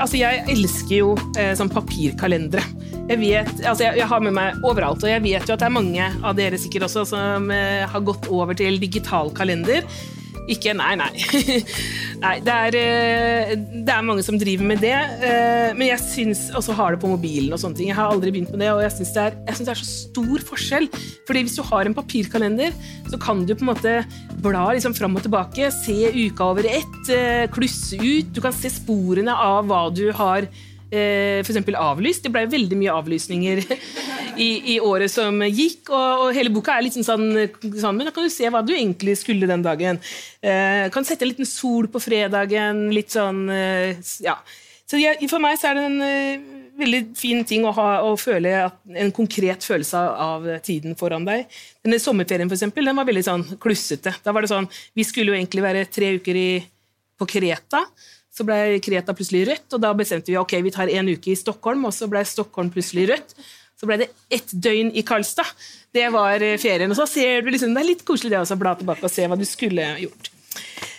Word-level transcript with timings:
altså 0.00 0.20
jeg 0.20 0.44
elsker 0.50 0.94
jo 0.96 1.10
eh, 1.38 1.52
sånn 1.58 1.70
papirkalendere. 1.72 2.64
Jeg, 3.10 3.18
vet, 3.20 3.50
altså 3.64 3.84
jeg, 3.84 3.98
jeg, 4.00 4.06
har 4.10 4.22
med 4.22 4.34
meg 4.36 4.64
overalt, 4.66 5.02
og 5.02 5.10
jeg 5.10 5.22
vet 5.24 5.48
jo 5.48 5.56
at 5.56 5.62
det 5.62 5.66
er 5.68 5.74
mange 5.74 6.08
av 6.22 6.36
dere 6.38 6.58
sikkert 6.60 6.86
også 6.88 7.06
som 7.12 7.50
eh, 7.54 7.84
har 7.90 8.06
gått 8.06 8.30
over 8.30 8.56
til 8.58 8.78
digital 8.82 9.32
kalender. 9.34 9.86
Ikke 10.50 10.74
Nei, 10.74 10.94
nei. 10.98 11.10
nei 12.24 12.34
det, 12.44 12.54
er, 12.54 12.76
eh, 12.78 13.52
det 13.86 13.92
er 13.94 14.06
mange 14.06 14.24
som 14.26 14.38
driver 14.40 14.66
med 14.66 14.82
det. 14.82 14.96
Eh, 15.26 15.70
men 15.76 15.86
jeg 15.88 16.02
syns 16.02 16.46
også 16.56 16.74
har 16.78 16.94
det 16.94 17.02
på 17.02 17.10
mobilen 17.10 17.54
og 17.54 17.60
sånne 17.62 17.78
ting. 17.78 17.90
Jeg 17.92 17.98
har 17.98 18.10
aldri 18.10 18.32
begynt 18.34 18.52
med 18.54 18.64
det, 18.64 18.70
og 18.74 18.82
jeg 18.84 18.94
syns 18.98 19.12
det, 19.16 19.26
det, 19.46 19.68
er 19.68 19.80
så 19.80 19.88
stor 19.90 20.46
forskjell. 20.50 20.88
Fordi 21.28 21.44
hvis 21.46 21.58
du 21.58 21.62
har 21.70 21.86
en 21.86 21.96
papirkalender, 21.96 22.74
så 23.10 23.20
kan 23.22 23.44
du 23.46 23.54
på 23.54 23.64
en 23.66 23.72
måte 23.72 23.94
bla 24.40 24.66
liksom 24.74 24.96
fram 24.96 25.18
og 25.18 25.24
tilbake, 25.26 25.70
se 25.74 25.98
uka 26.16 26.50
over 26.50 26.66
ett, 26.70 27.00
eh, 27.14 27.46
klusse 27.52 28.00
ut. 28.00 28.34
Du 28.34 28.42
kan 28.44 28.56
se 28.56 28.72
sporene 28.72 29.34
av 29.34 29.70
hva 29.70 29.86
du 29.94 30.08
har 30.16 30.48
eh, 30.90 31.40
f.eks. 31.40 31.62
avlyst. 31.78 32.24
Det 32.26 32.32
ble 32.34 32.44
veldig 32.50 32.78
mye 32.80 32.94
avlysninger 32.94 33.62
i, 34.36 34.50
i 34.74 34.78
året 34.82 35.12
som 35.12 35.42
gikk, 35.46 35.90
og, 35.90 36.26
og, 36.26 36.30
hele 36.36 36.52
boka 36.54 36.76
er 36.76 36.86
litt 36.86 36.98
sånn, 36.98 37.06
sånn, 37.06 37.96
Men 37.96 38.08
da 38.08 38.14
kan 38.14 38.26
du 38.26 38.32
se 38.32 38.50
hva 38.50 38.62
du 38.66 38.74
egentlig 38.76 39.18
skulle 39.20 39.48
den 39.50 39.64
dagen. 39.66 40.00
Eh, 40.40 40.86
kan 40.94 41.06
sette 41.06 41.26
en 41.26 41.32
liten 41.32 41.48
sol 41.48 41.90
på 41.92 42.02
fredagen, 42.02 42.88
litt 42.94 43.14
sånn 43.16 43.46
eh, 43.54 43.94
Ja. 44.24 44.38
Så 44.90 44.98
jeg, 44.98 45.22
For 45.30 45.38
meg 45.38 45.54
så 45.60 45.68
er 45.70 45.76
det 45.78 45.82
en 45.86 46.00
uh, 46.02 46.46
veldig 46.80 47.00
fin 47.14 47.44
ting 47.46 47.62
å, 47.62 47.70
ha, 47.76 48.00
å 48.02 48.16
føle 48.18 48.56
at, 48.64 48.80
en 48.90 49.12
konkret 49.14 49.62
følelse 49.62 50.00
av, 50.00 50.48
av 50.48 50.64
tiden 50.66 50.96
foran 50.98 51.26
deg. 51.28 51.44
Denne 51.84 52.00
Sommerferien 52.02 52.50
for 52.50 52.58
eksempel, 52.58 52.90
den 52.90 52.98
var 52.98 53.06
veldig 53.06 53.22
sånn 53.22 53.44
klussete. 53.62 54.16
Da 54.24 54.34
var 54.34 54.42
det 54.42 54.50
sånn, 54.50 54.66
Vi 54.98 55.06
skulle 55.06 55.30
jo 55.30 55.38
egentlig 55.38 55.62
være 55.62 55.86
tre 55.86 56.14
uker 56.18 56.40
i, 56.40 56.48
på 57.20 57.28
Kreta. 57.30 57.84
Så 58.40 58.46
ble 58.48 58.78
Kreta 58.80 59.12
plutselig 59.12 59.42
rødt, 59.50 59.66
og 59.76 59.82
da 59.84 59.90
bestemte 59.92 60.32
vi 60.32 60.38
ok, 60.40 60.54
vi 60.64 60.72
tar 60.72 60.88
en 60.88 61.10
uke 61.12 61.34
i 61.34 61.36
Stockholm, 61.36 61.84
og 61.84 61.92
så 61.92 62.08
ble 62.08 62.22
Stockholm 62.24 62.70
plutselig 62.72 63.10
rødt. 63.10 63.34
Så 63.76 63.88
ble 63.88 63.98
det 64.00 64.06
ett 64.32 64.48
døgn 64.64 64.94
i 64.96 65.04
Karlstad. 65.04 65.48
Det 65.92 66.06
var 66.14 66.40
eh, 66.44 66.56
ferien. 66.60 66.88
Og 66.88 66.96
så 66.96 67.04
ser 67.08 67.44
du 67.44 67.50
liksom, 67.52 67.74
Det 67.76 67.82
er 67.82 67.88
litt 67.90 68.04
koselig 68.08 68.32
det 68.32 68.40
å 68.40 68.58
bla 68.60 68.72
tilbake 68.80 69.04
og 69.04 69.12
se 69.12 69.28
hva 69.28 69.36
du 69.36 69.44
skulle 69.48 69.84
gjort. 70.00 70.32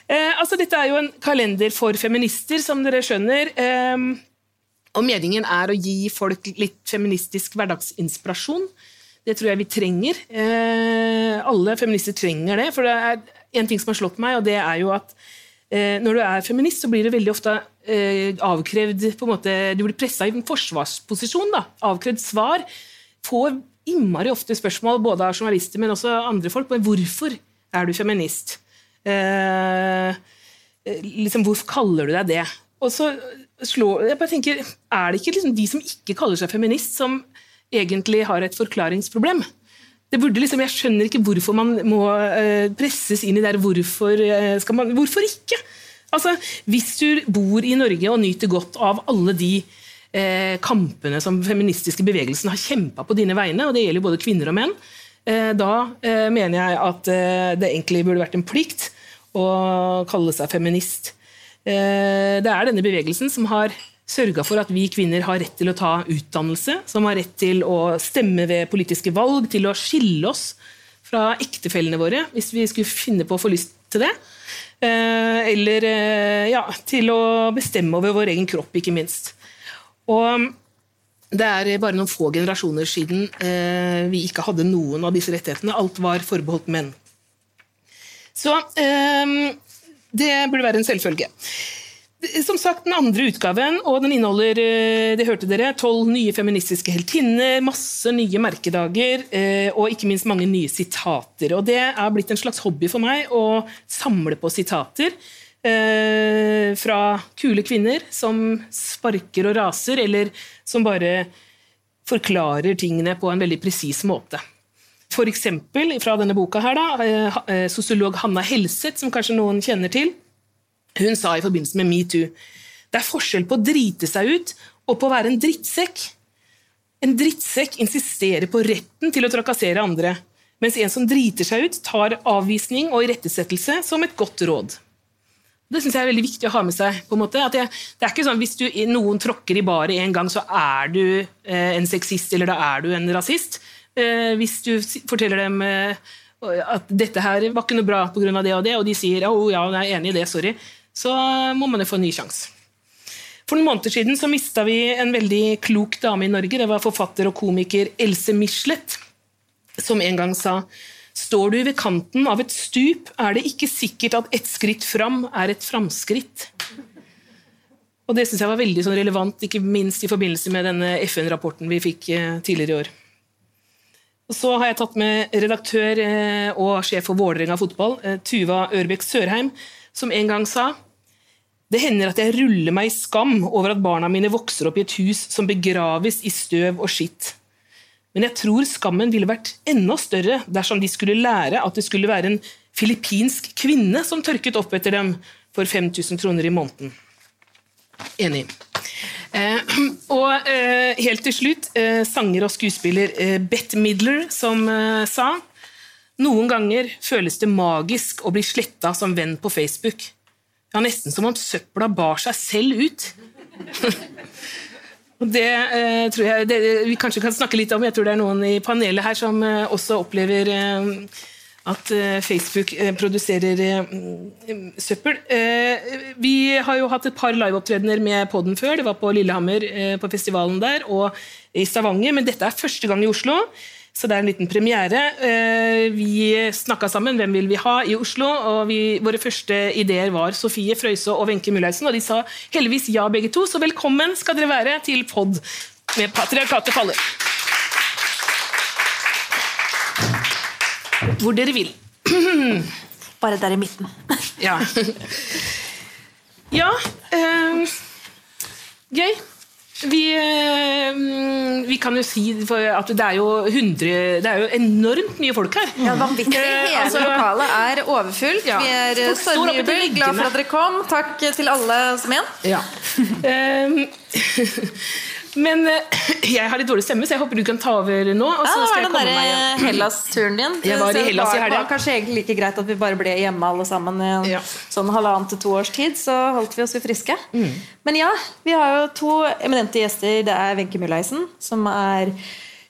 Eh, 0.06 0.38
altså, 0.38 0.58
dette 0.60 0.78
er 0.78 0.92
jo 0.92 1.00
en 1.00 1.10
kalender 1.24 1.74
for 1.74 1.98
feminister, 1.98 2.62
som 2.62 2.86
dere 2.86 3.02
skjønner. 3.06 3.54
Eh, 3.58 4.08
og 4.98 5.06
meningen 5.08 5.46
er 5.50 5.74
å 5.74 5.78
gi 5.78 6.12
folk 6.14 6.54
litt 6.62 6.82
feministisk 6.94 7.58
hverdagsinspirasjon. 7.58 8.70
Det 9.26 9.38
tror 9.38 9.52
jeg 9.52 9.62
vi 9.62 9.70
trenger. 9.78 10.26
Eh, 10.30 11.38
alle 11.42 11.78
feminister 11.78 12.18
trenger 12.18 12.62
det. 12.62 12.72
For 12.76 12.86
det 12.86 12.98
er 12.98 13.22
en 13.62 13.70
ting 13.70 13.82
som 13.82 13.94
har 13.94 14.02
slått 14.02 14.22
meg, 14.22 14.38
og 14.40 14.46
det 14.46 14.58
er 14.62 14.82
jo 14.82 14.94
at 14.94 15.14
når 15.72 16.18
du 16.18 16.20
er 16.20 16.44
feminist, 16.44 16.84
så 16.84 16.90
blir 16.92 17.06
du 17.08 17.14
veldig 17.14 17.32
ofte 17.32 17.54
eh, 17.88 18.36
avkrevd 18.44 19.06
på 19.16 19.28
en 19.28 19.32
måte, 19.32 19.54
Du 19.78 19.86
blir 19.86 19.96
pressa 19.96 20.28
i 20.28 20.34
en 20.34 20.44
forsvarsposisjon. 20.44 21.52
da, 21.54 21.66
Avkrevd 21.88 22.20
svar. 22.20 22.66
Får 23.24 23.56
innmari 23.90 24.32
ofte 24.32 24.56
spørsmål 24.58 25.02
både 25.04 25.26
av 25.26 25.38
journalister, 25.38 25.80
men 25.80 25.94
også 25.94 26.12
andre 26.28 26.52
folk. 26.54 26.70
Men 26.70 26.84
hvorfor 26.86 27.38
er 27.74 27.88
du 27.88 27.94
feminist? 27.96 28.60
Eh, 29.06 30.12
eh, 30.86 31.00
liksom, 31.02 31.46
Hvorfor 31.48 31.70
kaller 31.70 32.10
du 32.10 32.14
deg 32.18 32.28
det? 32.36 32.44
Og 32.82 32.92
så 32.94 33.12
slår, 33.62 34.10
jeg 34.10 34.18
bare 34.20 34.30
tenker, 34.30 34.62
Er 34.92 35.12
det 35.12 35.22
ikke 35.22 35.36
liksom 35.38 35.56
de 35.56 35.68
som 35.68 35.82
ikke 35.82 36.18
kaller 36.18 36.36
seg 36.36 36.52
feminist, 36.52 36.98
som 36.98 37.24
egentlig 37.72 38.26
har 38.26 38.42
et 38.42 38.58
forklaringsproblem? 38.58 39.44
Liksom, 40.12 40.62
Jeg 40.62 40.74
skjønner 40.74 41.08
ikke 41.08 41.22
hvorfor 41.24 41.56
man 41.56 41.76
må 41.88 42.04
uh, 42.10 42.68
presses 42.78 43.24
inn 43.24 43.38
i 43.38 43.44
der 43.44 43.58
hvorfor 43.58 44.18
uh, 44.20 44.74
man, 44.76 44.94
Hvorfor 44.98 45.22
ikke? 45.22 45.60
Altså, 46.12 46.36
Hvis 46.66 46.98
du 47.00 47.22
bor 47.32 47.64
i 47.64 47.76
Norge 47.76 48.12
og 48.12 48.20
nyter 48.20 48.48
godt 48.48 48.76
av 48.78 49.04
alle 49.08 49.34
de 49.34 49.62
uh, 49.64 50.58
kampene 50.60 51.22
som 51.22 51.42
feministiske 51.44 52.04
bevegelsen 52.04 52.52
har 52.52 52.60
kjempa 52.60 53.06
på 53.08 53.16
dine 53.16 53.36
vegne, 53.38 53.68
og 53.68 53.74
det 53.74 53.86
gjelder 53.86 54.04
både 54.04 54.22
kvinner 54.22 54.52
og 54.52 54.58
menn, 54.58 54.76
da 55.22 55.94
mener 56.34 56.56
jeg 56.58 56.78
at 56.82 57.08
det 57.62 57.68
egentlig 57.68 58.00
burde 58.08 58.24
vært 58.24 58.34
en 58.34 58.42
plikt 58.42 58.88
å 59.38 59.44
kalle 60.10 60.34
seg 60.34 60.50
feminist. 60.50 61.12
det 61.62 62.50
er 62.50 62.66
denne 62.66 62.82
bevegelsen 62.82 63.30
som 63.30 63.46
har 63.52 63.70
sørga 64.12 64.44
for 64.48 64.60
at 64.62 64.72
vi 64.74 64.88
kvinner 64.92 65.24
har 65.26 65.40
rett 65.42 65.56
til 65.60 65.72
å 65.72 65.78
ta 65.78 66.02
utdannelse, 66.04 66.82
som 66.90 67.08
har 67.08 67.18
rett 67.20 67.34
til 67.40 67.64
å 67.64 67.96
stemme 68.02 68.48
ved 68.50 68.70
politiske 68.72 69.14
valg, 69.16 69.48
til 69.52 69.70
å 69.70 69.76
skille 69.78 70.28
oss 70.32 70.52
fra 71.12 71.34
ektefellene 71.44 72.00
våre 72.00 72.26
hvis 72.36 72.52
vi 72.56 72.66
skulle 72.70 72.88
finne 72.88 73.28
på 73.28 73.36
å 73.36 73.42
få 73.42 73.52
lyst 73.52 73.76
til 73.92 74.06
det. 74.06 74.12
Eh, 74.82 75.52
eller 75.52 75.86
eh, 75.86 76.48
ja, 76.54 76.64
til 76.88 77.12
å 77.14 77.52
bestemme 77.56 78.00
over 78.00 78.16
vår 78.16 78.34
egen 78.34 78.48
kropp, 78.50 78.74
ikke 78.78 78.94
minst. 78.96 79.34
Og 80.10 80.48
det 81.32 81.48
er 81.48 81.78
bare 81.80 81.96
noen 81.96 82.10
få 82.12 82.32
generasjoner 82.34 82.88
siden 82.90 83.28
eh, 83.40 84.08
vi 84.12 84.26
ikke 84.28 84.44
hadde 84.48 84.66
noen 84.68 85.06
av 85.08 85.14
disse 85.16 85.32
rettighetene. 85.34 85.76
Alt 85.78 86.02
var 86.04 86.26
forbeholdt 86.26 86.72
menn. 86.74 86.92
Så 88.36 88.56
det 88.74 90.32
burde 90.50 90.64
være 90.66 90.80
en 90.80 90.88
selvfølge. 90.88 91.28
Som 92.22 92.58
sagt, 92.58 92.86
Den 92.86 92.94
andre 92.94 93.32
utgaven 93.32 93.80
og 93.82 94.04
den 94.04 94.14
inneholder 94.14 94.60
eh, 94.62 95.14
det 95.18 95.26
hørte 95.26 95.48
dere, 95.50 95.72
tolv 95.74 96.06
nye 96.06 96.34
feministiske 96.36 96.94
heltinner, 96.94 97.64
masse 97.66 98.14
nye 98.14 98.42
merkedager 98.42 99.24
eh, 99.34 99.74
og 99.74 99.90
ikke 99.90 100.10
minst 100.12 100.30
mange 100.30 100.46
nye 100.46 100.70
sitater. 100.70 101.56
Og 101.58 101.66
Det 101.66 101.80
er 101.82 102.14
blitt 102.14 102.30
en 102.30 102.38
slags 102.38 102.62
hobby 102.62 102.92
for 102.94 103.02
meg 103.02 103.34
å 103.34 103.64
samle 103.90 104.38
på 104.38 104.54
sitater 104.54 105.10
eh, 105.66 106.78
fra 106.78 107.02
kule 107.34 107.66
kvinner 107.66 108.06
som 108.14 108.54
sparker 108.70 109.50
og 109.50 109.58
raser, 109.58 110.06
eller 110.06 110.30
som 110.62 110.86
bare 110.86 111.26
forklarer 112.06 112.78
tingene 112.78 113.18
på 113.18 113.34
en 113.34 113.42
veldig 113.42 113.62
presis 113.66 114.06
måte. 114.06 114.38
Eksempel 115.12 115.98
fra 116.00 116.14
denne 116.22 116.38
boka 116.38 116.62
her, 116.64 116.78
da, 116.78 117.68
sosiolog 117.70 118.16
Hanna 118.22 118.44
Helseth, 118.46 119.02
som 119.02 119.12
kanskje 119.12 119.36
noen 119.36 119.60
kjenner 119.64 119.92
til 119.92 120.14
hun 121.00 121.16
sa 121.16 121.38
i 121.38 121.44
forbindelse 121.44 121.80
med 121.80 121.90
metoo 121.92 122.32
det 122.92 123.00
er 123.00 123.08
forskjell 123.08 123.48
på 123.48 123.56
å 123.56 123.64
drite 123.64 124.10
seg 124.10 124.28
ut 124.36 124.54
og 124.90 124.98
på 125.00 125.08
å 125.08 125.14
være 125.14 125.32
en 125.32 125.40
drittsekk. 125.40 126.04
En 127.06 127.16
drittsekk 127.18 127.80
insisterer 127.82 128.52
på 128.52 128.62
retten 128.66 129.14
til 129.16 129.26
å 129.26 129.32
trakassere 129.32 129.82
andre, 129.82 130.18
mens 130.62 130.78
en 130.78 130.92
som 130.94 131.08
driter 131.08 131.48
seg 131.48 131.66
ut, 131.66 131.80
tar 131.86 132.20
avvisning 132.28 132.92
og 132.92 133.06
irettesettelse 133.08 133.80
som 133.88 134.04
et 134.04 134.18
godt 134.20 134.44
råd. 134.50 134.76
Det 135.72 135.80
synes 135.80 135.96
jeg 135.96 136.04
er 136.04 136.10
veldig 136.10 136.26
viktig 136.26 136.50
å 136.50 136.54
ha 136.58 136.62
med 136.68 136.76
seg. 136.76 136.98
på 137.08 137.16
en 137.16 137.22
måte. 137.24 137.40
Jeg, 137.40 137.70
det 137.72 138.04
er 138.04 138.12
ikke 138.12 138.26
sånn 138.28 138.42
Hvis 138.42 138.58
du, 138.60 138.66
noen 138.92 139.22
tråkker 139.24 139.56
i 139.56 139.64
baret 139.64 140.02
en 140.04 140.16
gang, 140.18 140.28
så 140.30 140.44
er 140.44 140.92
du 140.92 141.06
eh, 141.24 141.78
en 141.78 141.88
sexist 141.88 142.36
eller 142.36 142.52
da 142.52 142.58
er 142.74 142.84
du 142.84 142.92
en 142.92 143.08
rasist. 143.16 143.62
Eh, 143.96 144.36
hvis 144.36 144.60
du 144.68 144.74
forteller 145.08 145.46
dem 145.46 145.64
eh, 145.64 146.12
at 146.44 146.92
dette 146.92 147.24
her 147.24 147.48
var 147.56 147.64
ikke 147.64 147.80
noe 147.80 147.88
bra 147.88 148.04
pga. 148.12 148.44
det 148.44 148.54
og 148.58 148.64
det, 148.68 148.76
og 148.76 148.86
de 148.86 148.98
sier 148.98 149.30
oh, 149.30 149.48
ja, 149.54 149.64
jeg 149.78 149.94
er 149.94 150.00
enig 150.02 150.12
i 150.12 150.20
det, 150.20 150.28
sorry, 150.28 150.52
så 150.94 151.12
må 151.58 151.70
man 151.72 151.84
jo 151.84 151.90
få 151.90 152.00
en 152.00 152.06
ny 152.06 152.12
sjanse. 152.16 152.50
For 153.50 153.60
noen 153.60 153.68
måneder 153.68 153.92
siden 153.92 154.16
så 154.16 154.30
mista 154.32 154.64
vi 154.64 154.94
en 154.94 155.12
veldig 155.12 155.60
klok 155.66 155.98
dame 156.04 156.28
i 156.28 156.32
Norge. 156.32 156.56
Det 156.62 156.70
var 156.72 156.84
forfatter 156.84 157.28
og 157.28 157.36
komiker 157.36 157.90
Else 158.00 158.32
Michelet, 158.38 158.96
som 159.76 160.00
en 160.04 160.20
gang 160.20 160.36
sa 160.38 160.62
Står 161.12 161.52
du 161.52 161.58
ved 161.68 161.76
kanten 161.76 162.24
av 162.32 162.40
et 162.40 162.54
stup, 162.56 163.10
er 163.20 163.36
det 163.36 163.44
ikke 163.50 163.68
sikkert 163.68 164.16
at 164.16 164.30
ett 164.32 164.48
skritt 164.48 164.86
fram 164.88 165.26
er 165.36 165.52
et 165.52 165.66
framskritt. 165.66 166.46
Og 168.08 168.16
Det 168.16 168.24
syns 168.28 168.42
jeg 168.44 168.52
var 168.52 168.60
veldig 168.60 168.86
sånn 168.86 168.96
relevant, 168.96 169.44
ikke 169.44 169.60
minst 169.64 170.06
i 170.08 170.10
forbindelse 170.12 170.52
med 170.56 170.66
denne 170.68 170.94
FN-rapporten 171.04 171.68
vi 171.72 171.82
fikk 171.84 172.10
eh, 172.16 172.40
tidligere 172.44 172.72
i 172.72 172.80
år. 172.80 172.90
Og 174.32 174.38
så 174.38 174.54
har 174.56 174.72
jeg 174.72 174.80
tatt 174.80 174.96
med 175.00 175.36
redaktør 175.44 176.00
eh, 176.00 176.50
og 176.56 176.88
sjef 176.88 177.10
for 177.10 177.20
Vålerenga 177.20 177.60
fotball, 177.60 177.98
eh, 178.08 178.18
Tuva 178.24 178.70
Ørbekk 178.80 179.04
Sørheim, 179.04 179.52
som 179.92 180.12
en 180.16 180.32
gang 180.32 180.48
sa 180.48 180.72
det 181.72 181.80
hender 181.80 182.12
at 182.12 182.20
jeg 182.20 182.34
ruller 182.36 182.74
meg 182.76 182.90
i 182.90 182.94
skam 182.94 183.46
over 183.48 183.72
at 183.74 183.84
barna 183.84 184.10
mine 184.12 184.32
vokser 184.32 184.68
opp 184.68 184.80
i 184.80 184.84
et 184.84 184.96
hus 185.00 185.24
som 185.32 185.48
begraves 185.48 186.20
i 186.28 186.32
støv 186.34 186.82
og 186.84 186.92
skitt. 186.92 187.36
Men 188.12 188.28
jeg 188.28 188.38
tror 188.42 188.68
skammen 188.68 189.12
ville 189.14 189.30
vært 189.30 189.54
enda 189.70 189.96
større 190.00 190.42
dersom 190.52 190.82
de 190.84 190.90
skulle 190.92 191.16
lære 191.16 191.62
at 191.64 191.78
det 191.78 191.86
skulle 191.86 192.12
være 192.12 192.34
en 192.34 192.42
filippinsk 192.76 193.54
kvinne 193.60 194.04
som 194.08 194.24
tørket 194.24 194.60
opp 194.60 194.74
etter 194.76 194.98
dem 194.98 195.16
for 195.56 195.68
5000 195.68 196.20
kroner 196.20 196.48
i 196.48 196.52
måneden. 196.54 196.92
Enig. 198.20 198.46
Eh, 199.32 199.76
og 200.18 200.50
eh, 200.50 201.00
helt 201.00 201.24
til 201.24 201.36
slutt, 201.36 201.72
eh, 201.80 202.04
sanger 202.08 202.48
og 202.48 202.52
skuespiller 202.52 203.16
eh, 203.16 203.38
Bette 203.40 203.80
Midler 203.80 204.26
som 204.34 204.66
eh, 204.68 205.06
sa 205.08 205.34
noen 206.22 206.50
ganger 206.52 206.90
føles 207.02 207.40
det 207.42 207.50
magisk 207.50 208.26
å 208.28 208.34
bli 208.36 208.44
sletta 208.46 208.92
som 208.98 209.16
venn 209.18 209.38
på 209.42 209.50
Facebook. 209.54 210.04
Ja, 210.72 210.80
Nesten 210.80 211.12
som 211.12 211.28
om 211.28 211.36
søpla 211.36 211.90
bar 211.92 212.22
seg 212.24 212.38
selv 212.38 212.80
ut. 212.80 213.10
det 215.36 215.50
eh, 215.52 216.06
tror 216.14 216.30
jeg 216.30 216.48
det, 216.50 216.62
vi 216.88 216.96
kanskje 217.00 217.24
kan 217.26 217.36
snakke 217.36 217.60
litt 217.60 217.74
om. 217.76 217.84
Jeg 217.84 217.98
tror 217.98 218.08
det 218.08 218.16
er 218.16 218.22
noen 218.22 218.46
i 218.48 218.56
panelet 218.64 219.06
her 219.06 219.20
som 219.20 219.42
eh, 219.44 219.66
også 219.68 220.00
opplever 220.06 220.50
eh, 220.54 221.20
at 221.72 221.92
eh, 221.94 222.22
Facebook 222.26 222.72
eh, 222.74 222.94
produserer 222.98 223.60
eh, 223.68 223.92
søppel. 224.82 225.20
Vi 226.24 226.36
har 226.58 226.80
jo 226.80 226.90
hatt 226.90 227.06
et 227.12 227.20
par 227.20 227.36
liveopptredener 227.36 228.02
med 228.02 228.32
podden 228.32 228.58
før. 228.58 228.80
Det 228.80 228.88
var 228.88 228.98
på 229.02 229.12
Lillehammer, 229.14 229.68
eh, 229.68 229.98
på 230.02 230.10
festivalen 230.10 230.64
der, 230.64 230.88
og 230.88 231.12
i 231.54 231.68
Stavanger, 231.68 232.16
men 232.16 232.26
dette 232.26 232.48
er 232.48 232.56
første 232.56 232.88
gang 232.88 233.04
i 233.04 233.12
Oslo. 233.12 233.38
Så 233.94 234.08
det 234.08 234.16
er 234.16 234.24
en 234.24 234.30
liten 234.32 234.48
premiere. 234.50 235.02
Eh, 235.22 235.92
Vi 235.94 236.34
snakka 236.56 236.88
sammen 236.90 237.20
hvem 237.20 237.34
vil 237.36 237.50
vi 237.52 237.60
ha 237.60 237.82
i 237.84 237.96
Oslo, 237.96 238.26
og 238.26 238.62
vi, 238.72 239.00
våre 239.04 239.20
første 239.22 239.58
ideer 239.78 240.10
var 240.16 240.32
Sofie 240.38 240.76
Frøysaa 240.80 241.14
og 241.18 241.28
Wenche 241.30 241.52
Mullhausen, 241.54 241.88
og 241.90 241.94
de 241.94 242.02
sa 242.02 242.22
heldigvis 242.56 242.90
ja 242.96 243.08
begge 243.12 243.30
to, 243.34 243.46
så 243.46 243.60
velkommen 243.62 244.16
skal 244.18 244.38
dere 244.40 244.50
være 244.50 244.80
til 244.88 245.04
pod 245.10 245.38
med 245.98 246.14
Patriarkatet 246.16 246.74
faller. 246.74 246.98
Hvor 251.22 251.36
dere 251.38 251.54
vil. 251.54 251.70
Bare 253.22 253.38
der 253.38 253.54
i 253.54 253.60
midten. 253.60 253.86
Ja. 254.42 254.58
ja 256.52 256.70
eh, 257.14 257.68
Gøy. 258.96 259.14
Vi, 259.90 260.02
eh, 260.14 260.94
vi 261.66 261.78
kan 261.82 261.96
jo 261.98 262.04
si 262.06 262.28
at 262.32 262.92
det 262.92 263.06
er 263.06 263.16
jo 263.18 263.28
100 263.48 264.22
Det 264.22 264.30
er 264.30 264.44
jo 264.44 264.50
enormt 264.60 265.22
mye 265.22 265.34
folk 265.34 265.56
her. 265.58 265.72
Ja, 265.82 265.96
vanvittig. 265.98 266.36
Eh, 266.38 266.42
Hele 266.68 266.84
altså- 266.86 267.02
lokalet 267.02 267.56
er 267.58 267.84
overfullt. 267.86 268.46
Ja. 268.46 268.60
Vi 268.62 268.68
er 268.70 269.02
oppe 269.10 269.22
stormjubel. 269.22 269.96
Glad 269.96 270.16
for 270.16 270.26
at 270.30 270.34
dere 270.38 270.50
kom. 270.52 270.84
Takk 270.90 271.18
til 271.36 271.50
alle 271.50 271.80
som 271.98 272.12
igjen. 272.12 272.28
Ja. 272.44 272.62
Men 275.36 275.68
eh, 275.68 276.00
jeg 276.38 276.50
har 276.52 276.60
litt 276.60 276.68
dårlig 276.68 276.84
stemme, 276.84 277.08
så 277.08 277.16
jeg 277.16 277.22
håper 277.22 277.40
du 277.40 277.44
kan 277.48 277.58
ta 277.62 277.78
over 277.80 278.10
nå. 278.14 278.28
Og 278.28 278.42
Ja, 278.46 278.52
så 278.52 278.60
det 278.60 278.68
skal 278.72 278.82
jeg 278.82 278.88
komme 278.90 279.04
meg 279.06 279.30
derre. 279.32 279.62
Hellas-turen 279.64 280.38
din. 280.42 280.58
Jeg 280.68 280.80
var 280.82 280.98
i 281.00 281.04
Hellas 281.08 281.34
i 281.36 281.40
var- 281.40 281.50
Det 281.54 281.58
var 281.62 281.70
kanskje 281.72 281.94
egentlig 281.96 282.16
like 282.22 282.36
greit 282.42 282.58
at 282.60 282.68
vi 282.68 282.76
bare 282.76 283.00
ble 283.00 283.16
hjemme 283.22 283.48
alle 283.48 283.66
sammen 283.70 284.02
i 284.02 284.10
en 284.18 284.26
Ja. 284.34 284.40
sånn 284.44 284.90
halvannen 284.92 285.30
til 285.30 285.38
to 285.40 285.56
års 285.62 285.70
tid. 285.72 285.96
Så 285.96 286.12
holdt 286.36 286.56
vi 286.58 286.64
oss 286.64 286.74
jo 286.76 286.80
friske. 286.84 287.16
Mm. 287.34 287.52
Men 287.86 287.96
ja, 287.96 288.12
vi 288.44 288.52
har 288.52 288.82
jo 288.82 288.88
to 288.94 289.12
eminente 289.40 289.80
gjester. 289.80 290.24
Det 290.28 290.36
er 290.36 290.56
Wenche 290.60 290.80
Mulleisen, 290.82 291.28
som 291.40 291.66
er 291.68 292.12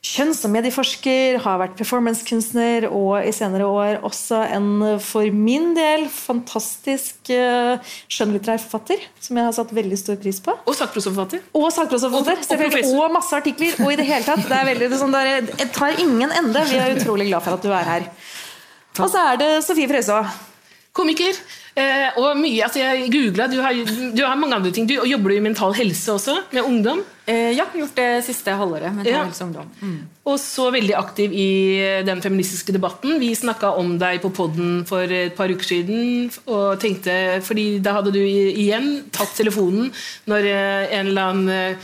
kjønns- 0.02 0.42
og 0.48 0.50
medieforsker, 0.56 1.38
har 1.44 1.60
vært 1.62 1.76
performancekunstner 1.78 2.88
og 2.90 3.22
i 3.22 3.32
senere 3.36 3.68
år 3.70 4.00
også 4.08 4.40
en 4.56 4.98
for 5.04 5.30
min 5.30 5.76
del 5.78 6.08
fantastisk 6.10 7.30
uh, 7.30 7.78
skjønnlitterær 8.10 8.64
forfatter, 8.64 9.04
som 9.22 9.38
jeg 9.38 9.46
har 9.46 9.54
satt 9.60 9.74
veldig 9.78 10.00
stor 10.02 10.18
pris 10.24 10.42
på. 10.42 10.56
Og 10.66 10.74
sakprosaforfatter. 10.80 11.44
Og 11.54 11.70
sakprosaforfatter, 11.72 12.82
Og- 12.90 13.00
og 13.06 13.14
masse 13.14 13.34
artikler. 13.38 13.78
Og 13.86 13.94
i 13.94 13.96
det 14.02 14.06
hele 14.10 14.26
tatt. 14.26 14.42
Det 14.42 14.58
er 14.58 14.66
veldig 14.74 14.90
det 14.90 15.00
sånn 15.00 15.16
er, 15.16 15.42
Det 15.42 15.72
tar 15.72 15.94
ingen 16.02 16.32
ende. 16.32 16.66
Vi 16.66 16.78
er 16.82 16.96
utrolig 16.98 17.28
glad 17.30 17.44
for 17.44 17.54
at 17.54 17.62
du 17.62 17.70
er 17.70 17.84
her. 17.94 18.10
Og 19.00 19.08
så 19.10 19.34
er 19.34 19.38
det 19.38 19.64
Sofie 19.64 19.88
Frøysaa. 19.88 20.26
Komiker. 20.94 21.38
Eh, 21.76 22.18
og 22.20 22.36
mye, 22.36 22.66
altså 22.66 22.82
jeg 22.82 23.06
googlet, 23.14 23.52
du 23.54 23.62
har, 23.64 23.78
du 24.12 24.22
har 24.26 24.36
mange 24.36 24.58
andre 24.58 24.72
ting. 24.76 24.88
Du 24.90 24.98
jobber 25.08 25.32
du 25.32 25.36
i 25.38 25.44
mental 25.44 25.72
helse 25.78 26.12
også, 26.12 26.34
med 26.52 26.66
ungdom. 26.68 27.00
Eh, 27.32 27.54
ja, 27.56 27.64
gjort 27.72 27.96
det 27.96 28.10
siste 28.28 28.52
halvåret. 28.60 28.92
Mental 28.92 29.14
Ja. 29.14 29.22
helse 29.24 29.44
og 29.46 29.48
ungdom. 29.54 29.70
Mm. 29.80 30.00
Og 30.28 30.36
så 30.44 30.66
veldig 30.76 30.96
aktiv 31.00 31.32
i 31.32 31.48
den 32.06 32.20
feministiske 32.22 32.74
debatten. 32.76 33.20
Vi 33.24 33.32
snakka 33.40 33.72
om 33.80 33.98
deg 34.02 34.20
på 34.22 34.34
podden 34.36 34.84
for 34.86 35.00
et 35.08 35.36
par 35.38 35.48
uker 35.48 35.64
siden. 35.64 36.30
og 36.48 36.80
tenkte, 36.80 37.40
fordi 37.42 37.80
Da 37.82 37.94
hadde 37.94 38.12
du 38.12 38.20
igjen 38.20 39.06
tatt 39.12 39.32
telefonen 39.38 39.92
når 40.28 40.46
eh, 40.52 41.00
en 41.00 41.08
eller 41.08 41.22
annen 41.22 41.50
eh, 41.50 41.76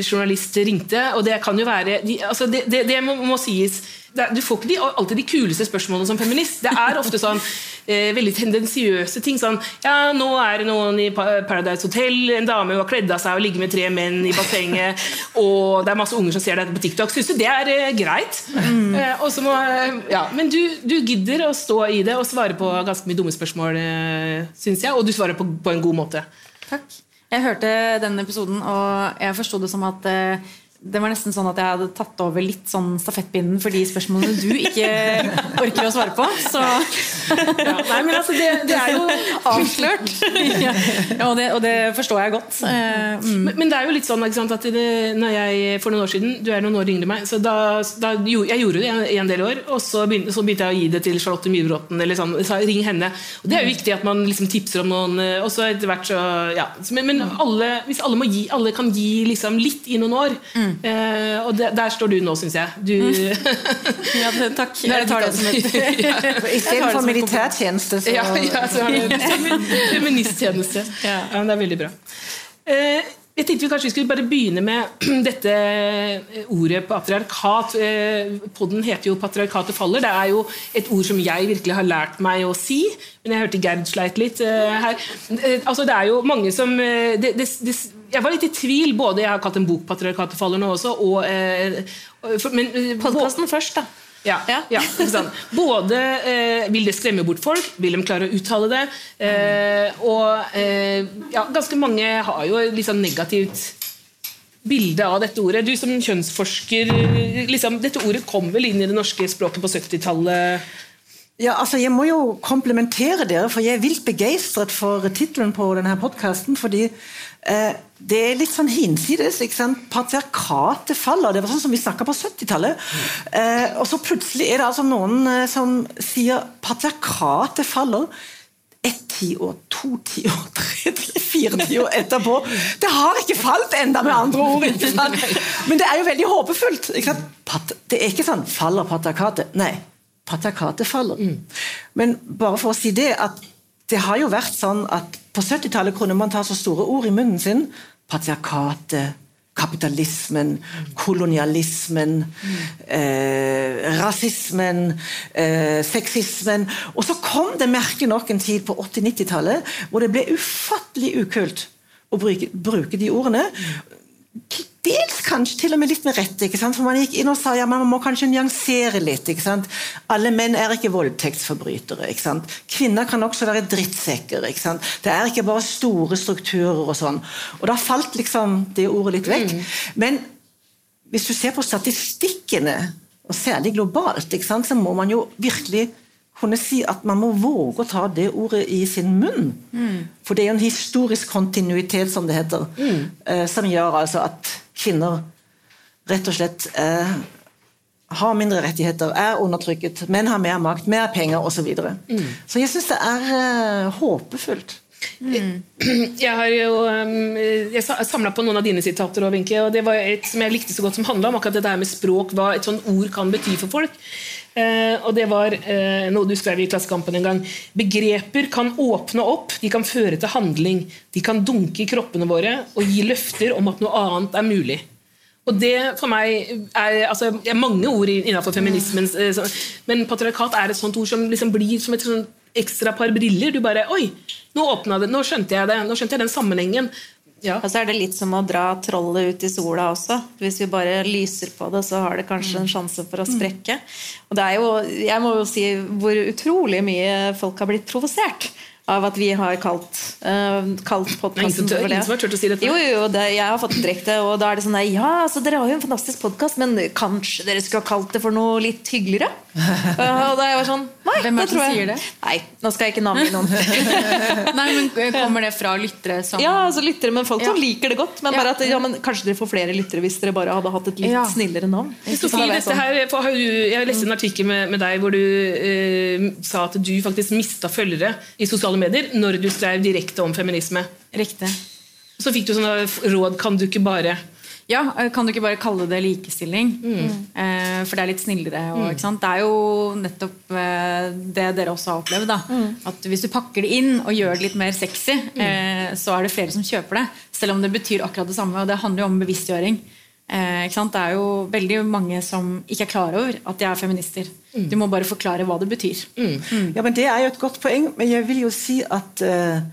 journalist 0.00 0.56
ringte. 0.56 1.02
Og 1.16 1.24
det 1.26 1.40
kan 1.44 1.58
jo 1.58 1.66
være 1.68 2.00
de, 2.06 2.20
altså 2.28 2.48
det, 2.50 2.64
det, 2.70 2.86
det 2.88 3.02
må, 3.04 3.16
må 3.26 3.40
sies. 3.40 3.82
Du 4.12 4.42
får 4.44 4.58
ikke 4.58 4.68
de, 4.68 4.76
alltid 4.80 5.16
de 5.16 5.24
kuleste 5.24 5.64
spørsmålene 5.64 6.06
som 6.10 6.18
feminist. 6.20 6.60
Det 6.64 6.72
er 6.76 6.98
ofte 7.00 7.16
sånn 7.20 7.38
eh, 7.90 8.10
veldig 8.12 8.34
tendensiøse 8.36 9.22
ting. 9.24 9.38
Sånn 9.40 9.56
Ja, 9.84 10.12
nå 10.16 10.28
er 10.42 10.60
det 10.60 10.66
noen 10.68 10.98
i 11.00 11.08
Paradise 11.14 11.86
Hotel, 11.88 12.18
en 12.36 12.48
dame 12.48 12.76
har 12.76 12.88
kledd 12.88 13.10
av 13.12 13.22
seg 13.22 13.38
og 13.38 13.44
ligger 13.44 13.64
med 13.64 13.72
tre 13.72 13.88
menn 13.94 14.20
i 14.28 14.34
bassenget, 14.36 15.00
og 15.42 15.86
det 15.86 15.94
er 15.94 16.00
masse 16.02 16.16
unger 16.18 16.36
som 16.36 16.44
ser 16.44 16.60
deg 16.60 16.74
på 16.76 16.84
TikTok. 16.84 17.14
Syns 17.14 17.32
du 17.32 17.38
det 17.40 17.48
er 17.48 17.72
eh, 17.72 17.94
greit? 17.96 18.42
Eh, 18.52 19.24
og 19.24 19.32
må, 19.46 19.54
eh, 19.56 20.02
ja, 20.12 20.26
men 20.36 20.52
du, 20.52 20.60
du 20.84 20.98
gidder 21.00 21.46
å 21.48 21.54
stå 21.56 21.80
i 21.88 22.02
det 22.06 22.18
og 22.18 22.28
svare 22.28 22.58
på 22.58 22.68
ganske 22.84 23.08
mye 23.08 23.22
dumme 23.22 23.32
spørsmål, 23.32 23.80
eh, 23.80 24.50
syns 24.58 24.84
jeg. 24.84 24.92
Og 24.92 25.08
du 25.08 25.14
svarer 25.16 25.38
på, 25.38 25.48
på 25.64 25.72
en 25.72 25.82
god 25.84 25.98
måte. 26.04 26.26
Takk. 26.68 27.00
Jeg 27.32 27.40
hørte 27.42 27.68
den 28.02 28.18
episoden, 28.20 28.58
og 28.60 29.14
jeg 29.20 29.36
forsto 29.36 29.56
det 29.60 29.70
som 29.72 29.86
at 29.88 30.04
eh, 30.04 30.50
det 30.82 30.98
var 30.98 31.12
nesten 31.12 31.30
sånn 31.30 31.46
at 31.46 31.58
jeg 31.60 31.74
hadde 31.76 31.86
tatt 31.94 32.18
over 32.24 32.42
litt 32.42 32.66
sånn 32.66 32.96
stafettpinnen 32.98 33.60
for 33.62 33.70
de 33.70 33.84
spørsmålene 33.86 34.34
du 34.40 34.50
ikke 34.58 34.88
orker 35.62 35.86
å 35.86 35.92
svare 35.94 36.14
på. 36.16 36.26
Så 36.42 36.62
Ja, 37.32 37.76
nei, 37.86 38.00
men 38.02 38.16
altså, 38.18 38.34
det, 38.34 38.48
det 38.66 38.74
er 38.74 38.96
jo 38.96 39.04
avslørt. 39.46 40.10
ja, 40.58 40.72
og, 41.28 41.36
det, 41.38 41.46
og 41.54 41.60
det 41.62 41.74
forstår 41.94 42.18
jeg 42.24 42.34
godt. 42.34 42.58
Eh, 42.66 43.22
mm. 43.22 43.44
Men, 43.46 43.60
men 43.60 43.70
det 43.70 43.78
er 43.78 43.86
jo 43.86 43.94
litt 43.94 44.08
sånn 44.08 44.26
sant, 44.34 44.54
at 44.56 44.66
det, 44.74 44.86
når 45.18 45.36
jeg, 45.36 45.78
for 45.84 45.94
noen 45.94 46.02
år 46.04 46.10
siden 46.10 46.34
Du 46.42 46.50
er 46.50 46.64
noen 46.64 46.80
år 46.80 46.90
yngre 46.90 47.06
enn 47.06 47.12
meg. 47.12 47.28
så 47.30 47.38
da, 47.42 47.54
da, 48.02 48.12
Jeg 48.26 48.60
gjorde 48.64 48.82
det 48.82 48.88
i 48.88 48.90
en, 48.90 49.04
en 49.22 49.30
del 49.30 49.44
år, 49.46 49.62
og 49.70 49.78
så 49.84 50.02
begynte, 50.10 50.34
så 50.34 50.42
begynte 50.42 50.66
jeg 50.66 50.74
å 50.74 50.80
gi 50.82 50.90
det 50.96 51.02
til 51.06 51.22
Charlotte 51.22 51.52
Myhrbråten. 51.52 52.02
Eller 52.02 52.18
sånn, 52.18 52.34
så 52.42 52.58
ring 52.58 52.82
henne. 52.88 53.12
Og 53.44 53.46
Det 53.52 53.58
er 53.60 53.64
jo 53.66 53.72
viktig 53.72 53.94
at 54.00 54.06
man 54.08 54.24
liksom 54.26 54.50
tipser 54.50 54.82
om 54.82 54.90
noen. 54.92 55.16
eh, 55.22 55.38
Og 55.46 55.50
så 55.54 55.68
etter 55.70 55.86
hvert 55.90 56.10
så, 56.10 56.18
ja. 56.58 56.66
Men, 56.90 57.06
men 57.12 57.24
alle, 57.38 57.70
hvis 57.86 58.02
alle, 58.02 58.26
gi, 58.34 58.48
alle 58.50 58.74
kan 58.74 58.90
gi 58.90 59.22
liksom 59.30 59.62
litt 59.62 59.86
i 59.86 60.02
noen 60.02 60.18
år, 60.24 60.38
eh, 60.82 61.46
og 61.46 61.56
der, 61.58 61.74
der 61.76 61.94
står 61.94 62.12
du 62.12 62.18
nå, 62.24 62.34
syns 62.38 62.56
jeg. 62.58 62.68
Du, 62.86 62.92
ja, 64.22 64.34
takk. 64.56 64.76
Jeg 64.84 65.08
tar 65.10 65.26
det 65.26 65.32
som 65.36 65.48
et 65.52 66.52
Istedenfor 66.58 67.06
militærtjeneste, 67.06 68.02
så 68.04 68.14
ja, 68.14 68.26
ja, 68.36 68.66
så 68.68 68.86
har 68.86 68.94
du 68.94 69.16
feministtjeneste. 69.96 70.84
Ja. 71.04 71.18
men 71.34 71.50
det 71.50 71.56
er 71.56 71.64
veldig 71.66 71.82
bra. 71.84 71.90
Eh, 72.66 73.10
jeg 73.32 73.46
tenkte 73.48 73.64
vi 73.64 73.68
kanskje 73.72 73.86
vi 73.86 73.90
skulle 73.94 74.08
bare 74.10 74.24
begynne 74.28 74.60
med 74.60 75.04
dette 75.28 75.52
ordet 76.52 76.82
patriarkat. 76.84 77.76
Eh, 77.80 78.34
podden 78.52 78.84
heter 78.84 79.08
jo 79.08 79.14
'Patriarkatet 79.16 79.74
faller'. 79.74 80.04
Det 80.04 80.10
er 80.10 80.26
jo 80.34 80.44
et 80.74 80.90
ord 80.90 81.04
som 81.04 81.18
jeg 81.20 81.48
virkelig 81.48 81.74
har 81.74 81.88
lært 81.88 82.20
meg 82.20 82.44
å 82.44 82.52
si. 82.52 82.84
Men 83.24 83.32
jeg 83.32 83.40
hørte 83.40 83.62
Gerd 83.64 83.86
sleit 83.88 84.20
litt 84.20 84.40
eh, 84.44 84.76
her. 84.84 85.00
Eh, 85.32 85.60
altså 85.64 85.88
det 85.88 85.96
er 85.96 86.10
jo 86.12 86.20
mange 86.20 86.52
som 86.52 86.76
eh, 86.76 87.16
det, 87.16 87.32
det, 87.38 87.48
det, 87.64 87.76
Jeg 88.12 88.22
var 88.24 88.34
litt 88.34 88.46
i 88.46 88.52
tvil. 88.52 88.94
Både 88.98 89.24
jeg 89.24 89.30
har 89.32 89.42
kalt 89.42 89.58
en 89.60 89.66
bok 89.68 89.84
'Patriarkatet 89.88 90.38
faller' 90.38 90.60
nå 90.60 90.72
også, 90.74 90.94
og 91.00 91.24
eh, 91.24 91.82
eh, 91.82 92.96
Podkasten 93.02 93.48
først, 93.50 93.80
da. 93.80 93.86
ja, 94.46 94.60
ja. 94.70 94.80
Både 95.50 95.98
eh, 95.98 96.68
vil 96.70 96.84
det 96.86 96.94
skremme 96.94 97.24
bort 97.26 97.42
folk, 97.42 97.72
vil 97.82 97.96
de 97.96 98.04
klare 98.06 98.28
å 98.28 98.34
uttale 98.36 98.68
det, 98.70 98.82
eh, 99.18 100.02
og 100.06 100.54
eh, 100.54 101.08
ja, 101.34 101.42
ganske 101.50 101.74
mange 101.74 102.06
har 102.22 102.44
jo 102.46 102.60
litt 102.70 102.86
sånn 102.86 103.02
negativt 103.02 103.64
bilde 104.62 105.02
av 105.02 105.18
dette 105.24 105.42
ordet. 105.42 105.64
Du 105.66 105.74
som 105.74 105.90
kjønnsforsker, 105.90 106.92
eh, 106.94 107.50
liksom, 107.50 107.80
dette 107.82 108.02
ordet 108.06 108.22
kom 108.28 108.52
vel 108.54 108.70
inn 108.70 108.82
i 108.82 108.86
det 108.86 108.94
norske 108.94 109.26
språket 109.26 109.62
på 109.64 109.72
70-tallet? 109.74 110.70
Ja, 111.42 111.56
altså 111.58 111.80
Jeg 111.80 111.90
må 111.90 112.04
jo 112.06 112.36
komplementere 112.44 113.26
dere, 113.26 113.48
for 113.50 113.64
jeg 113.64 113.74
er 113.76 113.82
vilt 113.82 114.04
begeistret 114.06 114.72
for 114.74 115.02
tittelen 115.10 115.50
på 115.54 115.72
denne 115.78 115.96
podkasten. 115.98 116.58
Fordi 116.58 116.84
eh, 116.86 117.72
det 117.98 118.20
er 118.28 118.38
litt 118.38 118.52
sånn 118.52 118.70
hinsides. 118.70 119.40
ikke 119.42 119.58
sant? 119.58 119.80
Patriarkatet 119.90 120.98
faller. 120.98 121.34
Det 121.34 121.42
var 121.42 121.50
sånn 121.50 121.64
som 121.64 121.74
vi 121.74 121.82
snakka 121.82 122.06
på 122.06 122.14
70-tallet. 122.14 122.86
Eh, 123.34 123.74
og 123.74 123.88
så 123.90 123.98
plutselig 124.02 124.52
er 124.52 124.62
det 124.62 124.68
altså 124.68 124.86
noen 124.86 125.26
eh, 125.26 125.48
som 125.50 125.80
sier 125.98 126.46
patriarkatet 126.62 127.66
faller. 127.66 128.06
Ett 128.82 129.02
tiår, 129.10 129.58
to 129.70 129.96
tiår, 130.06 130.46
tre 130.58 130.90
tiår, 130.94 131.22
fire 131.22 131.58
tiår 131.66 131.94
etterpå. 132.04 132.40
Det 132.82 132.90
har 132.90 133.18
ikke 133.22 133.38
falt 133.38 133.74
enda 133.78 134.02
med 134.06 134.14
andre 134.14 134.46
ord. 134.46 134.66
ikke 134.70 134.94
sant? 134.94 135.18
Men 135.66 135.78
det 135.78 135.90
er 135.90 135.98
jo 135.98 136.10
veldig 136.10 136.34
håpefullt. 136.36 136.92
ikke 136.94 137.14
sant? 137.14 137.30
Pat 137.50 137.74
det 137.90 137.98
er 137.98 138.12
ikke 138.14 138.24
sånn 138.26 138.46
'faller 138.46 138.86
patriarkatet'. 138.86 139.56
Nei, 139.58 139.74
patriarkatet 140.28 140.86
faller. 140.86 141.20
Men 141.94 142.16
bare 142.22 142.60
for 142.60 142.72
å 142.72 142.76
si 142.76 142.92
det 142.94 143.12
at 143.18 143.40
det 143.90 144.00
har 144.00 144.20
jo 144.20 144.30
vært 144.32 144.54
sånn 144.56 144.86
at 144.92 145.18
på 145.32 145.42
70-tallet 145.44 145.96
kunne 145.96 146.16
man 146.16 146.30
ta 146.32 146.44
så 146.44 146.56
store 146.56 146.86
ord 146.88 147.08
i 147.08 147.12
munnen 147.14 147.40
sin. 147.40 147.66
Patriarkatet, 148.08 149.18
kapitalismen, 149.56 150.54
kolonialismen, 150.96 152.24
eh, 152.88 153.98
rasismen, 154.00 154.98
eh, 155.34 155.84
sexismen. 155.84 156.66
Og 156.94 157.04
så 157.04 157.14
kom 157.20 157.58
det 157.58 157.68
merkelig 157.68 158.08
nok 158.08 158.30
en 158.30 158.38
tid 158.38 158.64
på 158.64 158.74
80-90-tallet 158.74 159.62
hvor 159.90 160.00
det 160.00 160.12
ble 160.12 160.24
ufattelig 160.32 161.26
ukult 161.26 161.66
å 162.12 162.18
bruke, 162.20 162.48
bruke 162.52 162.96
de 162.96 163.10
ordene. 163.10 163.44
Til 163.52 164.01
dels 164.82 165.20
kanskje 165.26 165.58
til 165.60 165.74
og 165.76 165.80
med 165.82 165.90
litt 165.92 166.06
med 166.06 166.16
rette, 166.16 166.48
for 166.58 166.86
man 166.86 166.98
gikk 166.98 167.14
inn 167.20 167.30
og 167.30 167.36
sa 167.38 167.52
ja, 167.54 167.66
man 167.70 167.84
må 167.86 168.00
kanskje 168.02 168.30
nyansere 168.30 169.02
litt. 169.02 169.28
ikke 169.28 169.44
sant? 169.44 169.68
Alle 170.10 170.32
menn 170.34 170.56
er 170.58 170.72
ikke 170.74 170.90
voldtektsforbrytere. 170.94 172.08
ikke 172.10 172.24
sant? 172.24 172.56
Kvinner 172.70 173.06
kan 173.08 173.22
også 173.22 173.46
være 173.48 173.66
drittsekker. 173.70 174.42
Det 174.42 175.12
er 175.12 175.30
ikke 175.30 175.46
bare 175.46 175.62
store 175.64 176.18
strukturer 176.18 176.82
og 176.82 176.96
sånn. 176.98 177.20
Og 177.60 177.68
da 177.70 177.78
falt 177.78 178.18
liksom 178.18 178.72
det 178.74 178.88
ordet 178.90 179.20
litt 179.20 179.30
vekk. 179.30 179.54
Men 180.02 180.18
hvis 181.12 181.28
du 181.28 181.34
ser 181.36 181.54
på 181.54 181.64
statistikkene, 181.64 182.76
og 183.22 183.36
særlig 183.38 183.76
globalt, 183.76 184.32
ikke 184.34 184.48
sant, 184.48 184.66
så 184.66 184.74
må 184.74 184.96
man 184.98 185.12
jo 185.12 185.28
virkelig 185.40 185.92
kunne 186.42 186.58
si 186.60 186.82
at 186.88 187.04
man 187.08 187.20
må 187.22 187.30
våge 187.38 187.84
å 187.84 187.88
ta 187.88 188.06
det 188.10 188.28
ordet 188.30 188.64
i 188.68 188.82
sin 188.90 189.14
munn. 189.20 189.52
For 190.26 190.38
det 190.38 190.46
er 190.46 190.56
en 190.56 190.62
historisk 190.62 191.30
kontinuitet, 191.32 192.10
som 192.12 192.26
det 192.28 192.36
heter, 192.40 192.66
eh, 193.26 193.46
som 193.50 193.68
gjør 193.68 194.02
altså 194.02 194.26
at 194.26 194.50
kvinner 194.74 195.22
rett 196.10 196.28
og 196.28 196.34
slett 196.34 196.66
eh, 196.78 197.14
har 198.12 198.36
mindre 198.36 198.60
rettigheter, 198.64 199.14
er 199.16 199.40
undertrykket, 199.40 200.06
menn 200.12 200.28
har 200.28 200.40
mer 200.42 200.60
makt, 200.62 200.88
mer 200.90 201.08
penger 201.14 201.40
osv. 201.40 201.62
Så, 201.62 201.66
videre. 201.66 201.96
mm. 202.08 202.30
så 202.50 202.58
jeg 202.58 202.70
syns 202.72 202.88
det 202.90 202.98
er 202.98 203.28
eh, 203.38 204.00
håpefullt. 204.00 204.78
Mm. 205.18 205.62
Jeg 206.22 206.30
har 206.38 206.46
jo 206.46 206.84
um, 206.86 207.34
Jeg 207.34 207.82
samla 207.82 208.30
på 208.34 208.44
noen 208.46 208.60
av 208.60 208.66
dine 208.66 208.82
sitater, 208.84 209.24
og 209.26 209.72
det 209.74 209.82
var 209.82 209.98
et 209.98 210.26
som 210.28 210.42
jeg 210.44 210.54
likte 210.54 210.74
så 210.74 210.84
godt, 210.84 210.98
som 210.98 211.06
handla 211.08 211.32
om 211.32 211.38
akkurat 211.38 211.58
det 211.58 211.64
der 211.66 211.80
med 211.80 211.90
språk, 211.90 212.34
hva 212.38 212.52
et 212.54 212.66
sånt 212.66 212.86
ord 212.90 213.10
kan 213.14 213.32
bety 213.32 213.56
for 213.58 213.72
folk. 213.72 213.96
Uh, 214.52 215.00
og 215.08 215.14
det 215.16 215.24
var 215.30 215.54
uh, 215.54 216.08
noe 216.12 216.28
du 216.28 216.34
skrev 216.36 216.60
i 216.60 216.68
Klassekampen 216.68 217.16
en 217.16 217.28
gang. 217.28 217.38
Begreper 217.78 218.50
kan 218.52 218.74
åpne 218.76 219.24
opp, 219.24 219.54
de 219.62 219.70
kan 219.72 219.86
føre 219.86 220.18
til 220.20 220.32
handling. 220.34 220.82
De 221.14 221.22
kan 221.24 221.40
dunke 221.40 221.84
i 221.84 221.88
kroppene 221.88 222.28
våre 222.28 222.58
og 222.76 222.84
gi 222.84 223.06
løfter 223.08 223.54
om 223.56 223.70
at 223.72 223.80
noe 223.80 224.02
annet 224.02 224.36
er 224.36 224.44
mulig. 224.46 224.78
Og 225.48 225.56
det 225.58 225.74
for 225.98 226.12
meg 226.12 226.68
er, 226.78 226.98
altså, 227.08 227.32
er 227.48 227.58
mange 227.58 227.88
ord 227.90 228.12
innenfor 228.12 228.54
feminismen, 228.54 229.08
uh, 229.08 229.58
men 229.88 230.04
patriarkat 230.10 230.60
er 230.60 230.70
et 230.74 230.78
sånt 230.78 231.00
ord 231.00 231.08
som 231.08 231.24
liksom 231.32 231.54
blir 231.54 231.80
som 231.80 231.96
et 231.96 232.04
sånt 232.04 232.38
ekstra 232.52 232.92
par 232.92 233.08
briller. 233.16 233.54
Du 233.54 233.62
bare 233.64 233.86
Oi, 233.94 234.10
nå 234.52 234.68
åpna 234.74 235.00
det, 235.00 235.08
nå 235.08 235.24
skjønte 235.24 235.56
jeg 235.56 235.70
det. 235.70 235.80
Nå 235.88 235.96
skjønte 235.96 236.18
jeg 236.18 236.26
den 236.26 236.32
sammenhengen. 236.32 236.92
Ja. 237.42 237.58
Og 237.58 237.68
så 237.70 237.80
er 237.80 237.88
det 237.88 237.98
litt 237.98 238.14
som 238.16 238.32
å 238.38 238.42
dra 238.46 238.68
trollet 238.82 239.34
ut 239.34 239.46
i 239.46 239.50
sola 239.50 239.90
også. 239.92 240.18
Hvis 240.38 240.60
vi 240.62 240.70
bare 240.70 241.00
lyser 241.06 241.50
på 241.56 241.68
det, 241.74 241.82
så 241.86 242.04
har 242.04 242.18
det 242.18 242.28
kanskje 242.28 242.62
en 242.62 242.70
sjanse 242.70 243.04
for 243.10 243.22
å 243.22 243.28
sprekke. 243.28 243.80
Og 244.30 244.38
det 244.38 244.44
er 244.48 244.60
jo, 244.60 244.68
jeg 245.02 245.24
må 245.24 245.34
jo 245.40 245.48
si 245.48 245.66
hvor 246.02 246.22
utrolig 246.22 246.82
mye 246.86 247.32
folk 247.38 247.58
har 247.62 247.72
blitt 247.72 247.88
provosert 247.90 248.52
av 248.90 249.04
at 249.06 249.18
vi 249.18 249.28
har 249.38 249.54
kalt, 249.62 249.98
uh, 250.26 250.66
kalt 250.86 251.12
podkasten 251.20 251.68
for 251.70 251.86
det. 251.86 251.94
Ingen 251.94 252.06
som 252.06 252.14
har 252.16 252.22
turt 252.22 252.34
å 252.34 252.40
si 252.40 252.50
dette? 252.50 252.66
Jo, 252.66 252.74
jo, 252.74 253.04
det, 253.14 253.28
jeg 253.36 253.46
har 253.46 253.60
fått 253.62 253.76
direkte, 253.78 254.16
og 254.26 254.34
da 254.42 254.50
er 254.50 254.58
det 254.58 254.64
sånn 254.66 254.78
Ja, 254.90 255.10
altså, 255.22 255.42
dere 255.44 255.60
har 255.62 255.70
jo 255.70 255.76
en 255.78 255.84
fantastisk 255.84 256.24
podkast, 256.24 256.58
men 256.62 256.74
kanskje 256.98 257.46
dere 257.46 257.62
skulle 257.62 257.84
ha 257.84 257.90
kalt 257.92 258.10
det 258.16 258.22
for 258.24 258.34
noe 258.34 258.58
litt 258.64 258.90
hyggeligere? 258.90 259.30
og 260.32 260.38
da 260.38 260.44
jeg 260.48 260.56
var 260.56 260.64
sånn 260.64 260.84
Nei, 261.04 261.16
Hvem 261.26 261.38
er 261.42 261.48
det 261.48 261.52
som 261.52 261.60
sier 261.60 261.88
det? 261.90 261.96
Nei, 262.22 262.36
nå 262.62 262.70
skal 262.72 262.86
jeg 262.86 262.94
ikke 262.94 263.02
navngi 263.04 263.32
noen. 263.34 263.50
Nei, 264.58 264.66
men 264.78 264.86
Kommer 265.12 265.44
det 265.44 265.50
fra 265.52 265.74
lyttere 265.76 266.22
som 266.24 266.40
Ja, 266.40 266.54
altså 266.70 266.80
lyttere, 266.84 267.12
men 267.12 267.28
folk 267.28 267.44
som 267.44 267.58
liker 267.60 267.92
det 267.92 267.98
godt. 267.98 268.22
Men, 268.24 268.32
bare 268.38 268.54
at, 268.54 268.62
ja, 268.64 268.78
men 268.80 268.96
kanskje 269.04 269.28
dere 269.28 269.36
får 269.36 269.50
flere 269.50 269.74
lyttere 269.76 270.00
hvis 270.04 270.16
dere 270.22 270.32
bare 270.36 270.56
hadde 270.56 270.72
hatt 270.72 270.88
et 270.94 271.02
litt 271.04 271.12
ja. 271.12 271.26
snillere 271.28 271.68
navn. 271.68 271.92
Sofie, 272.06 272.48
dette 272.48 272.64
sånn. 272.64 272.80
her, 272.80 273.02
jeg 273.02 273.90
leste 273.90 274.08
en 274.08 274.16
artikkel 274.16 274.48
med, 274.48 274.72
med 274.72 274.80
deg 274.80 275.02
hvor 275.02 275.12
du 275.12 275.20
eh, 275.20 276.30
sa 276.46 276.64
at 276.70 276.80
du 276.80 276.94
faktisk 277.04 277.36
mista 277.36 277.68
følgere 277.72 278.14
i 278.40 278.48
sosiale 278.48 278.80
medier 278.80 279.12
når 279.18 279.42
du 279.42 279.50
skrev 279.52 279.84
direkte 279.84 280.24
om 280.24 280.32
feminisme. 280.36 280.86
Riktig. 281.12 281.50
Så 282.22 282.32
fikk 282.32 282.48
du 282.48 282.54
sånne 282.56 282.86
råd 283.12 283.36
Kan 283.40 283.56
du 283.58 283.66
ikke 283.66 283.82
bare 283.84 284.16
ja, 284.70 284.82
eh, 284.98 285.10
kan 285.12 285.26
du 285.26 285.32
ikke 285.32 285.44
bare 285.44 285.60
kalle 285.60 285.86
det 285.90 286.00
likestilling? 286.04 286.70
Mm. 286.82 287.14
Eh, 287.34 287.80
for 287.88 287.98
det 287.98 288.04
er 288.04 288.10
litt 288.12 288.22
snillere. 288.22 288.62
Og, 288.76 289.00
sant? 289.00 289.20
Det 289.22 289.30
er 289.30 289.42
jo 289.42 289.56
nettopp 289.98 290.54
eh, 290.54 291.08
det 291.38 291.48
dere 291.58 291.74
også 291.74 291.90
har 291.90 292.04
opplevd. 292.04 292.34
Mm. 292.52 292.68
At 292.92 293.08
hvis 293.10 293.24
du 293.24 293.30
pakker 293.32 293.66
det 293.66 293.72
inn 293.80 293.90
og 294.04 294.14
gjør 294.14 294.36
det 294.36 294.46
litt 294.46 294.60
mer 294.60 294.76
sexy, 294.76 295.18
mm. 295.32 295.42
eh, 295.46 295.88
så 295.98 296.14
er 296.16 296.26
det 296.26 296.34
flere 296.34 296.54
som 296.54 296.66
kjøper 296.66 297.00
det. 297.00 297.08
Selv 297.34 297.56
om 297.56 297.64
det 297.64 297.72
betyr 297.74 298.06
akkurat 298.06 298.30
det 298.30 298.38
samme. 298.38 298.62
Og 298.62 298.70
det 298.70 298.78
handler 298.84 299.04
jo 299.04 299.10
om 299.10 299.18
bevisstgjøring. 299.24 299.82
Eh, 300.32 300.64
det 300.70 301.02
er 301.02 301.18
jo 301.18 301.26
veldig 301.52 301.82
mange 301.90 302.22
som 302.24 302.54
ikke 302.62 302.86
er 302.86 302.94
klar 302.94 303.18
over 303.18 303.42
at 303.42 303.60
de 303.60 303.68
er 303.68 303.82
feminister. 303.82 304.30
Mm. 304.54 304.70
Du 304.70 304.78
må 304.78 304.88
bare 304.92 305.08
forklare 305.08 305.46
hva 305.48 305.58
det 305.60 305.70
betyr. 305.74 306.06
Ja, 306.76 306.82
men 306.84 306.94
Det 306.94 307.08
er 307.08 307.26
jo 307.26 307.34
et 307.34 307.40
godt 307.40 307.60
poeng, 307.60 307.92
men 307.98 308.08
jeg 308.08 308.28
vil 308.28 308.44
jo 308.44 308.50
si 308.52 308.82
at 308.84 309.22
uh, 309.24 309.64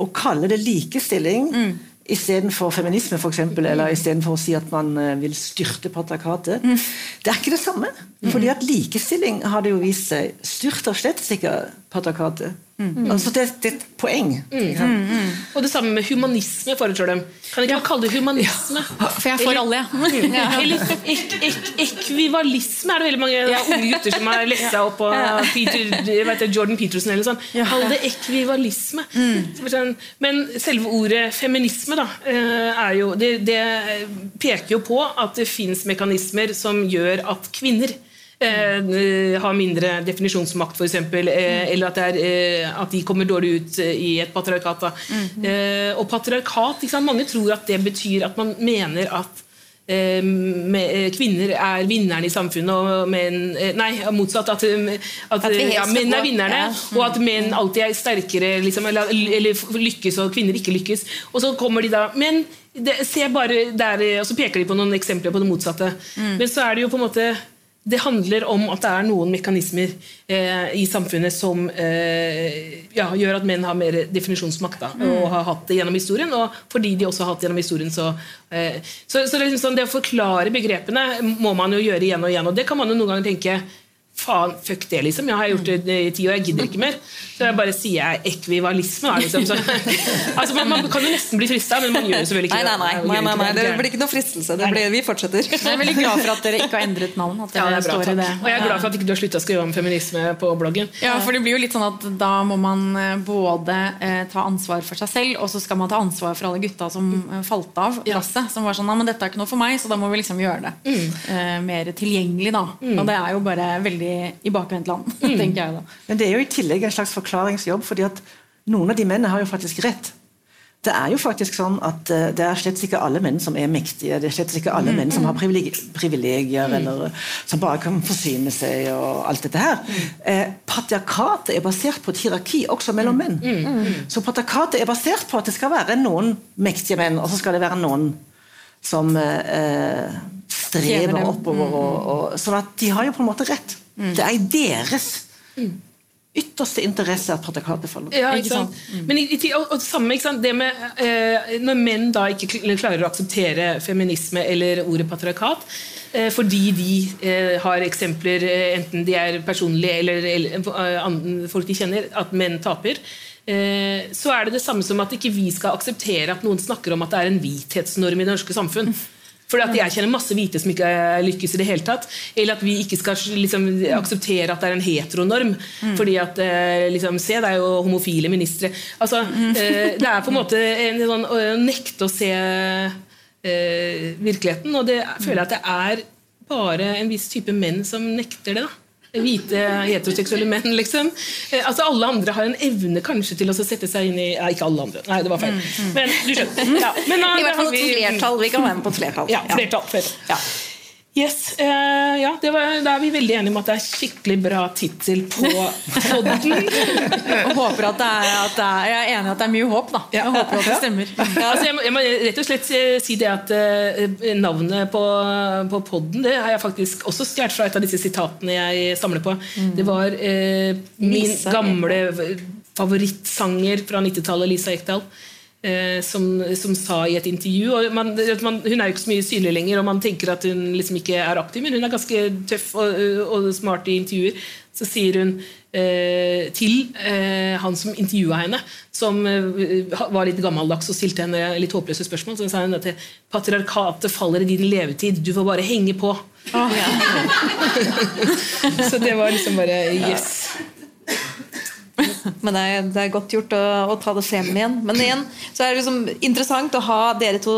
å 0.00 0.08
kalle 0.16 0.48
det 0.50 0.62
likestilling 0.64 1.50
mm 1.52 1.74
istedenfor 2.04 2.72
feminisme, 2.74 3.18
eksempel, 3.32 3.66
eller 3.70 3.92
istedenfor 3.94 4.36
å 4.36 4.40
si 4.40 4.52
at 4.56 4.66
man 4.72 4.92
eh, 5.00 5.14
vil 5.22 5.34
styrte 5.36 5.92
patriarkatet. 5.92 6.64
Mm. 6.64 6.76
Det 7.24 7.32
er 7.32 7.40
ikke 7.40 7.54
det 7.54 7.62
samme. 7.62 7.92
Fordi 8.24 8.50
at 8.52 8.64
likestilling 8.64 9.42
har 9.48 9.64
det 9.64 9.72
jo 9.72 9.80
vist 9.82 10.10
seg 10.12 10.36
styrter 10.44 10.96
slett 10.96 11.22
ikke 11.36 11.56
patriarkatet. 11.92 12.63
Mm. 12.74 13.10
Altså 13.10 13.30
det, 13.30 13.42
det, 13.62 13.70
er 13.70 13.76
et 13.76 13.82
poeng. 13.98 14.30
Mm. 14.50 14.94
Mm. 15.06 15.28
Og 15.54 15.62
det 15.62 15.70
samme 15.70 15.92
med 15.94 16.02
humanisme. 16.08 16.74
foreslår 16.78 17.06
dem. 17.06 17.20
Kan 17.52 17.62
ikke 17.62 17.76
ja. 17.76 17.82
kalle 17.86 18.02
det 18.02 18.10
humanisme? 18.16 18.80
Ja. 18.82 19.10
For 19.14 19.28
jeg 19.28 19.38
får 19.44 19.60
alle, 19.60 19.76
ja. 19.78 20.46
Eller 20.58 20.82
ek, 21.06 21.36
ek, 21.38 21.68
ekvivalisme 21.84 22.96
er 22.96 23.04
det 23.04 23.06
veldig 23.12 23.20
mange 23.22 23.44
unge 23.46 23.90
gutter 23.92 24.16
som 24.16 24.30
har 24.32 24.42
lest 24.50 24.66
seg 24.72 24.88
opp 24.88 24.98
på 24.98 25.10
Peter, 25.54 26.46
Jordan 26.48 26.80
Peterson 26.80 27.14
eller 27.14 27.28
sånn. 27.28 27.38
Kall 27.54 27.86
det 27.92 28.00
ekvivalisme. 28.10 29.06
Mm. 29.14 29.68
Sånn, 29.70 29.92
men 30.24 30.42
selve 30.58 30.90
ordet 30.98 31.28
feminisme 31.36 31.98
da, 32.00 32.08
eh, 32.26 32.82
er 32.88 32.98
jo, 32.98 33.12
det, 33.18 33.36
det 33.46 33.60
peker 34.42 34.74
jo 34.76 34.82
på 34.82 34.98
at 35.04 35.38
det 35.38 35.46
fins 35.46 35.86
mekanismer 35.86 36.56
som 36.58 36.82
gjør 36.90 37.22
at 37.36 37.48
kvinner 37.54 37.94
eh, 38.38 39.40
har 39.40 39.56
mindre 39.56 40.00
definisjonsmakt, 40.06 40.80
f.eks., 40.80 40.94
eh, 40.94 41.06
mm. 41.06 41.72
eller 41.72 41.90
at, 41.90 42.02
er, 42.08 42.20
eh, 42.20 42.68
at, 42.82 42.90
de 42.90 43.02
kommer 43.06 43.28
dårlig 43.28 43.54
ut 43.60 43.80
eh, 43.84 43.94
i 43.94 44.12
et 44.24 44.34
patriarkat. 44.34 44.86
Mm. 45.10 45.48
Eh, 45.48 45.90
og 45.98 46.08
patriarkat, 46.10 46.86
Mange 47.04 47.24
tror 47.28 47.52
at 47.52 47.66
det 47.66 47.80
betyr 47.84 48.24
at 48.26 48.36
man 48.36 48.54
mener 48.58 49.10
at 49.12 49.42
eh, 49.86 50.24
kvinner 51.14 51.54
er 51.54 51.86
vinnerne 51.88 52.26
i 52.26 52.32
samfunnet, 52.32 52.74
og 52.74 53.08
menn 53.12 53.54
Nei, 53.76 53.92
motsatt. 54.14 54.48
At, 54.54 54.64
at, 54.64 55.38
at 55.44 55.56
ja, 55.60 55.86
menn 55.90 56.12
er 56.12 56.24
vinnerne, 56.24 56.60
ja. 56.66 56.72
mm. 56.72 56.98
og 56.98 57.06
at 57.06 57.22
menn 57.22 57.54
alltid 57.54 57.86
er 57.86 57.96
sterkere, 57.96 58.58
liksom, 58.64 58.90
eller, 58.90 59.12
eller, 59.12 59.64
lykkes, 59.78 60.20
og 60.22 60.34
kvinner 60.34 60.56
ikke 60.56 60.74
lykkes. 60.74 61.06
Og 61.32 61.42
så 61.44 61.54
kommer 61.60 61.84
de 61.84 61.92
da 61.92 62.08
Men 62.16 62.44
det, 62.74 63.04
se 63.06 63.28
bare 63.30 63.68
der, 63.70 64.00
og 64.18 64.26
så 64.26 64.34
peker 64.34 64.58
de 64.60 64.66
på 64.66 64.74
noen 64.74 64.94
eksempler 64.96 65.30
på 65.30 65.42
det 65.42 65.46
motsatte. 65.46 65.92
Mm. 66.18 66.38
Men 66.40 66.48
så 66.50 66.64
er 66.66 66.74
det 66.74 66.88
jo 66.88 66.90
på 66.90 66.98
en 66.98 67.06
måte 67.06 67.34
det 67.84 68.00
handler 68.00 68.46
om 68.48 68.62
at 68.72 68.80
det 68.80 68.90
er 68.90 69.04
noen 69.04 69.28
mekanismer 69.34 69.90
eh, 70.26 70.70
i 70.80 70.86
samfunnet 70.88 71.34
som 71.34 71.66
eh, 71.68 72.86
ja, 72.96 73.10
gjør 73.12 73.36
at 73.36 73.44
menn 73.44 73.66
har 73.68 73.76
mer 73.76 73.98
definisjonsmakt 74.08 74.80
da, 74.80 74.88
mm. 74.96 75.04
og 75.10 75.26
har 75.34 75.44
hatt 75.50 75.66
det 75.68 75.76
gjennom 75.76 75.98
historien. 75.98 76.32
Og 76.32 76.56
fordi 76.72 76.94
de 76.96 77.08
også 77.10 77.26
har 77.26 77.34
hatt 77.34 77.42
det 77.42 77.48
gjennom 77.50 77.60
historien, 77.60 77.92
så, 77.92 78.08
eh, 78.48 78.80
så, 79.04 79.26
så 79.28 79.36
det, 79.36 79.50
liksom 79.50 79.60
sånn, 79.66 79.76
det, 79.76 79.84
å 79.84 79.92
forklare 79.92 80.54
begrepene 80.54 81.04
må 81.44 81.52
man 81.58 81.76
jo 81.76 81.82
gjøre 81.84 82.08
igjen 82.08 82.24
og 82.24 82.32
igjen. 82.32 82.48
Og 82.48 82.56
det 82.56 82.64
kan 82.70 82.80
man 82.80 82.88
jo 82.88 82.96
noen 82.96 83.12
ganger 83.12 83.28
tenke 83.28 83.58
faen, 84.14 84.54
fuck 84.62 84.86
det, 84.88 85.02
liksom. 85.08 85.28
Jeg 85.28 85.36
har 85.36 85.50
gjort 85.50 85.70
det 85.86 85.96
i 86.06 86.10
ti 86.14 86.26
år, 86.28 86.38
jeg 86.38 86.50
gidder 86.50 86.68
ikke 86.68 86.80
mer. 86.80 86.98
Så 87.34 87.48
jeg 87.48 87.56
bare 87.58 87.72
sier 87.74 87.96
jeg 87.98 88.34
ekvivalisme, 88.34 89.10
da, 89.10 89.14
liksom. 89.24 89.46
Så, 89.48 89.56
altså, 90.40 90.54
man, 90.54 90.70
man, 90.70 90.88
kan 90.92 91.02
jo 91.02 91.10
nesten 91.10 91.40
bli 91.40 91.48
frista, 91.50 91.80
men 91.82 91.96
man 91.96 92.06
gjør 92.06 92.22
det 92.22 92.28
selvfølgelig 92.30 92.50
ikke. 92.52 92.60
Nei, 92.62 92.76
nei, 92.78 92.92
nei, 93.10 93.22
nei, 93.26 93.34
nei, 93.40 93.48
det 93.58 93.64
blir 93.80 93.90
ikke 93.90 94.00
noe 94.00 94.12
fristelse. 94.12 94.56
Det 94.60 94.70
blir, 94.70 94.86
vi 94.94 95.02
fortsetter. 95.06 95.50
Jeg 95.50 95.60
er 95.72 95.80
veldig 95.80 95.96
glad 95.98 96.22
for 96.22 96.34
at 96.36 96.46
dere 96.46 96.60
ikke 96.62 96.78
har 96.78 96.86
endret 96.86 97.18
navn. 97.18 97.42
At 97.44 97.56
dere 97.56 97.74
ja, 97.74 97.80
bra, 97.80 97.98
står 97.98 98.12
i 98.12 98.16
det. 98.20 98.28
Og 98.38 98.48
jeg 98.50 98.58
er 98.60 98.66
glad 98.68 98.84
for 98.84 98.90
at 98.90 98.98
ikke 99.00 99.08
du 99.08 99.12
har 99.14 99.20
slutta 99.20 99.42
å 99.42 99.44
skrive 99.44 99.66
om 99.66 99.74
feminisme 99.74 100.24
på 100.40 100.52
bloggen. 100.62 100.90
Ja, 101.02 101.16
for 101.24 101.34
det 101.34 101.42
blir 101.44 101.56
jo 101.56 101.62
litt 101.64 101.74
sånn 101.74 101.86
at 101.88 102.06
da 102.20 102.32
må 102.46 102.58
man 102.60 102.86
eh, 103.00 103.16
både 103.26 103.80
eh, 103.98 104.20
ta 104.30 104.46
ansvar 104.46 104.86
for 104.86 105.02
seg 105.02 105.10
selv, 105.10 105.42
og 105.42 105.50
så 105.50 105.62
skal 105.62 105.80
man 105.82 105.90
ta 105.90 105.98
ansvar 105.98 106.38
for 106.38 106.52
alle 106.52 106.62
gutta 106.62 106.88
som 106.92 107.10
eh, 107.18 107.42
falt 107.46 107.82
av 107.82 107.98
lasset. 108.06 108.46
Som 108.54 108.68
var 108.68 108.78
sånn 108.78 108.84
Nei, 108.84 108.98
men 109.00 109.08
dette 109.08 109.24
er 109.24 109.32
ikke 109.32 109.40
noe 109.40 109.48
for 109.48 109.58
meg, 109.58 109.78
så 109.80 109.88
da 109.90 109.96
må 109.98 110.10
vi 110.12 110.20
liksom 110.20 110.38
gjøre 110.38 110.68
det 110.68 110.72
mm. 110.84 111.06
eh, 111.32 111.54
mer 111.64 111.88
tilgjengelig, 111.96 112.52
da. 112.54 112.64
Mm. 112.84 112.98
Og 113.00 113.08
det 113.08 113.14
er 113.16 113.34
jo 113.34 113.40
bare 113.42 113.68
veldig 113.82 114.03
veldig 114.04 114.40
i 114.42 114.50
bakvendtland. 114.50 115.12
Mm. 115.24 115.38
tenker 115.38 115.60
jeg 115.62 115.72
da. 115.72 115.80
Men 116.08 116.18
det 116.18 116.26
er 116.26 116.34
jo 116.34 116.42
i 116.42 116.50
tillegg 116.50 116.84
en 116.84 116.92
slags 116.92 117.14
forklaringsjobb, 117.16 117.82
fordi 117.82 118.04
at 118.04 118.20
noen 118.70 118.92
av 118.92 118.96
de 118.98 119.06
mennene 119.08 119.30
har 119.32 119.40
jo 119.40 119.48
faktisk 119.48 119.80
rett. 119.84 120.12
Det 120.84 120.92
er 120.92 121.14
jo 121.14 121.18
faktisk 121.18 121.56
sånn 121.56 121.78
at 121.80 122.10
uh, 122.12 122.26
det 122.36 122.44
er 122.44 122.58
slett 122.60 122.82
ikke 122.84 123.00
alle 123.00 123.22
menn 123.24 123.38
som 123.40 123.56
er 123.56 123.70
mektige. 123.72 124.18
Det 124.20 124.28
er 124.28 124.34
slett 124.36 124.52
ikke 124.58 124.74
alle 124.74 124.92
mm. 124.92 124.98
menn 125.00 125.14
som 125.14 125.24
har 125.24 125.36
privilegier, 125.38 126.68
mm. 126.68 126.74
eller 126.76 127.06
uh, 127.08 127.22
som 127.48 127.62
bare 127.62 127.80
kan 127.80 127.96
forsyne 128.04 128.52
seg 128.52 128.90
og 128.92 129.24
alt 129.30 129.46
dette 129.46 129.62
her. 129.62 129.80
Mm. 129.80 130.12
Uh, 130.28 130.52
patriarkatet 130.68 131.54
er 131.56 131.64
basert 131.64 132.04
på 132.04 132.12
et 132.12 132.20
hierarki 132.26 132.66
også 132.68 132.92
mellom 132.96 133.16
menn. 133.16 133.40
Mm. 133.40 133.64
Mm. 133.64 133.96
Så 134.12 134.20
patriarkatet 134.26 134.82
er 134.82 134.90
basert 134.90 135.24
på 135.30 135.40
at 135.40 135.48
det 135.48 135.56
skal 135.56 135.72
være 135.72 135.96
noen 136.02 136.34
mektige 136.60 137.00
menn, 137.00 137.16
og 137.22 137.32
så 137.32 137.40
skal 137.40 137.56
det 137.56 137.64
være 137.64 137.80
noen 137.80 138.10
som 138.84 139.08
streber 140.74 141.24
oppover. 141.24 141.72
Og, 141.72 141.94
og, 142.04 142.36
sånn 142.40 142.58
at 142.60 142.76
de 142.80 142.92
har 142.92 143.08
jo 143.08 143.16
på 143.16 143.24
en 143.24 143.30
måte 143.30 143.48
rett. 143.48 143.78
Mm. 143.96 144.14
Det 144.14 144.24
er 144.24 144.34
i 144.34 144.44
deres 144.50 145.08
mm. 145.56 145.72
ytterste 146.42 146.82
interesse 146.82 147.34
at 147.34 147.42
patriarkatet 147.44 147.90
faller. 147.90 148.14
Ja, 148.16 148.32
ikke 148.38 148.52
sant? 148.52 148.78
Mm. 148.92 149.04
Men 149.08 149.20
i, 149.22 149.26
i, 149.36 149.52
og, 149.54 149.68
og, 149.70 149.82
samme, 149.82 150.16
ikke 150.16 150.26
sant? 150.28 150.42
Det 150.42 150.54
med, 150.56 150.86
eh, 151.02 151.58
Når 151.62 151.78
menn 151.78 152.08
da 152.14 152.26
ikke 152.32 152.62
klarer 152.74 153.04
å 153.04 153.10
akseptere 153.10 153.74
feminisme 153.84 154.42
eller 154.54 154.82
ordet 154.84 155.06
patriarkat 155.10 155.66
eh, 156.14 156.30
fordi 156.34 156.64
de 156.74 156.96
eh, 157.22 157.54
har 157.62 157.86
eksempler, 157.86 158.48
eh, 158.48 158.66
enten 158.80 159.06
de 159.06 159.14
er 159.18 159.40
personlige 159.46 160.00
eller, 160.02 160.28
eller 160.34 160.58
eh, 160.58 161.48
folk 161.52 161.70
de 161.70 161.78
kjenner, 161.78 162.10
at 162.18 162.34
menn 162.34 162.58
taper, 162.64 162.98
eh, 163.46 164.10
så 164.14 164.34
er 164.34 164.46
det 164.46 164.58
det 164.58 164.64
samme 164.64 164.86
som 164.86 165.02
at 165.04 165.14
ikke 165.14 165.32
vi 165.34 165.50
skal 165.54 165.78
akseptere 165.78 166.34
at 166.34 166.46
noen 166.46 166.60
snakker 166.62 166.94
om 166.94 167.06
at 167.06 167.14
det 167.14 167.22
er 167.22 167.32
en 167.32 167.42
hvithetsnorm 167.42 168.20
i 168.20 168.26
det 168.26 168.34
norske 168.34 168.56
samfunn. 168.56 168.94
Fordi 169.50 169.64
at 169.66 169.76
jeg 169.78 169.94
kjenner 169.96 170.12
masse 170.12 170.34
hvite 170.36 170.60
som 170.60 170.72
ikke 170.72 170.90
lykkes 171.26 171.54
i 171.54 171.60
det 171.60 171.68
hele 171.68 171.86
tatt. 171.86 172.06
Eller 172.34 172.56
at 172.56 172.64
vi 172.64 172.78
ikke 172.82 172.98
skal 173.00 173.18
liksom, 173.36 173.66
akseptere 173.96 174.52
at 174.54 174.62
det 174.62 174.70
er 174.70 174.76
en 174.78 174.84
heteronorm. 174.84 175.52
Fordi 175.98 176.16
at 176.22 176.40
eh, 176.42 176.86
liksom, 176.94 177.20
Se, 177.24 177.38
det 177.40 177.50
er 177.52 177.60
jo 177.60 177.82
homofile 177.86 178.30
ministre. 178.32 178.70
Altså, 179.04 179.22
mm. 179.24 179.52
det 180.00 180.08
er 180.10 180.24
på 180.24 180.32
en 180.32 180.38
måte 180.38 180.60
en 180.60 181.02
sånn 181.08 181.28
å 181.28 181.42
nekte 181.60 182.08
å 182.08 182.12
se 182.12 182.30
eh, 182.34 184.08
virkeligheten. 184.20 184.74
Og 184.74 184.88
det 184.88 185.02
føler 185.20 185.42
jeg 185.42 185.46
at 185.46 185.54
det 185.54 185.62
er 185.76 186.06
bare 186.50 186.94
en 186.98 187.12
viss 187.12 187.30
type 187.32 187.52
menn 187.56 187.84
som 187.88 188.04
nekter 188.16 188.58
det. 188.58 188.64
da 188.66 188.83
hvite 189.14 189.60
heteroseksuelle 189.86 190.46
menn, 190.50 190.74
liksom. 190.76 191.10
Eh, 191.52 191.62
altså 191.68 191.86
Alle 191.90 192.06
andre 192.16 192.32
har 192.34 192.48
en 192.50 192.56
evne 192.66 193.00
kanskje 193.04 193.36
til 193.38 193.52
å 193.52 193.54
sette 193.56 193.86
seg 193.90 194.10
inn 194.10 194.18
i 194.18 194.28
ja, 194.34 194.48
Ikke 194.50 194.66
alle 194.66 194.82
andre, 194.88 195.02
nei, 195.06 195.22
det 195.22 195.30
var 195.30 195.38
feil. 195.42 195.58
Men 195.94 196.08
du 196.26 196.32
skjønner. 196.34 196.80
Ja, 196.80 196.92
men, 197.08 197.20
I 197.24 197.46
hvert 197.46 197.56
fall 197.60 197.70
et 197.72 197.78
vi- 197.78 197.88
flertall. 197.94 198.38
Vi 198.42 198.50
kan 198.50 198.62
være 198.66 198.74
med 198.80 198.84
på 198.84 198.94
et 198.94 199.00
flertall. 199.02 199.30
Ja, 199.30 199.42
flertall. 199.54 199.86
flertall. 199.90 200.16
Ja. 200.34 200.38
Yes, 201.16 201.54
uh, 201.60 201.66
ja, 202.20 202.38
det 202.42 202.50
var, 202.50 202.80
Da 202.82 202.96
er 202.96 203.02
vi 203.04 203.08
veldig 203.14 203.34
enige 203.38 203.52
om 203.52 203.58
at 203.60 203.68
det 203.68 203.74
er 203.76 203.82
skikkelig 203.84 204.34
bra 204.42 204.62
tittel 204.74 205.20
på 205.30 205.46
podden. 205.46 206.54
Og 207.46 207.52
håper 207.54 207.86
at 207.92 208.00
det 208.00 208.08
er, 208.08 208.30
at 208.40 208.56
det 208.56 208.64
er, 208.66 208.88
jeg 208.90 208.96
er 208.98 209.10
enig 209.12 209.30
i 209.30 209.32
at 209.34 209.38
det 209.38 209.46
er 209.46 209.52
mye 209.52 209.68
håp, 209.70 209.92
da. 209.94 210.00
Jeg 210.16 210.32
håper 210.34 210.58
at 210.58 210.66
det 210.66 210.78
stemmer. 210.80 211.12
Ja, 211.20 211.44
altså 211.52 211.68
jeg, 211.68 211.76
må, 211.76 211.84
jeg 211.86 211.94
må 211.94 212.02
rett 212.24 212.40
og 212.42 212.48
slett 212.48 212.70
eh, 212.80 212.96
si 213.04 213.18
det 213.20 213.28
at 213.30 213.52
uh, 213.54 214.24
navnet 214.42 214.90
på, 214.90 215.04
på 215.70 215.80
podden 215.92 216.26
det 216.26 216.34
har 216.34 216.50
jeg 216.56 216.62
faktisk 216.64 217.06
også 217.12 217.28
stjålet 217.30 217.54
fra 217.54 217.68
et 217.70 217.78
av 217.78 217.86
disse 217.86 218.00
sitatene 218.02 218.58
jeg 218.58 218.98
samler 218.98 219.22
på. 219.22 219.36
Det 219.78 219.86
var 219.86 220.18
uh, 220.18 220.82
min 220.98 221.14
Lisa 221.14 221.54
gamle 221.54 222.00
favorittsanger 222.74 223.86
fra 223.86 224.02
90-tallet, 224.02 224.50
Lisa 224.50 224.74
Ekdahl. 224.74 225.06
Eh, 225.64 225.98
Som, 226.04 226.28
som 226.60 226.76
sa 226.78 227.04
i 227.08 227.16
et 227.18 227.28
intervju 227.30 227.72
og 227.74 227.96
man, 227.96 228.12
man, 228.44 228.60
Hun 228.64 228.80
er 228.80 228.90
jo 228.90 228.94
ikke 228.94 229.06
så 229.06 229.12
mye 229.12 229.26
synlig 229.26 229.54
lenger, 229.56 229.80
og 229.80 229.88
man 229.88 230.02
tenker 230.04 230.34
at 230.34 230.44
hun 230.48 230.66
liksom 230.76 231.00
ikke 231.00 231.18
er 231.22 231.40
aktiv, 231.40 231.64
men 231.64 231.76
hun 231.76 231.84
er 231.84 231.92
ganske 231.92 232.26
tøff 232.50 232.74
og, 232.76 233.00
og 233.24 233.48
smart 233.56 233.88
i 233.88 233.98
intervjuer. 234.02 234.44
Så 234.74 234.84
sier 234.88 235.20
hun 235.20 235.36
eh, 235.70 236.50
til 236.56 236.88
eh, 236.98 237.54
han 237.62 237.76
som 237.78 237.94
intervjua 237.94 238.40
henne, 238.42 238.58
som 238.94 239.20
eh, 239.30 239.86
var 239.86 240.26
litt 240.26 240.42
gammeldags 240.42 240.90
og 240.90 240.98
stilte 240.98 241.22
henne 241.22 241.60
litt 241.62 241.74
håpløse 241.76 242.06
spørsmål, 242.08 242.36
så 242.40 242.48
sa 242.50 242.64
hun 242.64 242.74
at 242.80 242.88
patriarkatet 243.30 244.10
faller 244.10 244.42
i 244.42 244.50
din 244.50 244.66
levetid, 244.66 245.22
du 245.22 245.30
får 245.36 245.46
bare 245.46 245.66
henge 245.66 245.94
på. 245.98 246.10
så 248.90 248.98
det 249.00 249.14
var 249.16 249.32
liksom 249.32 249.56
bare 249.62 249.78
yes. 249.94 250.26
Men 252.40 252.56
det 252.56 252.62
er, 252.62 252.86
det 252.94 253.02
er 253.02 253.12
godt 253.12 253.34
gjort 253.34 253.52
å, 253.56 253.64
å 253.92 253.98
ta 254.00 254.14
det 254.16 254.24
frem 254.26 254.48
igjen. 254.52 254.78
Men 254.86 255.00
igjen 255.00 255.26
så 255.50 255.64
er 255.64 255.72
det 255.72 255.82
liksom 255.82 256.00
interessant 256.24 256.76
å 256.78 256.82
ha 256.86 257.00
dere 257.20 257.42
to 257.42 257.54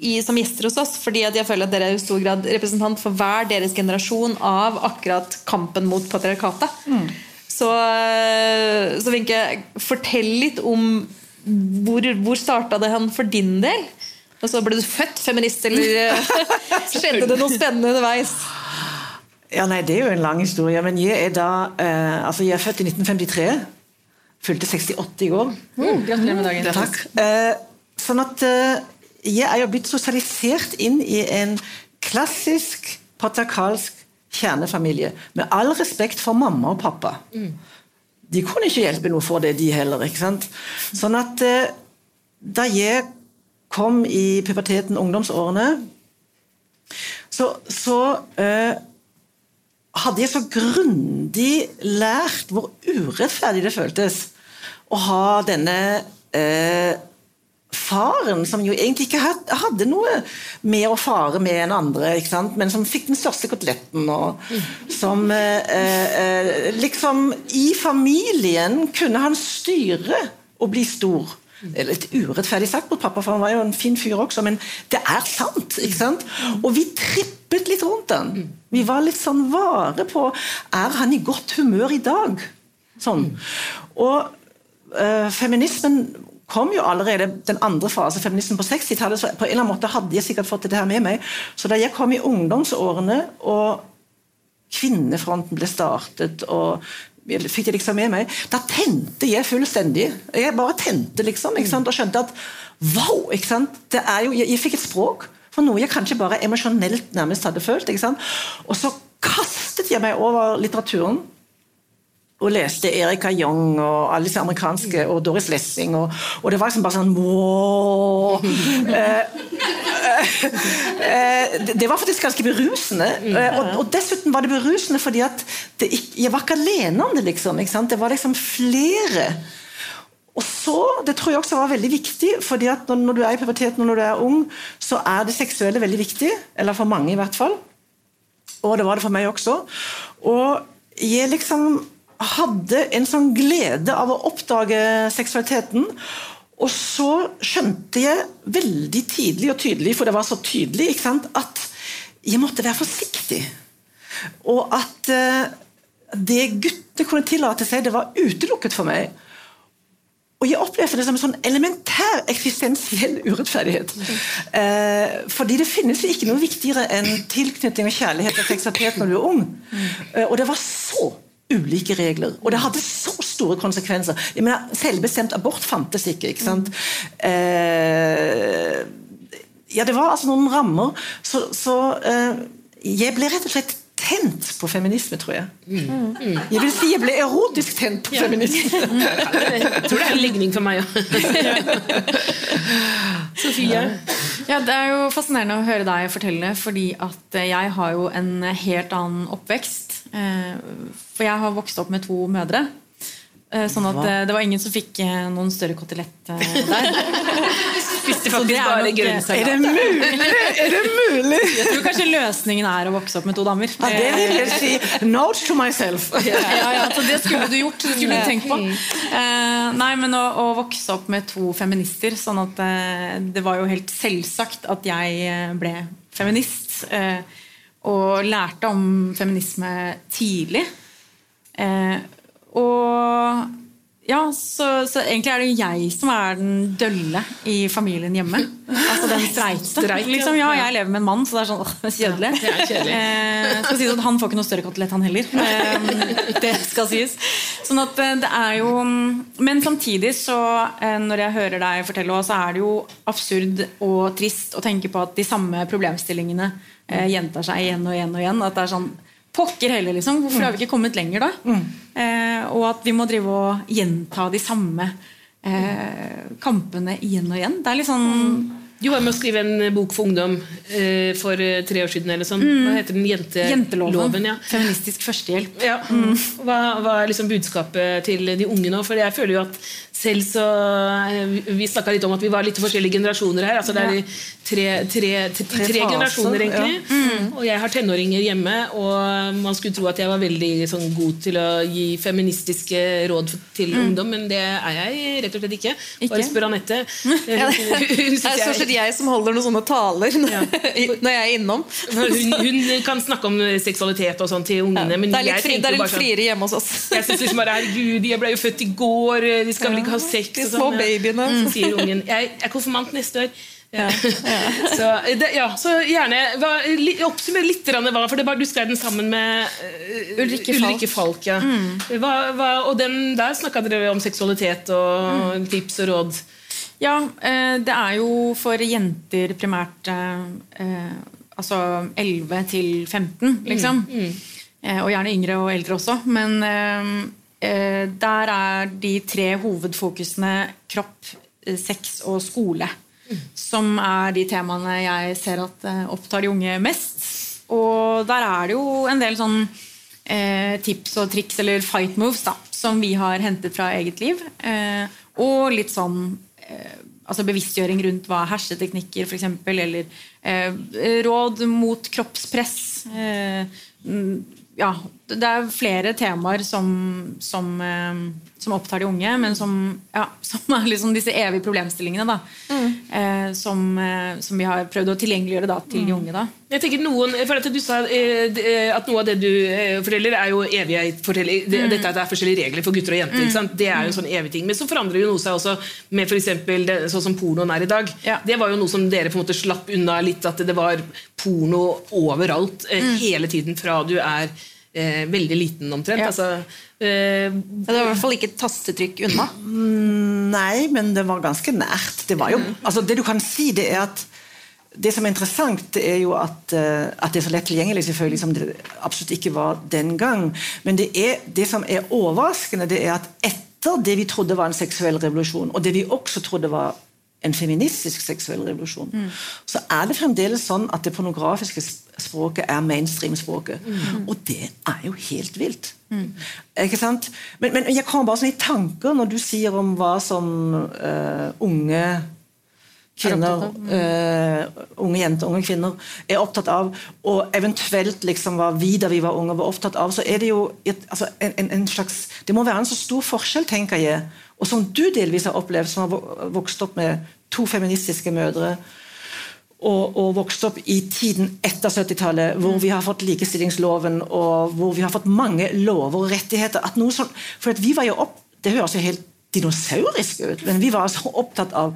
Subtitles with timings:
[0.00, 2.46] i, som gjester hos oss, fordi at jeg føler at dere er i stor grad
[2.48, 6.78] representant for hver deres generasjon av akkurat kampen mot patriarkatet.
[7.50, 9.40] Så, eh, så Wenche,
[9.82, 11.02] fortell litt om
[11.84, 13.84] hvor, hvor starta det hen for din del?
[14.40, 16.16] Og så Ble du født feminist, eller
[16.92, 18.32] skjedde det noe spennende underveis?
[19.50, 20.80] Ja, nei, Det er jo en lang historie.
[20.82, 23.50] Men jeg er da eh, altså jeg er født i 1953.
[24.40, 25.52] Fylte 68 i går.
[25.76, 26.68] Gratulerer med dagen.
[26.72, 26.96] Takk.
[27.20, 27.52] Eh,
[28.00, 28.80] sånn at eh,
[29.28, 31.58] jeg er jo blitt sosialisert inn i en
[32.00, 32.88] klassisk
[33.20, 33.98] patriarkalsk
[34.32, 35.12] kjernefamilie.
[35.36, 37.18] Med all respekt for mamma og pappa.
[38.30, 40.06] De kunne ikke hjelpe noe for det, de heller.
[40.06, 40.48] ikke sant?
[40.88, 41.72] Sånn at eh,
[42.40, 43.04] da jeg
[43.70, 45.66] kom i puberteten, ungdomsårene,
[47.30, 47.98] så, så
[50.00, 54.18] hadde jeg så grundig lært hvor urettferdig det føltes
[54.90, 55.78] å ha denne
[56.34, 56.98] eh,
[57.70, 59.22] faren som jo egentlig ikke
[59.62, 60.20] hadde noe
[60.66, 62.16] med å fare med enn andre,
[62.58, 64.08] men som fikk den største koteletten.
[64.10, 64.40] Og
[64.90, 70.26] som eh, eh, liksom I familien kunne han styre
[70.60, 71.36] og bli stor.
[71.60, 74.56] Litt urettferdig sagt mot pappa, for han var jo en fin fyr også, men
[74.92, 75.76] det er sant.
[75.76, 76.24] ikke sant?
[76.62, 78.48] Og vi trippet litt rundt den.
[78.72, 82.40] Vi var litt sånn vare på Er han i godt humør i dag?
[83.00, 83.26] Sånn.
[84.00, 84.39] Og
[85.30, 86.00] feminismen
[86.50, 89.90] kom jo allerede den andre fase, feminismen på 60-tallet, så på en eller annen måte
[89.92, 91.28] hadde jeg sikkert fått det her med meg.
[91.54, 93.84] Så da jeg kom i ungdomsårene, og
[94.74, 96.82] kvinnefronten ble startet, og
[97.26, 100.08] fikk det liksom med meg, da tente jeg fullstendig.
[100.34, 102.34] Jeg bare tente, liksom, og skjønte at
[102.96, 103.28] wow!
[103.34, 103.82] ikke sant?
[103.92, 107.46] Det er jo, jeg, jeg fikk et språk for noe jeg kanskje bare emosjonelt nærmest
[107.46, 107.88] hadde følt.
[107.90, 108.30] ikke sant?
[108.66, 111.20] Og så kastet jeg meg over litteraturen
[112.40, 115.92] og leste Erika Young og alle disse amerikanske, og Doris Lessing.
[115.98, 118.40] Og, og det var liksom bare sånn wow.
[120.00, 120.24] Eh,
[121.04, 123.06] eh, det- var faktisk ganske berusende.
[123.28, 125.44] Eh, og, og dessuten var det berusende fordi at
[125.80, 127.24] det, jeg var ikke alene om det.
[127.24, 127.82] liksom, ikke?
[127.90, 129.26] Det var liksom flere.
[130.34, 133.36] Og så, Det tror jeg også var veldig viktig, fordi at når, når du er
[133.36, 136.30] i puberteten og når du er ung, så er det seksuelle veldig viktig.
[136.56, 137.54] Eller for mange, i hvert fall.
[138.62, 139.60] Og det var det for meg også.
[140.22, 140.60] Og
[141.00, 141.84] jeg liksom
[142.20, 144.80] hadde en sånn glede av å oppdage
[145.14, 145.86] seksualiteten.
[146.60, 147.08] Og så
[147.40, 151.64] skjønte jeg veldig tidlig og tydelig, for det var så tydelig, sant, at
[152.26, 153.40] jeg måtte være forsiktig.
[154.52, 155.48] Og at eh,
[156.12, 159.14] det gutter kunne tillate seg, det var utelukket for meg.
[160.40, 163.92] Og jeg opplevde det som en sånn elementær eksistensiell urettferdighet.
[164.56, 169.10] Eh, fordi det finnes jo ikke noe viktigere enn tilknytning og kjærlighet og seksualitet når
[169.10, 169.42] du er ung.
[170.14, 171.10] Eh, og det var så
[171.50, 174.18] ulike regler, og det hadde så store konsekvenser.
[174.36, 176.30] Jeg mener, Selvbestemt abort fantes ikke.
[176.34, 176.70] ikke sant?
[177.24, 178.80] Eh,
[179.74, 180.96] ja, det var altså noen rammer.
[181.22, 182.42] Så, så eh,
[182.86, 185.44] jeg ble rett og slett tent på feminisme, tror jeg.
[185.68, 188.80] Jeg vil si jeg ble erotisk tent på feminisme.
[189.60, 190.88] Jeg tror det er en ligning for meg òg.
[193.40, 193.82] Sofie?
[194.48, 198.42] Ja, Det er jo fascinerende å høre deg fortelle, fordi at jeg har jo en
[198.64, 199.99] helt annen oppvekst.
[200.12, 200.54] Eh,
[201.14, 202.66] For jeg har vokst opp med to mødre.
[203.50, 205.00] Eh, Sånn at eh, det var ingen som fikk
[205.34, 206.42] noen større kotelett der.
[208.00, 209.40] Spiste Så det faktisk er bare grønnsaker.
[209.40, 210.20] Er det mulig?!
[210.64, 211.40] Er det mulig?!
[211.58, 213.74] Jeg tror kanskje løsningen er å vokse opp med to damer.
[213.80, 214.70] Ja, det vil jeg si.
[215.10, 216.08] Note to myself.
[216.26, 216.42] ja,
[216.78, 217.82] ja, så Det skulle du gjort.
[217.82, 218.58] Det skulle du tenkt på.
[218.60, 222.62] Eh, nei, men å, å vokse opp med to feminister, sånn at
[223.34, 225.74] det var jo helt selvsagt at jeg ble
[226.14, 226.84] feminist.
[226.90, 227.20] Eh,
[227.88, 228.82] og lærte om
[229.16, 229.70] feminisme
[230.12, 230.66] tidlig.
[231.60, 231.96] Eh,
[232.60, 233.48] og
[234.10, 238.40] ja, så, så egentlig er det jeg som er den dølle i familien hjemme.
[238.70, 239.84] Altså den streite.
[240.14, 242.30] Liksom, ja, jeg lever med en mann, så det er sånn åh, kjedelig.
[242.40, 242.96] det er kjedelig.
[242.96, 245.30] Eh, skal sies at Han får ikke noe større kotelett, han heller.
[245.44, 247.14] Eh, det skal sies.
[247.68, 248.72] Sånn at eh, det er jo
[249.46, 250.40] Men samtidig, så
[250.80, 252.74] eh, når jeg hører deg fortelle, så er det jo
[253.10, 256.50] absurd og trist å tenke på at de samme problemstillingene
[256.90, 258.42] eh, gjentar seg igjen og igjen og igjen.
[258.46, 258.90] At det er sånn
[259.30, 260.24] Pokker heller, liksom.
[260.24, 261.28] Hvorfor har vi ikke kommet lenger da?
[261.46, 264.88] Eh, og at vi må drive og gjenta de samme
[265.46, 267.60] eh, kampene igjen og igjen.
[267.62, 268.08] Det er litt sånn
[268.80, 270.34] Du var med å skrive en bok for ungdom
[270.72, 272.10] eh, for eh, tre år siden.
[272.14, 272.40] eller sånn.
[272.42, 273.06] Hva heter den?
[273.06, 274.24] Jente Jenteloven.
[274.24, 274.34] ja.
[274.50, 275.62] Feministisk førstehjelp.
[275.62, 275.78] Ja.
[276.42, 278.80] Hva, hva er liksom budskapet til de unge nå?
[278.88, 279.58] For jeg føler jo at
[280.00, 280.42] selv så
[281.12, 283.60] eh, Vi snakka litt om at vi var litt forskjellige generasjoner her.
[283.60, 284.00] altså Det er
[284.50, 287.00] tre, tre, tre, tre, generasjoner, egentlig.
[287.36, 291.22] Og jeg har tenåringer hjemme, og man skulle tro at jeg var veldig sånn, god
[291.24, 295.56] til å gi feministiske råd til til ungdom, men det er jeg rett og slett
[295.56, 295.74] ikke.
[295.74, 296.28] Bare Ikke?
[296.30, 296.80] spør Anette.
[297.30, 300.46] Ja, det er stort sett jeg som holder noen sånne taler når,
[301.04, 301.64] når jeg er innom.
[301.94, 305.58] hun, hun kan snakke om seksualitet og sånn til ungene, men det er litt, fri,
[305.60, 306.70] det er litt sånn friere hjemme hos oss.
[306.96, 309.96] jeg synes liksom bare, herregud, jeg ble jo født i går, de skal vel ikke
[309.96, 310.84] ha sex De og små sånn, ja.
[310.84, 311.30] babyene.
[311.30, 312.04] Mm, sier ungen.
[312.10, 313.48] Jeg er konfirmant neste år.
[313.70, 313.86] Ja.
[314.76, 318.66] så, det, ja, så gjerne hva, li, Oppsummer litt, hva, for det var, du skrev
[318.72, 320.64] den sammen med uh, Ulrikke Falk.
[320.64, 321.38] Ulrikke Falk ja.
[322.02, 326.20] hva, hva, og den, der snakka dere om seksualitet og tips og råd.
[326.80, 330.22] Ja, eh, det er jo for jenter primært eh,
[330.64, 330.92] eh,
[331.36, 331.58] altså
[331.92, 333.82] 11 til 15, liksom.
[333.90, 335.98] Eh, og gjerne yngre og eldre også.
[336.08, 340.32] Men eh, der er de tre hovedfokusene
[340.72, 341.12] kropp,
[341.60, 342.68] sex og skole.
[343.34, 347.00] Som er de temaene jeg ser at eh, opptar de unge mest.
[347.50, 349.40] Og der er det jo en del sånn
[350.04, 354.22] eh, tips og triks, eller fight moves, da, som vi har hentet fra eget liv.
[354.46, 354.86] Eh,
[355.20, 356.04] og litt sånn
[356.46, 356.78] eh,
[357.10, 359.82] altså bevisstgjøring rundt hva er herseteknikker, f.eks., eller
[360.22, 362.56] eh, råd mot kroppspress.
[362.94, 364.14] Eh, mm,
[364.60, 364.70] ja,
[365.18, 366.66] det er flere temaer som,
[367.22, 368.02] som, eh,
[368.38, 369.54] som opptar de unge, men som,
[369.94, 372.06] ja, som er liksom disse evige problemstillingene.
[372.06, 372.18] Da,
[372.50, 373.34] mm.
[373.34, 376.14] som, eh, som vi har prøvd å tilgjengeliggjøre da, til de unge.
[376.14, 376.26] Da.
[376.50, 380.16] Jeg tenker noen, for at Du sa eh, at noe av det du eh, forteller,
[380.18, 383.28] er jo evige forteller, det, Dette at det er forskjellige regler for gutter og jenter.
[383.30, 383.54] sant?
[383.58, 384.48] Det er jo en sånn evig ting.
[384.48, 385.54] Men så forandrer jo noe seg også
[385.94, 386.18] med for
[386.66, 387.92] det, sånn som pornoen er i dag.
[388.02, 388.18] Ja.
[388.26, 390.82] Det var jo noe som dere på en måte slapp unna litt, at det var
[391.22, 391.64] porno
[392.00, 394.34] overalt eh, hele tiden fra du er
[394.72, 396.02] eh, veldig liten omtrent.
[396.02, 396.10] Ja.
[396.10, 396.42] Altså,
[396.78, 399.28] eh, Det var i hvert fall ikke et tastetrykk unna.
[400.30, 402.06] Nei, men det var ganske nært.
[402.06, 404.06] Det, var jo, altså det du kan si, det er at
[404.70, 408.20] det som er interessant, er jo at, eh, at det er så lett tilgjengelig, selvfølgelig,
[408.22, 408.52] som det
[408.86, 410.30] absolutt ikke var den gang.
[410.62, 414.48] Men det, er, det som er overraskende, det er at etter det vi trodde var
[414.48, 416.78] en seksuell revolusjon, og det vi også trodde var
[417.26, 418.92] en feministisk seksuell revolusjon,
[419.46, 421.62] så er det fremdeles sånn at det pornografiske
[422.00, 423.66] språket er mainstream-språket.
[424.06, 425.74] Og det er jo helt vilt.
[426.60, 427.10] Ikke sant?
[427.38, 431.28] Men, men jeg kommer bare sånn i tanker når du sier om hva som uh,
[431.42, 431.84] unge
[433.00, 436.72] kvinner, uh, unge jenter, unge kvinner er opptatt av,
[437.08, 440.30] og eventuelt liksom var vi da vi var unge var opptatt av, så er det
[440.32, 443.80] jo et, altså en, en, en slags Det må være en så stor forskjell, tenker
[443.80, 444.04] jeg,
[444.40, 448.54] og som du delvis har opplevd, som har vokst opp med to feministiske mødre.
[449.60, 454.72] Og, og vokst opp i tiden etter 70-tallet, hvor vi har fått likestillingsloven, og hvor
[454.72, 456.64] vi har fått mange lover og rettigheter.
[456.64, 459.02] At noe sånn, for at vi var jo opp, Det høres jo helt
[459.36, 461.74] dinosaurisk ut, men vi var altså opptatt av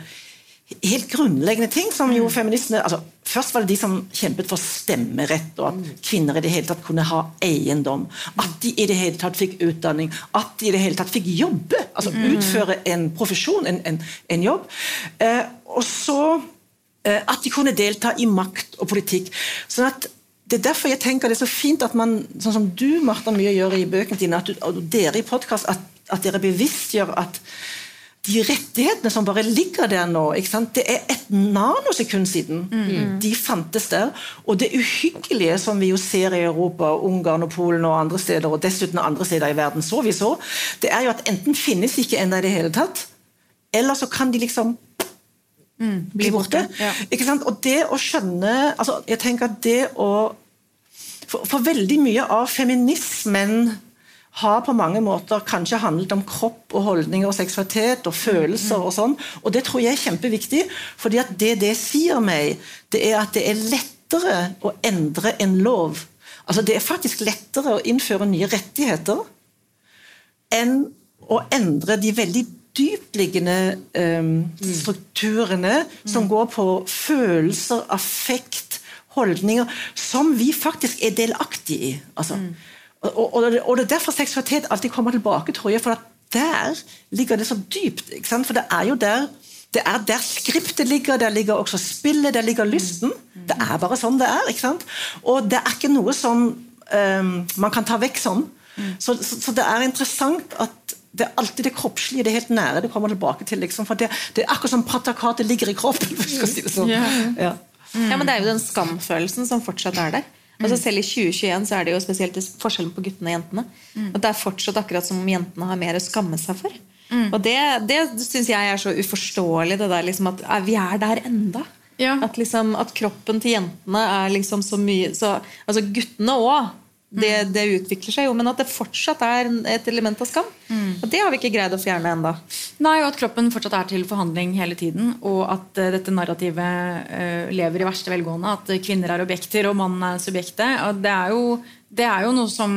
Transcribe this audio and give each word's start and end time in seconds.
helt 0.82 1.10
grunnleggende 1.12 1.70
ting 1.72 1.90
som 1.94 2.12
jo 2.14 2.30
feministene 2.32 2.82
altså 2.84 3.02
Først 3.24 3.54
var 3.54 3.64
det 3.64 3.72
de 3.72 3.76
som 3.80 3.94
kjempet 4.12 4.46
for 4.46 4.60
stemmerett, 4.60 5.56
og 5.56 5.70
at 5.70 6.02
kvinner 6.04 6.37
i 6.37 6.42
det 6.44 6.50
hele 6.52 6.68
tatt 6.68 6.82
kunne 6.84 7.06
ha 7.08 7.22
eiendom. 7.42 8.02
At 8.37 8.58
de 8.60 8.74
i 8.76 8.84
det 8.87 8.98
hele 8.98 9.16
tatt 9.18 9.38
fikk 9.40 9.54
utdanning, 9.64 10.10
at 10.37 10.52
de 10.60 10.68
i 10.68 10.72
det 10.74 10.82
hele 10.82 10.98
tatt 10.98 11.10
fikk 11.10 11.30
jobbe. 11.32 11.80
altså 11.96 12.12
Utføre 12.12 12.76
en 12.92 13.06
profesjon, 13.16 13.64
en, 13.66 13.80
en, 13.88 13.96
en 14.37 14.44
jobb. 14.44 14.68
Eh, 15.24 15.40
og 15.72 15.87
så 15.88 16.18
eh, 16.37 17.22
at 17.24 17.40
de 17.40 17.54
kunne 17.54 17.72
delta 17.74 18.12
i 18.20 18.28
makt 18.28 18.76
og 18.84 18.92
politikk. 18.92 19.32
sånn 19.72 19.88
at 19.88 20.10
det 20.44 20.58
er 20.58 20.66
derfor 20.68 20.92
jeg 20.92 21.00
tenker 21.00 21.32
det 21.32 21.38
er 21.38 21.46
så 21.46 21.48
fint 21.48 21.82
at 21.82 21.96
man, 21.96 22.18
sånn 22.37 22.58
som 22.58 22.66
du 22.76 23.00
Martha, 23.02 23.32
mye 23.32 23.54
gjør 23.56 23.78
i 23.78 23.87
bøkene 23.88 24.20
dine, 24.20 24.37
at 24.37 24.52
du, 24.52 24.54
og 24.68 24.82
dere 24.92 25.22
i 25.22 25.24
podkast, 25.26 25.70
at, 25.72 25.80
at 26.12 26.28
dere 26.28 26.42
bevisstgjør 26.44 27.14
at 27.24 27.40
de 28.24 28.40
rettighetene 28.40 29.10
som 29.12 29.26
bare 29.26 29.42
ligger 29.44 29.88
der 29.90 30.06
nå 30.08 30.30
Det 30.74 30.84
er 30.88 31.02
et 31.12 31.26
nanosekund 31.28 32.26
siden 32.26 32.68
mm. 32.70 33.18
de 33.20 33.34
fantes 33.34 33.88
der. 33.88 34.10
Og 34.46 34.58
det 34.58 34.72
uhyggelige 34.72 35.58
som 35.58 35.80
vi 35.80 35.90
jo 35.90 35.96
ser 35.96 36.32
i 36.32 36.44
Europa, 36.44 36.94
Ungarn 36.96 37.42
og 37.42 37.50
Polen 37.50 37.84
og 37.84 38.00
andre 38.00 38.18
steder, 38.18 38.48
og 38.48 38.62
dessuten 38.62 38.98
andre 38.98 39.24
steder 39.24 39.48
i 39.48 39.56
verden, 39.56 39.82
så 39.82 40.00
vi 40.00 40.12
så, 40.12 40.37
det 40.82 40.92
er 40.92 41.04
jo 41.04 41.10
at 41.10 41.28
enten 41.28 41.54
finnes 41.54 41.98
ikke 41.98 42.18
ennå 42.18 42.40
i 42.40 42.46
det 42.46 42.50
hele 42.50 42.72
tatt, 42.72 43.06
eller 43.74 43.94
så 43.94 44.06
kan 44.06 44.32
de 44.32 44.38
liksom 44.38 44.78
mm, 45.80 46.00
bli 46.14 46.30
borte. 46.30 46.68
Ja. 46.80 46.92
Ikke 47.10 47.24
sant? 47.24 47.44
Og 47.44 47.60
det 47.64 47.84
å 47.90 47.98
skjønne 48.00 48.74
altså 48.78 49.02
jeg 49.08 49.20
tenker 49.20 49.50
at 49.50 49.60
det 49.64 49.90
å 49.96 50.32
for, 51.28 51.44
for 51.48 51.64
veldig 51.64 51.98
mye 52.00 52.24
av 52.30 52.48
feminismen 52.52 53.74
har 54.40 54.62
på 54.66 54.74
mange 54.74 54.98
måter 55.04 55.44
kanskje 55.46 55.78
handlet 55.78 56.12
om 56.16 56.24
kropp 56.26 56.74
og 56.74 56.86
holdninger 56.88 57.28
og 57.28 57.36
seksualitet 57.36 58.08
og 58.10 58.16
følelser 58.18 58.82
og 58.82 58.94
sånn. 58.96 59.14
Og 59.44 59.54
det 59.54 59.62
tror 59.68 59.84
jeg 59.84 59.94
er 59.94 60.02
kjempeviktig, 60.02 60.64
fordi 60.98 61.20
at 61.22 61.30
det 61.38 61.52
det 61.62 61.74
sier 61.78 62.18
meg, 62.24 62.58
det 62.90 63.04
er 63.12 63.20
at 63.20 63.36
det 63.36 63.44
er 63.50 63.62
lettere 63.62 64.40
å 64.66 64.74
endre 64.82 65.36
en 65.42 65.54
lov. 65.62 66.02
Altså 66.44 66.66
Det 66.66 66.74
er 66.76 66.84
faktisk 66.84 67.22
lettere 67.24 67.76
å 67.76 67.84
innføre 67.86 68.26
nye 68.28 68.50
rettigheter 68.50 69.22
enn 70.54 70.82
å 71.24 71.40
endre 71.54 71.96
de 72.02 72.10
veldig 72.14 72.44
dyptliggende 72.74 73.58
um, 73.94 74.32
strukturene 74.58 75.84
som 76.02 76.26
går 76.28 76.48
på 76.52 76.66
følelser, 76.90 77.84
affekt, 77.94 78.80
holdninger, 79.14 79.70
som 79.94 80.32
vi 80.34 80.50
faktisk 80.50 80.98
er 81.06 81.14
delaktige 81.14 81.92
i. 81.92 81.92
altså. 82.18 82.40
Og, 83.04 83.34
og, 83.34 83.44
og, 83.44 83.76
det 83.76 83.84
er 83.84 83.94
derfor 83.96 84.12
seksualitet 84.16 84.68
alltid 84.70 84.90
kommer 84.90 85.14
tilbake, 85.14 85.52
tror 85.52 85.72
jeg. 85.74 85.82
For 85.84 85.98
der 86.32 86.76
ligger 87.10 87.36
det 87.36 87.46
så 87.46 87.58
dypt. 87.58 88.12
For 88.28 88.56
det 88.56 88.64
er 88.70 88.90
jo 88.90 88.94
der 88.94 89.26
det 89.74 89.82
er 89.82 90.02
der 90.06 90.20
skriptet 90.22 90.88
ligger, 90.88 91.16
der 91.18 91.28
ligger 91.34 91.54
også 91.54 91.78
spillet, 91.78 92.34
der 92.34 92.42
ligger 92.46 92.64
lysten. 92.64 93.10
Det 93.34 93.56
er 93.58 93.78
bare 93.82 93.96
sånn 93.98 94.20
det 94.20 94.28
er. 94.30 94.48
ikke 94.48 94.62
sant? 94.62 94.84
Og 95.26 95.48
det 95.50 95.58
er 95.58 95.72
ikke 95.74 95.90
noe 95.90 96.14
som 96.14 96.44
um, 96.54 97.32
man 97.58 97.74
kan 97.74 97.86
ta 97.86 97.98
vekk 97.98 98.20
sånn. 98.22 98.44
Så, 98.98 99.16
så, 99.22 99.38
så, 99.38 99.54
det 99.54 99.64
er 99.66 99.82
interessant 99.86 100.54
at 100.62 100.94
det 101.14 101.26
er 101.28 101.34
alltid 101.38 101.68
det 101.68 101.74
kroppslige, 101.76 102.24
det 102.26 102.32
helt 102.34 102.54
nære, 102.54 102.84
det 102.84 102.90
kommer 102.90 103.10
tilbake 103.10 103.46
til. 103.46 103.60
Liksom, 103.62 103.86
for 103.86 103.98
det, 103.98 104.08
det 104.34 104.44
er 104.44 104.54
akkurat 104.54 104.76
som 104.76 104.86
patriarkatet 104.86 105.46
ligger 105.46 105.70
i 105.70 105.76
kroppen. 105.78 106.14
si 106.50 106.62
det 106.62 106.72
sånn. 106.74 106.90
Ja. 106.90 107.52
ja, 107.94 108.16
men 108.16 108.26
det 108.26 108.34
er 108.34 108.42
jo 108.42 108.50
den 108.52 108.62
skamfølelsen 108.62 109.50
som 109.50 109.62
fortsatt 109.62 109.98
er 109.98 110.18
der. 110.20 110.32
Altså 110.60 110.78
Selv 110.78 111.00
i 111.00 111.04
2021 111.06 111.68
så 111.68 111.76
er 111.76 111.86
det 111.86 111.94
jo 111.94 112.02
spesielt 112.02 112.36
forskjellen 112.62 112.92
på 112.94 113.04
guttene 113.04 113.30
og 113.30 113.36
jentene. 113.38 113.64
Mm. 113.94 114.10
At 114.14 114.20
Det 114.22 114.30
er 114.30 114.42
fortsatt 114.42 114.80
akkurat 114.80 115.06
som 115.06 115.22
om 115.22 115.30
jentene 115.30 115.70
har 115.70 115.80
mer 115.80 115.98
å 115.98 116.02
skamme 116.02 116.38
seg 116.40 116.58
for. 116.60 116.76
Mm. 117.10 117.28
Og 117.32 117.40
Det, 117.42 117.56
det 117.88 118.00
syns 118.22 118.50
jeg 118.52 118.70
er 118.70 118.80
så 118.80 118.94
uforståelig, 118.94 119.78
det 119.80 119.90
der 119.90 120.06
liksom 120.06 120.30
at 120.30 120.44
vi 120.66 120.78
er 120.80 121.00
der 121.02 121.24
enda. 121.26 121.64
Ja. 122.00 122.16
At, 122.26 122.38
liksom, 122.40 122.72
at 122.78 122.90
kroppen 122.96 123.38
til 123.42 123.54
jentene 123.54 124.00
er 124.16 124.32
liksom 124.34 124.64
så 124.66 124.74
mye 124.80 125.12
så, 125.14 125.36
Altså 125.62 125.84
guttene 125.94 126.34
òg 126.42 126.72
det, 127.14 127.52
det, 127.54 127.64
utvikler 127.78 128.14
seg 128.14 128.26
jo, 128.26 128.32
men 128.34 128.48
at 128.50 128.58
det 128.58 128.66
fortsatt 128.66 129.20
er 129.22 129.50
et 129.70 129.86
element 129.90 130.18
av 130.18 130.26
skam. 130.26 130.46
Mm. 130.66 130.96
Og 130.98 131.06
Det 131.10 131.20
har 131.22 131.30
vi 131.30 131.38
ikke 131.38 131.52
greid 131.54 131.76
å 131.76 131.78
fjerne 131.78 132.10
enda. 132.16 132.32
Nei, 132.82 132.96
og 133.02 133.12
at 133.12 133.18
kroppen 133.20 133.52
fortsatt 133.54 133.76
er 133.78 133.90
til 133.92 134.06
forhandling 134.08 134.56
hele 134.58 134.74
tiden. 134.78 135.12
Og 135.22 135.44
at 135.46 135.78
uh, 135.78 135.92
dette 135.94 136.14
narrativet 136.14 137.12
uh, 137.12 137.52
lever 137.54 137.84
i 137.84 137.86
verste 137.86 138.10
velgående. 138.10 138.56
At 138.58 138.74
uh, 138.74 138.80
kvinner 138.82 139.14
er 139.14 139.22
objekter 139.22 139.70
og 139.70 139.78
mannen 139.78 140.02
er 140.08 140.24
subjektet. 140.24 140.82
Og 140.88 141.04
det 141.04 141.14
er 141.14 141.36
jo, 141.36 141.44
det 141.94 142.08
er 142.08 142.26
jo 142.26 142.34
noe 142.34 142.50
som, 142.50 142.74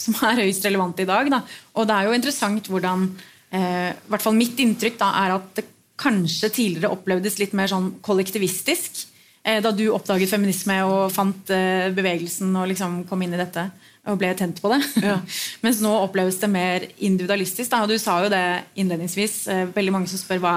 som, 0.00 0.18
er 0.30 0.42
høyst 0.46 0.64
relevant 0.70 1.04
i 1.04 1.08
dag. 1.12 1.28
Da. 1.36 1.44
Og 1.76 1.88
det 1.90 1.98
er 1.98 2.08
jo 2.08 2.16
interessant 2.16 2.72
hvordan 2.72 3.10
i 3.52 4.08
hvert 4.08 4.22
fall 4.24 4.32
Mitt 4.32 4.56
inntrykk 4.64 4.94
da, 4.96 5.10
er 5.26 5.34
at 5.34 5.48
det 5.58 5.66
kanskje 6.00 6.48
tidligere 6.48 6.94
opplevdes 6.94 7.36
litt 7.36 7.52
mer 7.52 7.68
sånn 7.68 7.90
kollektivistisk. 8.00 9.02
Eh, 9.42 9.58
da 9.62 9.72
du 9.74 9.88
oppdaget 9.90 10.30
feminisme 10.30 10.76
og 10.86 11.08
fant 11.10 11.50
eh, 11.50 11.88
bevegelsen 11.94 12.52
og 12.54 12.68
liksom 12.70 13.00
kom 13.08 13.24
inn 13.24 13.34
i 13.34 13.40
dette 13.40 13.70
og 14.02 14.18
ble 14.18 14.32
tent 14.34 14.58
på 14.58 14.70
det. 14.72 14.80
Ja. 15.02 15.20
Mens 15.64 15.78
nå 15.82 15.90
oppleves 15.94 16.40
det 16.42 16.48
mer 16.50 16.86
individualistisk. 16.98 17.70
Da. 17.70 17.84
Du 17.86 17.94
sa 18.02 18.16
jo 18.24 18.30
det 18.32 18.42
innledningsvis. 18.78 19.36
Eh, 19.50 19.68
veldig 19.74 19.92
mange 19.94 20.10
som 20.10 20.18
spør 20.18 20.40
hva, 20.42 20.54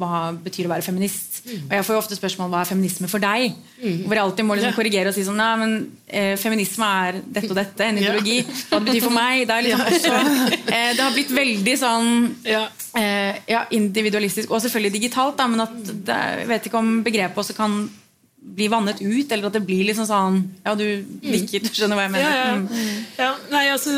hva 0.00 0.26
betyr 0.44 0.68
å 0.68 0.72
være 0.74 0.84
feminist. 0.84 1.40
Mm. 1.46 1.70
Og 1.70 1.72
jeg 1.78 1.86
får 1.88 1.96
jo 1.96 2.02
ofte 2.02 2.18
spørsmål 2.18 2.52
hva 2.52 2.60
er 2.60 2.68
feminisme 2.68 3.08
for 3.08 3.24
deg? 3.24 3.56
Mm. 3.80 4.02
Hvor 4.04 4.18
jeg 4.18 4.24
alltid 4.26 4.48
må 4.48 4.58
liksom 4.58 4.76
korrigere 4.76 5.12
og 5.12 5.16
si 5.16 5.24
sånn 5.24 5.40
Nei, 5.40 5.52
men 5.62 5.72
eh, 6.04 6.34
feminisme 6.40 6.90
er 7.06 7.22
dette 7.24 7.48
og 7.48 7.56
dette. 7.62 7.88
En 7.88 8.02
ideologi. 8.02 8.42
Hva 8.44 8.82
det 8.82 8.90
betyr 8.90 9.06
for 9.08 9.16
meg. 9.16 9.46
Det, 9.48 9.58
liksom 9.68 9.86
også, 9.88 10.12
eh, 10.76 10.92
det 10.92 11.00
har 11.00 11.16
blitt 11.16 11.32
veldig 11.40 11.78
sånn 11.80 12.12
eh, 12.44 13.40
ja, 13.48 13.64
individualistisk, 13.72 14.52
og 14.52 14.60
selvfølgelig 14.66 14.98
digitalt, 15.00 15.40
da, 15.40 15.48
men 15.48 15.64
at 15.64 15.80
det, 15.80 16.20
jeg 16.42 16.52
vet 16.52 16.68
ikke 16.68 16.84
om 16.84 16.94
begrepet 17.08 17.40
også 17.40 17.56
kan 17.56 17.80
blir 18.42 18.68
vannet 18.72 19.00
ut, 19.00 19.32
eller 19.32 19.48
at 19.48 19.56
det 19.56 19.62
blir 19.64 19.84
liksom 19.88 20.06
sånn 20.08 20.40
Ja, 20.64 20.74
du 20.76 20.84
nikker, 21.22 21.62
du 21.62 21.70
skjønner 21.70 21.98
hva 21.98 22.06
jeg 22.06 22.12
mener. 22.14 22.26
Ja, 22.26 22.42
ja. 22.42 22.56
Mm. 22.58 23.04
ja 23.16 23.30
nei, 23.52 23.62
altså 23.72 23.94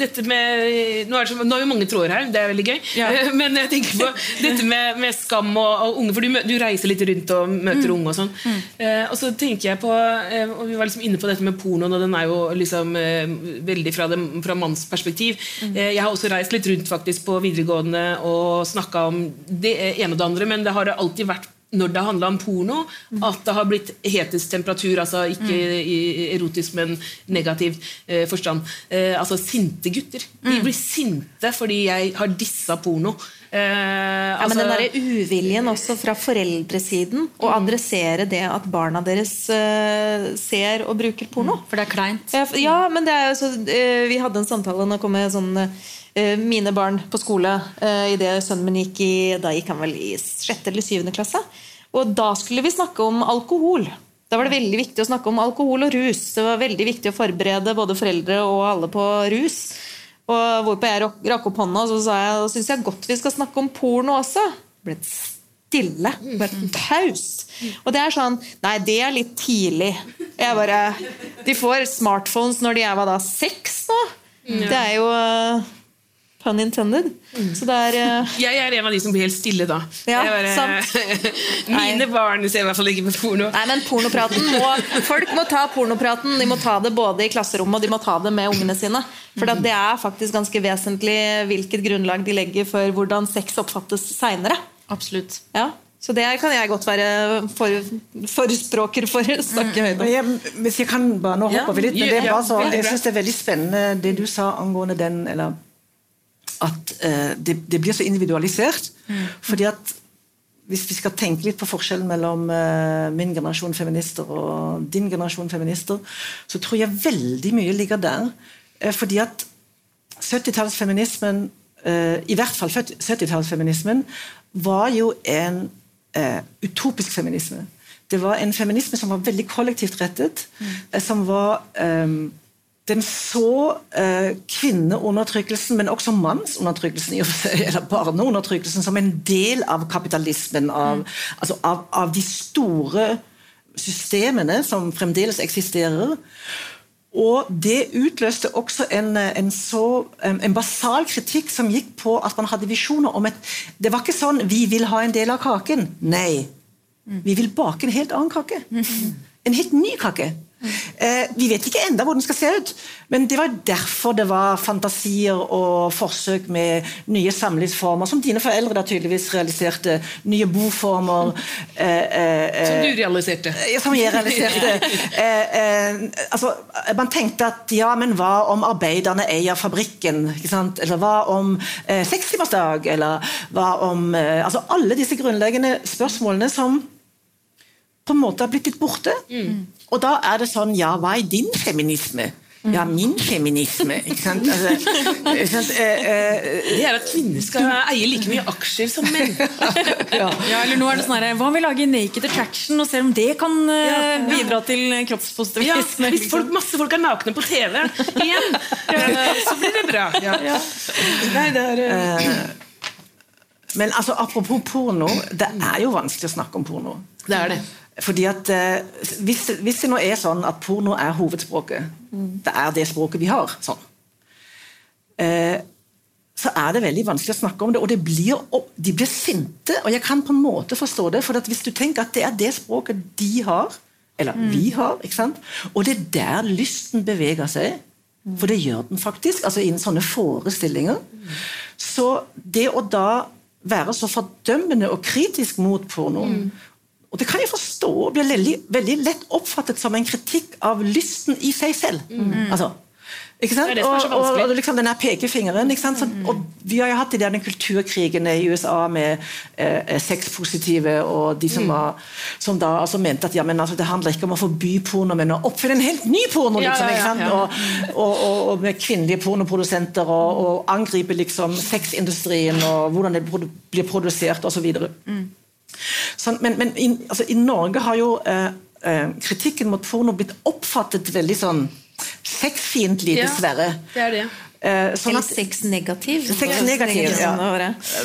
dette 0.00 0.24
med 0.24 1.10
nå 1.10 1.18
er, 1.18 1.26
det 1.26 1.34
så, 1.34 1.44
nå 1.44 1.56
er 1.56 1.62
jo 1.62 1.68
mange 1.68 1.88
tråder 1.90 2.14
her, 2.14 2.28
det 2.32 2.40
er 2.40 2.50
veldig 2.50 2.64
gøy. 2.66 2.78
Ja. 2.98 3.10
Men 3.40 3.58
jeg 3.60 3.70
tenker 3.74 4.00
på 4.00 4.08
dette 4.40 4.66
med, 4.66 5.00
med 5.02 5.16
skam 5.16 5.52
og, 5.52 5.84
og, 5.86 6.00
unge, 6.02 6.16
for 6.16 6.26
du, 6.26 6.40
du, 6.48 6.54
reiser 6.62 6.90
litt 6.90 7.04
rundt 7.10 7.34
og 7.36 7.52
møter 7.52 7.86
mm. 7.86 7.94
unge 7.96 8.12
og 8.12 8.18
sånn. 8.18 8.32
Mm. 8.40 8.58
Eh, 8.86 9.04
og 9.04 9.20
så 9.20 9.32
tenker 9.44 9.70
jeg 9.70 9.80
på 9.82 9.92
eh, 9.92 10.50
Og 10.50 10.64
vi 10.70 10.78
var 10.78 10.88
liksom 10.88 11.04
inne 11.06 11.20
på 11.20 11.30
dette 11.30 11.46
med 11.46 11.58
pornoen, 11.60 11.94
og 11.94 12.04
den 12.04 12.16
er 12.16 12.26
jo 12.30 12.40
liksom 12.56 12.96
eh, 12.98 13.36
veldig 13.70 13.94
fra, 13.96 14.08
det, 14.10 14.20
fra 14.46 14.58
manns 14.58 14.86
perspektiv. 14.90 15.38
Mm. 15.66 15.76
Eh, 15.76 15.92
jeg 15.94 16.02
har 16.02 16.10
også 16.10 16.32
reist 16.32 16.56
litt 16.56 16.68
rundt 16.72 16.90
faktisk 16.90 17.28
på 17.28 17.38
videregående 17.44 18.04
og 18.26 18.66
snakka 18.68 19.06
om 19.12 19.24
det 19.46 19.76
ene 19.92 20.14
og 20.14 20.20
det 20.20 20.28
andre, 20.30 20.52
men 20.54 20.66
det 20.66 20.76
har 20.76 20.94
alltid 20.96 21.28
vært 21.30 21.50
når 21.70 21.92
det 21.94 22.02
handla 22.02 22.30
om 22.32 22.38
porno, 22.40 22.78
at 23.22 23.44
det 23.46 23.54
har 23.54 23.66
blitt 23.70 23.92
hetest 24.02 24.50
temperatur. 24.50 24.98
altså 25.02 25.24
Ikke 25.30 25.58
i 25.80 26.30
erotisk, 26.34 26.74
men 26.78 26.96
negativ 27.30 27.78
eh, 28.06 28.26
forstand. 28.30 28.66
Eh, 28.88 29.14
altså 29.18 29.38
sinte 29.38 29.92
gutter. 29.94 30.24
De 30.42 30.56
mm. 30.56 30.64
blir 30.64 30.74
sinte 30.76 31.52
fordi 31.54 31.84
jeg 31.86 32.14
har 32.18 32.34
dissa 32.40 32.78
porno. 32.82 33.14
Eh, 33.50 33.60
ja, 33.60 34.36
altså, 34.38 34.58
men 34.58 34.60
den 34.60 34.68
derre 34.70 35.00
uviljen 35.02 35.70
også 35.72 35.96
fra 35.98 36.14
foreldresiden 36.14 37.24
å 37.26 37.48
mm. 37.48 37.54
adressere 37.56 38.26
det 38.30 38.44
at 38.46 38.66
barna 38.70 39.02
deres 39.02 39.32
uh, 39.50 40.30
ser 40.38 40.84
og 40.86 40.94
bruker 41.00 41.26
porno. 41.30 41.58
For 41.70 41.78
det 41.78 41.88
er 41.88 41.90
kleint. 41.90 42.34
Ja, 42.34 42.44
ja 42.58 42.76
men 42.92 43.06
det 43.08 43.16
er 43.16 43.32
jo 43.32 43.40
så 43.40 43.50
uh, 43.58 44.04
Vi 44.10 44.20
hadde 44.22 44.42
en 44.42 44.46
samtale 44.46 44.86
nå 44.86 45.00
kom 45.02 45.18
jeg 45.18 45.34
sånn 45.34 45.50
uh, 45.58 45.90
mine 46.40 46.72
barn 46.74 46.98
på 47.10 47.20
skole 47.22 47.52
uh, 47.60 48.06
idet 48.10 48.40
sønnen 48.42 48.66
min 48.66 48.80
gikk 48.80 49.02
i 49.04 49.12
Da 49.42 49.52
gikk 49.54 49.68
han 49.70 49.82
vel 49.82 49.94
i 49.94 50.12
sjette 50.18 50.72
eller 50.72 50.84
syvende 50.84 51.14
klasse. 51.14 51.38
Og 51.96 52.14
da 52.14 52.32
skulle 52.38 52.64
vi 52.66 52.72
snakke 52.74 53.02
om 53.02 53.22
alkohol. 53.22 53.86
Da 54.30 54.38
var 54.38 54.46
det 54.46 54.60
veldig 54.60 54.78
viktig 54.78 55.02
å 55.02 55.08
snakke 55.08 55.26
om 55.30 55.40
alkohol 55.42 55.88
og 55.88 55.94
rus. 55.94 56.20
Det 56.36 56.44
var 56.46 56.60
veldig 56.60 56.86
viktig 56.86 57.10
å 57.10 57.16
forberede 57.16 57.74
både 57.74 57.96
foreldre 57.98 58.38
og 58.46 58.60
alle 58.68 58.90
på 58.92 59.06
rus. 59.32 59.58
Og 60.30 60.68
Hvorpå 60.68 60.86
jeg 60.86 61.02
rakk 61.32 61.48
opp 61.50 61.58
hånda 61.58 61.82
og 61.82 61.90
så 61.90 61.98
sa 62.04 62.18
jeg, 62.20 62.38
og 62.44 62.52
syns 62.52 62.70
jeg 62.70 62.84
godt 62.86 63.08
vi 63.10 63.18
skal 63.18 63.34
snakke 63.34 63.58
om 63.58 63.70
porno 63.74 64.14
også. 64.20 64.44
Det 64.54 64.86
ble 64.86 64.96
stille. 65.02 66.14
Bare 66.38 66.70
taus. 66.76 67.24
Og 67.82 67.90
det 67.94 68.04
er 68.04 68.14
sånn 68.14 68.38
Nei, 68.62 68.76
det 68.86 68.98
er 69.02 69.16
litt 69.16 69.34
tidlig. 69.38 69.90
Jeg 70.38 70.56
bare 70.56 70.78
De 71.46 71.56
får 71.58 71.88
smartphones 71.90 72.62
når 72.62 72.78
de 72.78 72.86
er 72.86 72.96
hva 72.98 73.10
da, 73.10 73.18
seks 73.22 73.82
nå? 73.90 74.00
Det 74.46 74.78
er 74.78 74.94
jo 74.96 75.10
Pun 76.40 76.60
intended. 76.60 77.10
Mm. 77.36 77.48
Så 77.54 77.66
det 77.68 77.74
er 77.76 77.96
uh... 78.00 78.36
Jeg 78.40 78.56
er 78.56 78.72
en 78.78 78.86
av 78.88 78.94
de 78.94 79.00
som 79.04 79.12
blir 79.12 79.26
helt 79.26 79.36
stille 79.36 79.66
da. 79.68 79.82
Ja, 80.08 80.22
bare, 80.24 80.78
Mine 81.74 82.06
barn 82.08 82.46
ser 82.48 82.64
i 82.64 82.68
hvert 82.68 82.78
fall 82.78 82.88
ikke 82.94 83.04
på 83.10 83.12
porno. 83.20 83.50
Nei, 83.52 83.64
men 83.68 83.84
pornopraten 83.84 84.46
må, 84.54 84.70
Folk 85.04 85.34
må 85.36 85.44
ta 85.50 85.66
pornopraten. 85.74 86.38
De 86.40 86.48
må 86.48 86.56
ta 86.60 86.78
det 86.80 86.94
både 86.96 87.26
i 87.26 87.32
klasserommet 87.32 87.76
og 87.76 87.84
de 87.84 87.92
må 87.92 88.00
ta 88.00 88.16
det 88.24 88.32
med 88.32 88.54
ungene 88.54 88.76
sine. 88.78 89.04
For 89.36 89.52
det 89.60 89.74
er 89.74 90.00
faktisk 90.00 90.38
ganske 90.38 90.64
vesentlig 90.64 91.20
hvilket 91.50 91.84
grunnlag 91.84 92.24
de 92.24 92.40
legger 92.40 92.66
for 92.68 92.96
hvordan 92.96 93.28
sex 93.28 93.60
oppfattes 93.60 94.08
seinere. 94.16 94.56
Absolutt. 94.90 95.42
Ja. 95.52 95.68
Så 96.00 96.14
det 96.16 96.24
kan 96.40 96.52
jeg 96.54 96.68
godt 96.70 96.86
være 96.88 97.08
forspråker 97.52 99.04
for. 99.04 99.20
for 99.28 99.42
snakke 99.44 99.82
høyt 99.84 100.00
om. 100.00 100.36
Hvis 100.64 100.80
jeg 100.80 100.88
kan 100.88 101.10
bare 101.20 101.36
nå 101.42 101.50
hoppe 101.52 101.76
vi 101.76 101.90
litt, 101.90 101.98
men 102.00 102.08
det 102.08 102.22
er 102.22 102.30
bare 102.30 102.46
så, 102.48 102.62
jeg 102.72 102.86
syns 102.88 103.04
det 103.04 103.10
er 103.12 103.18
veldig 103.20 103.34
spennende 103.36 103.82
det 104.00 104.14
du 104.16 104.24
sa 104.24 104.54
angående 104.62 104.96
den 104.96 105.26
eller 105.28 105.58
at 106.60 106.92
uh, 107.04 107.32
det, 107.36 107.56
det, 107.72 107.80
blir 107.80 107.96
så 107.96 108.04
individualisert. 108.04 108.92
Mm. 109.08 109.26
fordi 109.40 109.64
at 109.64 109.94
hvis 110.70 110.84
vi 110.86 110.94
skal 110.94 111.14
tenke 111.18 111.42
litt 111.42 111.58
på 111.58 111.66
forskjellen 111.66 112.06
mellom 112.06 112.44
uh, 112.46 113.08
min 113.10 113.34
generasjon 113.34 113.74
feminister 113.74 114.28
og 114.30 114.84
din 114.92 115.08
generasjon 115.10 115.50
feminister, 115.50 115.98
så 116.46 116.60
tror 116.62 116.78
jeg 116.78 116.98
veldig 117.04 117.54
mye 117.56 117.72
ligger 117.74 117.98
der. 117.98 118.28
Uh, 118.84 118.92
fordi 118.92 119.18
at 119.18 119.46
70-tallsfeminismen, 120.20 121.48
i 122.28 122.34
hvert 122.36 122.52
fall 122.52 122.68
70-tallsfeminismen, 122.68 124.02
var 124.52 124.90
jo 124.92 125.14
en 125.24 125.62
utopisk 126.60 127.14
feminisme. 127.14 127.62
Det 128.10 128.18
var 128.20 128.34
en 128.34 128.52
feminisme 128.52 128.98
som 129.00 129.14
var 129.14 129.22
veldig 129.24 129.46
kollektivt 129.48 129.96
rettet. 130.00 130.48
Mm. 130.58 131.00
som 131.00 131.26
var 131.26 131.64
um, 132.04 132.32
den 132.90 133.02
så 133.06 133.76
eh, 133.96 134.36
kvinneundertrykkelsen, 134.50 135.78
men 135.78 135.90
også 135.92 136.12
mannsundertrykkelsen, 136.16 137.20
eller 137.68 137.86
barneundertrykkelsen, 137.90 138.84
som 138.84 138.98
en 138.98 139.12
del 139.26 139.64
av 139.70 139.86
kapitalismen. 139.90 140.70
Av, 140.70 141.04
altså 141.38 141.58
av, 141.66 141.86
av 141.94 142.12
de 142.14 142.24
store 142.24 143.12
systemene 143.78 144.60
som 144.66 144.90
fremdeles 144.92 145.40
eksisterer. 145.42 146.16
Og 147.10 147.48
det 147.50 147.88
utløste 147.98 148.52
også 148.54 148.86
en, 148.94 149.16
en, 149.16 149.50
så, 149.50 150.04
en, 150.22 150.54
basal 150.54 151.08
kritikk 151.10 151.50
som 151.50 151.70
gikk 151.72 151.96
på 151.98 152.14
at 152.22 152.36
man 152.38 152.46
hadde 152.52 152.68
visjoner 152.70 153.16
om 153.18 153.26
et 153.26 153.50
Det 153.82 153.90
var 153.90 154.04
ikke 154.04 154.14
sånn 154.14 154.44
'vi 154.46 154.66
vil 154.70 154.86
ha 154.86 155.02
en 155.02 155.14
del 155.14 155.30
av 155.30 155.40
kaken'. 155.42 155.88
Nei. 156.00 156.46
Vi 157.04 157.34
vil 157.34 157.50
bake 157.50 157.86
en 157.86 157.92
helt 157.92 158.12
annen 158.12 158.30
kake. 158.30 158.62
En 159.44 159.56
helt 159.56 159.72
ny 159.72 159.96
kake. 159.98 160.34
Eh, 160.60 161.30
vi 161.36 161.46
vet 161.48 161.64
ikke 161.64 161.80
enda 161.88 162.04
hvordan 162.04 162.20
den 162.20 162.26
skal 162.26 162.36
se 162.36 162.48
ut, 162.58 162.72
men 163.08 163.24
det 163.30 163.38
var 163.38 163.52
derfor 163.66 164.12
det 164.16 164.26
var 164.28 164.58
fantasier 164.60 165.38
og 165.40 165.92
forsøk 165.96 166.50
med 166.52 166.88
nye 167.08 167.32
samlivsformer, 167.32 168.08
som 168.08 168.20
dine 168.20 168.42
foreldre 168.44 168.76
da 168.76 168.84
tydeligvis 168.84 169.30
realiserte. 169.32 169.96
Nye 170.28 170.48
boformer. 170.50 171.32
Eh, 171.76 172.04
eh, 172.20 172.66
som 172.68 172.84
du 172.84 172.92
realiserte. 173.00 173.54
som 173.80 173.96
jeg 173.96 174.12
realiserte. 174.12 174.76
altså, 176.34 176.52
man 176.96 177.10
tenkte 177.10 177.48
at 177.48 177.72
ja, 177.72 177.94
men 177.96 178.12
hva 178.18 178.50
om 178.52 178.64
arbeiderne 178.68 179.24
eier 179.32 179.56
fabrikken? 179.56 180.26
Eller 180.44 180.96
hva 181.00 181.16
om 181.32 181.56
sekstimersdag? 181.88 182.86
Eller 182.92 183.34
hva 183.54 183.72
om 183.88 184.12
altså 184.14 184.62
Alle 184.70 184.96
disse 184.98 185.16
grunnleggende 185.16 185.78
spørsmålene 185.88 186.48
som 186.52 186.82
på 188.04 188.16
en 188.16 188.22
måte 188.24 188.44
har 188.44 188.50
blitt 188.50 188.66
litt 188.66 188.80
borte. 188.80 189.12
Mm. 189.30 189.66
Og 189.90 189.98
da 190.02 190.18
er 190.32 190.42
det 190.42 190.50
sånn 190.50 190.76
Ja, 190.78 190.94
hva 191.00 191.16
er 191.18 191.26
din 191.26 191.50
feminisme? 191.64 192.30
Ja, 192.60 192.82
min 192.84 193.14
feminisme. 193.16 194.02
ikke 194.04 194.20
sant? 194.20 194.44
Altså, 194.44 194.74
ikke 195.32 195.46
sant? 195.48 195.70
Eh, 195.80 196.02
eh, 196.04 196.66
det 196.76 196.82
er 196.84 196.98
at 196.98 197.06
kvinner 197.08 197.40
skal 197.40 197.68
eie 197.88 198.04
like 198.10 198.28
mye 198.28 198.44
aksjer 198.52 198.90
som 198.92 199.06
menn. 199.08 199.32
ja. 200.20 200.26
ja. 200.44 200.58
eller 200.66 200.76
nå 200.76 200.90
er 200.90 201.00
det 201.00 201.06
sånn 201.06 201.16
her, 201.16 201.30
Hva 201.40 201.48
om 201.48 201.56
vi 201.56 201.62
lager 201.64 201.88
Naked 201.88 202.28
Attraction 202.28 202.84
og 202.84 202.88
ser 202.90 203.06
om 203.06 203.14
det 203.16 203.30
kan 203.40 203.56
eh, 203.64 203.86
ja, 203.88 203.96
ja. 204.12 204.20
bidra 204.28 204.60
til 204.68 204.84
kroppspositivisme? 205.08 206.10
Ja, 206.10 206.12
hvis 206.12 206.28
folk, 206.28 206.52
masse 206.52 206.76
folk 206.76 206.92
er 206.98 207.00
nakne 207.00 207.32
på 207.36 207.46
TV 207.48 207.80
igjen, 208.26 208.50
så 209.48 209.56
blir 209.56 209.78
det 209.80 209.86
bra. 209.88 210.10
Nei, 210.20 211.48
det 211.56 211.68
er... 211.72 211.86
Uh... 211.88 212.68
Men 213.80 213.92
altså, 213.94 214.12
apropos 214.18 214.60
porno, 214.66 215.08
det 215.32 215.48
er 215.48 215.80
jo 215.86 215.94
vanskelig 215.94 216.28
å 216.28 216.36
snakke 216.36 216.60
om 216.60 216.66
porno. 216.66 216.98
Det 217.24 217.36
er 217.38 217.54
det. 217.54 217.60
Fordi 218.00 218.24
at 218.30 218.48
eh, 218.54 218.80
hvis, 219.20 219.46
hvis, 219.60 219.82
det 219.82 219.90
nå 219.92 219.98
er 220.00 220.16
sånn 220.18 220.44
at 220.48 220.60
porno 220.64 220.94
er 220.96 221.12
hovedspråket, 221.18 221.90
mm. 222.12 222.30
det 222.46 222.54
er 222.62 222.72
det 222.76 222.86
språket 222.88 223.20
vi 223.20 223.28
har, 223.28 223.52
sånn, 223.64 223.82
eh, 225.20 225.60
så 226.40 226.52
er 226.56 226.72
det 226.72 226.84
veldig 226.86 227.04
vanskelig 227.10 227.34
å 227.34 227.40
snakke 227.42 227.66
om 227.66 227.74
det. 227.74 227.82
Og 227.82 227.90
det 227.90 227.98
blir, 228.00 228.38
de 228.80 228.94
blir 228.96 229.08
sinte, 229.08 229.76
og 229.84 229.92
jeg 229.92 230.00
kan 230.04 230.22
på 230.24 230.32
en 230.32 230.40
måte 230.40 230.78
forstå 230.78 231.10
det. 231.12 231.20
For 231.26 231.36
hvis 231.44 231.64
du 231.66 231.68
tenker 231.76 232.06
at 232.06 232.14
det 232.16 232.24
er 232.24 232.38
det 232.38 232.54
språket 232.56 233.02
de 233.20 233.42
har, 233.44 233.76
eller 234.20 234.36
mm. 234.36 234.46
vi 234.52 234.70
har, 234.72 234.96
og 235.74 235.84
det 235.84 235.92
er 235.92 236.06
der 236.16 236.48
lysten 236.48 237.04
beveger 237.04 237.50
seg, 237.50 237.76
for 238.36 238.52
det 238.52 238.60
gjør 238.60 238.86
den 238.88 239.00
faktisk, 239.00 239.44
altså 239.48 239.62
innen 239.64 239.80
sånne 239.80 240.02
forestillinger, 240.04 241.00
så 241.80 242.08
det 242.34 242.66
å 242.72 242.82
da 242.84 243.26
være 243.68 243.92
så 243.96 244.08
fordømmende 244.08 244.88
og 244.92 245.02
kritisk 245.04 245.58
mot 245.60 245.84
porno 245.88 246.24
mm. 246.28 246.44
Og 247.10 247.18
det 247.18 247.26
kan 247.26 247.42
jeg 247.42 247.50
forstå 247.50 247.90
og 247.90 248.12
blir 248.14 248.28
veldig, 248.28 248.54
veldig, 248.70 249.00
lett 249.02 249.24
oppfattet 249.34 249.80
som 249.80 249.94
en 249.98 250.06
kritikk 250.06 250.54
av 250.62 250.84
lysten 250.84 251.38
i 251.42 251.50
seg 251.54 251.74
selv. 251.74 252.06
Mm. 252.06 252.52
Altså, 252.52 252.70
ikke 253.40 253.56
sant? 253.56 253.70
Det 253.72 253.80
det 253.80 253.84
og, 253.88 254.04
og, 254.12 254.38
og, 254.42 254.52
liksom 254.52 254.76
denne 254.76 254.92
pekefingeren. 255.00 255.70
Ikke 255.72 255.80
sant? 255.80 255.98
Så, 255.98 256.06
og 256.28 256.42
vi 256.68 256.78
har 256.82 256.90
jo 256.92 256.98
hatt 256.98 257.14
de 257.14 257.20
der 257.22 257.38
kulturkrigene 257.40 258.34
i 258.36 258.44
USA 258.52 258.84
med 258.92 259.22
eh, 259.56 259.96
sexpositive 259.98 260.98
og 261.08 261.40
de 261.40 261.48
som, 261.48 261.64
mm. 261.64 261.72
var, 261.72 262.12
som 262.38 262.60
da 262.60 262.74
altså 262.82 263.00
mente 263.00 263.30
at 263.30 263.34
ja, 263.34 263.42
men, 263.48 263.58
altså, 263.60 263.78
det 263.80 263.88
handler 263.88 264.12
ikke 264.12 264.28
om 264.28 264.36
å 264.36 264.40
forby 264.42 264.74
porno, 264.84 265.16
men 265.16 265.32
å 265.32 265.40
oppfinne 265.48 265.78
en 265.78 265.84
helt 265.88 266.04
ny 266.10 266.26
porno! 266.32 266.60
Liksom, 266.60 266.92
ja, 266.92 267.00
ja, 267.00 267.42
ja, 267.48 267.90
og, 267.94 268.24
og, 268.28 268.54
med 268.60 268.78
kvinnelige 268.78 269.22
pornoprodusenter 269.24 270.14
og 270.14 270.70
angripe 270.70 271.16
liksom 271.16 271.56
sexindustrien 271.56 272.60
og 272.68 272.92
hvordan 272.92 273.16
det 273.16 273.24
blir 273.26 273.88
produsert 273.88 274.44
osv. 274.44 274.68
Mm. 275.08 275.24
Sånn, 276.20 276.40
men, 276.44 276.58
men 276.60 276.74
i, 276.76 276.90
altså, 277.08 277.26
i, 277.28 277.36
Norge 277.38 277.82
har 277.84 277.98
jo 277.98 278.10
eh, 278.28 278.50
eh, 278.82 279.06
kritikken 279.22 279.70
mot 279.72 279.84
porno 279.86 280.14
blitt 280.16 280.34
oppfattet 280.48 281.12
veldig 281.14 281.38
sånn 281.38 281.64
sexfiendtlig, 282.24 283.18
dessverre. 283.20 283.72
Ja, 283.74 283.90
det 283.94 284.06
er 284.06 284.16
det. 284.16 284.28
Uh, 284.60 284.92
sånn 284.92 285.14
Eller 285.14 285.24
sexnegativ. 285.24 286.26
Sex 286.36 286.58
ja. 287.16 287.30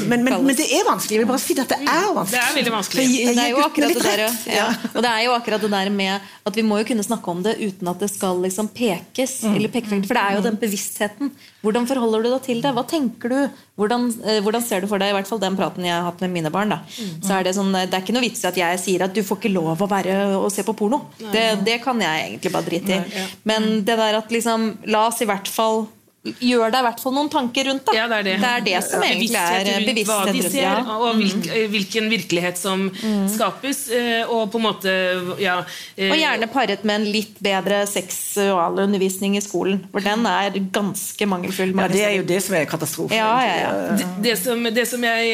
men, 0.08 0.22
men, 0.24 0.38
men, 0.40 0.56
det 0.56 0.70
er 0.72 0.86
vanskelig. 0.88 1.18
Jeg 1.18 1.24
vil 1.26 1.28
bare 1.28 1.42
si 1.44 1.56
at 1.60 1.74
det 1.74 1.80
er 1.84 2.06
vanskelig. 2.16 2.32
Det 2.32 2.40
er 2.40 2.54
veldig 2.56 2.72
vanskelig. 2.72 3.04
Jeg, 3.04 3.26
jeg, 3.26 3.36
det 3.36 3.44
er 3.44 3.50
jo 3.52 3.64
akkurat 3.66 3.92
det 3.92 4.04
der, 4.06 4.22
ja. 4.54 4.68
Og 4.94 5.04
det 5.04 5.12
er 5.12 5.26
jo 5.26 5.34
akkurat 5.36 5.66
det 5.66 5.72
der 5.74 5.92
med 5.92 6.30
at 6.48 6.56
vi 6.56 6.64
må 6.64 6.78
jo 6.80 6.86
kunne 6.88 7.04
snakke 7.04 7.34
om 7.34 7.42
det 7.44 7.58
uten 7.60 7.90
at 7.92 8.06
det 8.06 8.08
skal 8.14 8.40
liksom 8.40 8.70
pekes. 8.72 9.34
Mm. 9.44 9.58
eller 9.58 9.74
pekefinger, 9.74 10.08
For 10.08 10.16
det 10.16 10.24
er 10.24 10.38
jo 10.38 10.46
den 10.46 10.60
bevisstheten. 10.62 11.34
Hvordan 11.66 11.90
forholder 11.90 12.24
du 12.24 12.30
deg 12.30 12.46
til 12.46 12.64
det? 12.64 12.72
Hva 12.78 12.86
tenker 12.88 13.34
du? 13.34 13.60
Hvordan, 13.76 14.08
eh, 14.24 14.40
hvordan, 14.46 14.64
ser 14.64 14.86
du 14.86 14.88
for 14.88 15.04
deg 15.04 15.12
i 15.12 15.18
hvert 15.18 15.28
fall 15.28 15.42
den 15.44 15.58
praten 15.60 15.84
jeg 15.84 15.92
har 15.92 16.08
hatt 16.08 16.24
med 16.24 16.32
mine 16.38 16.54
barn? 16.56 16.72
da 16.72 16.80
mm. 16.86 17.20
så 17.26 17.36
er 17.36 17.50
Det 17.50 17.56
sånn, 17.58 17.76
det 17.76 17.92
er 17.92 18.00
ikke 18.06 18.16
noe 18.16 18.24
vits 18.24 18.46
i 18.46 18.50
at 18.54 18.62
jeg 18.62 18.80
sier 18.80 19.04
at 19.04 19.12
du 19.12 19.20
får 19.28 19.42
ikke 19.42 19.52
lov 19.52 19.84
å 19.84 19.90
være 19.92 20.16
og 20.40 20.48
se 20.56 20.64
på 20.64 20.78
porno. 20.78 21.02
Det, 21.20 21.44
det 21.68 21.82
kan 21.84 22.00
jeg 22.00 22.30
egentlig 22.30 22.56
bare 22.56 22.70
drite 22.70 23.02
i. 23.02 23.28
Men 23.44 23.84
det 23.84 24.00
der 24.00 24.22
at 24.22 24.32
liksom 24.32 24.72
La 24.88 25.08
oss 25.10 25.20
i 25.20 25.28
hvert 25.28 25.52
fall 25.52 25.90
gjør 26.26 26.72
deg 26.74 26.80
i 26.80 26.86
hvert 26.88 27.02
fall 27.04 27.14
noen 27.16 27.30
tanker 27.32 27.68
rundt. 27.70 27.86
Da. 27.86 27.94
Ja, 27.96 28.06
det, 28.10 28.18
er 28.18 28.26
det. 28.26 28.36
det, 28.42 28.50
er 28.50 28.64
det 28.66 28.80
som 28.88 29.04
egentlig 29.06 29.38
er 29.38 29.86
bevissthet 29.86 30.10
Hva 30.10 30.34
de 30.34 30.42
ser, 30.44 30.64
ja. 30.64 30.96
og 30.96 31.20
hvilk, 31.20 31.46
mm. 31.46 31.68
hvilken 31.74 32.10
virkelighet 32.12 32.60
som 32.60 32.88
mm. 32.90 33.28
skapes. 33.36 33.82
Eh, 33.94 34.32
og 34.32 34.50
på 34.54 34.62
en 34.62 34.66
måte 34.66 34.94
ja, 35.42 35.60
eh, 35.96 36.10
Og 36.10 36.18
gjerne 36.20 36.50
paret 36.52 36.86
med 36.88 37.02
en 37.02 37.08
litt 37.14 37.38
bedre 37.46 37.84
seksualundervisning 37.90 39.38
i 39.38 39.44
skolen. 39.44 39.84
For 39.94 40.06
den 40.06 40.26
er 40.30 40.58
ganske 40.74 41.30
mangelfull. 41.30 41.76
Ja, 41.76 41.90
Det 41.92 42.04
er 42.08 42.16
jo 42.18 42.26
det 42.28 42.42
som 42.46 42.58
er 42.58 42.66
katastrofen. 42.70 43.16
Ja, 43.18 43.94
det, 43.94 44.10
det, 44.26 44.36
som, 44.42 44.66
det 44.66 44.88
som 44.90 45.06
jeg, 45.06 45.30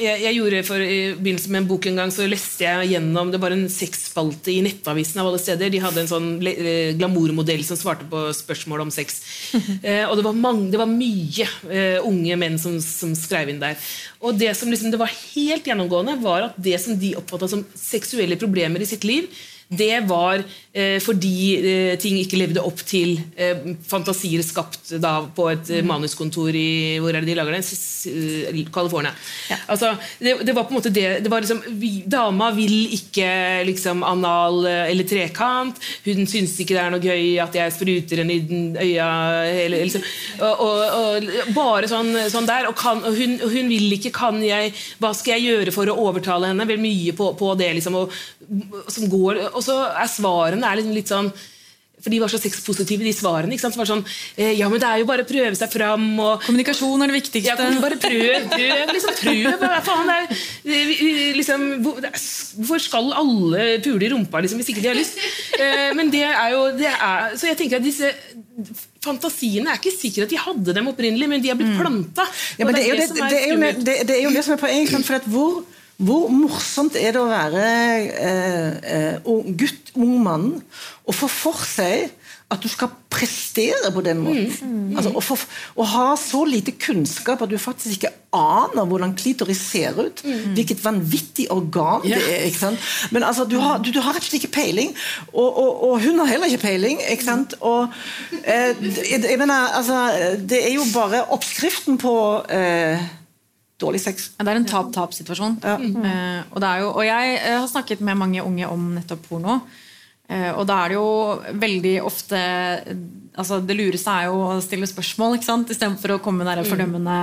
jeg, 0.00 0.16
jeg, 0.24 0.34
gjorde 0.38 0.64
for, 0.68 0.80
i 0.80 1.12
begynnelsen 1.18 1.54
med 1.54 1.64
en 1.64 1.70
bok 1.70 1.90
en 1.90 2.02
gang, 2.02 2.14
så 2.14 2.28
leste 2.30 2.64
jeg 2.64 2.94
gjennom 2.94 3.32
Det 3.34 3.40
var 3.42 3.54
en 3.54 3.66
sexspalte 3.72 4.54
i 4.54 4.60
Nettavisen 4.64 5.20
av 5.20 5.30
alle 5.30 5.42
steder. 5.42 5.72
De 5.72 5.84
hadde 5.84 6.04
en 6.04 6.10
sånn 6.10 6.30
glamourmodell 6.40 7.62
som 7.66 7.78
svarte 7.78 8.08
på 8.10 8.26
spørsmål 8.36 8.86
om 8.86 8.94
sex. 8.94 9.20
og 10.08 10.16
det 10.16 10.24
var 10.24 10.29
var, 10.30 10.38
mange, 10.38 10.70
det 10.72 10.80
var 10.80 10.90
mye 10.90 11.46
uh, 11.66 12.08
unge 12.08 12.38
menn 12.40 12.58
som, 12.62 12.78
som, 12.84 13.14
skrev 13.18 13.52
inn 13.52 13.62
der. 13.62 13.78
Og 14.24 14.38
det 14.40 14.54
som 14.58 14.70
liksom, 14.72 14.92
det 14.92 15.00
var 15.00 15.12
helt 15.12 15.66
gjennomgående, 15.66 16.18
var 16.22 16.48
at 16.48 16.58
det 16.60 16.78
som 16.82 16.98
de 16.98 17.14
oppfatta 17.18 17.50
som 17.50 17.66
seksuelle 17.76 18.38
problemer 18.40 18.82
i 18.82 18.88
sitt 18.88 19.06
liv, 19.08 19.28
det 19.70 20.00
var 20.00 20.42
eh, 20.72 20.96
fordi 20.98 21.34
eh, 21.58 21.92
ting 22.02 22.16
ikke 22.18 22.38
levde 22.40 22.62
opp 22.66 22.80
til 22.82 23.12
eh, 23.38 23.60
fantasier 23.86 24.42
skapt 24.42 24.96
da, 24.98 25.20
på 25.30 25.46
et 25.52 25.70
mm. 25.70 25.86
manuskontor 25.86 26.56
i 26.58 26.98
hvor 26.98 27.14
er 27.14 27.22
det 27.22 27.30
de 27.30 27.36
lager 27.38 27.54
det? 27.54 28.66
California. 28.74 29.12
Ja. 29.50 29.60
Altså, 29.70 29.92
det, 30.18 30.40
det, 30.42 30.54
var 30.56 30.66
på 30.66 30.74
en 30.74 30.80
måte 30.80 30.90
det, 30.90 31.20
det 31.22 31.30
var 31.30 31.44
liksom, 31.44 31.62
vi, 31.78 31.92
Dama 32.02 32.50
vil 32.56 32.90
ikke 32.96 33.28
liksom, 33.68 34.02
anal 34.06 34.66
eller 34.66 35.06
trekant. 35.06 35.78
Hun 36.02 36.26
syns 36.26 36.56
ikke 36.58 36.74
det 36.74 36.82
er 36.82 36.94
noe 36.96 37.04
gøy 37.04 37.38
at 37.44 37.54
jeg 37.60 37.76
spruter 37.76 38.24
henne 38.24 38.40
i 38.40 38.90
øya. 38.90 39.08
Eller, 39.52 39.86
liksom, 39.86 40.02
og, 40.40 40.64
og, 40.66 40.82
og, 40.98 41.30
bare 41.54 41.90
sånn, 41.90 42.10
sånn 42.32 42.50
der. 42.50 42.66
Og, 42.72 42.74
kan, 42.80 43.04
og 43.06 43.14
hun, 43.14 43.38
hun, 43.44 43.70
vil 43.70 43.92
ikke 43.94 44.10
Kan 44.10 44.40
jeg 44.42 44.72
Hva 44.98 45.12
skal 45.14 45.36
jeg 45.36 45.52
gjøre 45.52 45.74
for 45.74 45.90
å 45.90 45.94
overtale 46.08 46.50
henne? 46.50 46.66
Vel 46.66 46.80
mye 46.82 47.14
på, 47.14 47.30
på 47.38 47.54
det. 47.60 47.70
liksom, 47.78 48.00
og, 48.00 48.14
som 48.90 49.06
går, 49.10 49.38
og 49.52 49.59
så 49.64 49.80
er 49.90 50.10
svarene 50.10 50.66
er 50.66 50.80
liksom 50.80 50.96
litt 50.96 51.10
sånn 51.10 51.32
for 52.00 52.12
de 52.12 52.20
var 52.20 52.32
så 52.32 52.40
sexpositive, 52.40 53.04
de 53.04 53.12
svarene. 53.14 53.54
ikke 53.54 53.66
sant? 53.66 53.76
Som 53.76 53.82
var 53.82 53.90
sånn 53.90 54.04
eh, 54.36 54.54
Ja, 54.58 54.68
men 54.72 54.80
det 54.80 54.88
er 54.88 55.02
jo 55.02 55.08
bare 55.08 55.24
å 55.26 55.28
prøve 55.28 55.52
seg 55.58 55.72
fram. 55.72 56.06
Og, 56.16 56.44
Kommunikasjon 56.46 57.04
er 57.04 57.10
det 57.12 57.18
viktigste. 57.18 57.52
Ja, 57.52 57.80
bare 57.82 57.98
prøv, 58.00 58.46
prøv, 58.52 58.92
liksom, 58.96 59.16
prøv. 59.20 59.48
Hva 59.60 59.80
faen, 59.84 60.12
er, 60.14 60.30
liksom, 61.36 61.66
Hvorfor 61.84 62.82
skal 62.82 63.12
alle 63.20 63.66
pule 63.84 64.06
i 64.06 64.12
rumpa 64.14 64.40
liksom, 64.44 64.62
hvis 64.62 64.72
ikke 64.72 64.84
de 64.84 64.92
har 64.92 64.98
lyst? 64.98 65.20
Eh, 65.60 65.90
men 65.98 66.12
det 66.12 66.24
er 66.28 66.54
jo 66.54 66.62
det 66.78 66.88
er, 66.88 67.36
Så 67.36 67.50
jeg 67.50 67.60
tenker 67.60 67.80
at 67.80 67.84
disse 67.84 68.14
fantasiene 69.00 69.72
er 69.72 69.80
ikke 69.80 69.92
sikkert 69.94 70.26
at 70.26 70.32
de 70.32 70.40
hadde 70.40 70.74
dem 70.76 70.88
opprinnelig, 70.90 71.28
men 71.28 71.40
de 71.40 71.48
har 71.52 71.56
blitt 71.56 71.76
planta. 71.78 72.26
Ja, 72.60 72.68
det, 72.68 72.82
er 72.84 72.98
det, 73.00 73.06
det, 73.16 73.38
er 73.40 73.76
det, 73.80 73.94
det 74.08 74.16
er 74.18 74.24
jo 74.26 74.32
det 74.34 74.44
som 74.44 74.56
er 74.56 74.60
poenget. 74.60 75.06
For 75.06 75.16
at 75.16 75.28
hvor 75.28 75.62
hvor 76.00 76.30
morsomt 76.32 76.96
er 76.96 77.12
det 77.14 77.20
å 77.20 77.28
være 77.28 77.66
eh, 78.08 78.70
eh, 78.96 79.30
gutt, 79.58 79.92
ung 80.00 80.16
mann, 80.24 80.48
og 81.04 81.16
få 81.16 81.28
for 81.30 81.66
seg 81.66 82.08
at 82.50 82.62
du 82.62 82.66
skal 82.70 82.90
prestere 83.10 83.92
på 83.94 84.02
den 84.02 84.22
måten. 84.24 84.72
Altså, 84.98 85.12
å, 85.14 85.20
for, 85.22 85.42
å 85.78 85.84
ha 85.86 86.06
så 86.18 86.40
lite 86.48 86.74
kunnskap 86.82 87.44
at 87.44 87.50
du 87.50 87.54
faktisk 87.62 88.00
ikke 88.00 88.10
aner 88.34 88.88
hvordan 88.90 89.14
klitoris 89.18 89.60
ser 89.70 89.98
ut. 90.00 90.22
Hvilket 90.56 90.82
vanvittig 90.82 91.46
organ 91.54 92.02
det 92.02 92.18
er. 92.18 92.48
ikke 92.48 92.62
sant? 92.64 92.90
Men 93.14 93.26
altså, 93.26 93.46
du 93.46 93.54
har, 93.62 93.78
du, 93.78 93.92
du 93.94 94.00
har 94.02 94.16
rett 94.16 94.26
og 94.26 94.30
slett 94.32 94.42
ikke 94.42 94.56
peiling. 94.56 94.90
Og, 95.30 95.46
og, 95.46 95.70
og 95.90 95.94
hun 96.02 96.18
har 96.24 96.32
heller 96.32 96.50
ikke 96.50 96.64
peiling. 96.66 96.98
ikke 97.12 97.28
sant? 97.28 97.54
Og 97.60 97.86
eh, 98.42 98.74
jeg, 98.98 99.22
jeg 99.22 99.38
mener, 99.38 99.70
altså, 99.78 100.02
Det 100.42 100.64
er 100.64 100.74
jo 100.74 100.90
bare 100.94 101.22
oppskriften 101.30 102.02
på 102.02 102.14
eh, 102.50 102.98
dårlig 103.80 104.00
sex. 104.02 104.30
Ja, 104.38 104.44
Det 104.44 104.52
er 104.52 104.60
en 104.60 104.68
tap-tap-situasjon. 104.68 105.60
Eh, 105.64 106.42
og, 106.50 106.58
det 106.62 106.68
er 106.70 106.86
og 106.88 107.04
jeg 107.06 107.38
eh, 107.38 107.58
har 107.58 107.68
snakket 107.70 108.02
med 108.04 108.20
mange 108.20 108.44
unge 108.44 108.68
om 108.68 108.90
nettopp 108.98 109.22
porno. 109.28 109.60
Eh, 110.30 110.50
og 110.54 110.66
da 110.68 110.82
er 110.84 110.92
det 110.92 110.98
jo 110.98 111.08
veldig 111.58 111.96
ofte 112.06 112.40
altså 113.40 113.60
Det 113.64 113.74
lureste 113.78 114.12
er 114.12 114.26
jo 114.28 114.40
å 114.42 114.58
stille 114.62 114.86
spørsmål 114.90 115.36
ikke 115.38 115.48
sant? 115.48 115.70
istedenfor 115.72 116.16
å 116.16 116.20
komme 116.22 116.42
med 116.42 116.50
den 116.50 116.60
der 116.60 116.68
fordømmende 116.68 117.16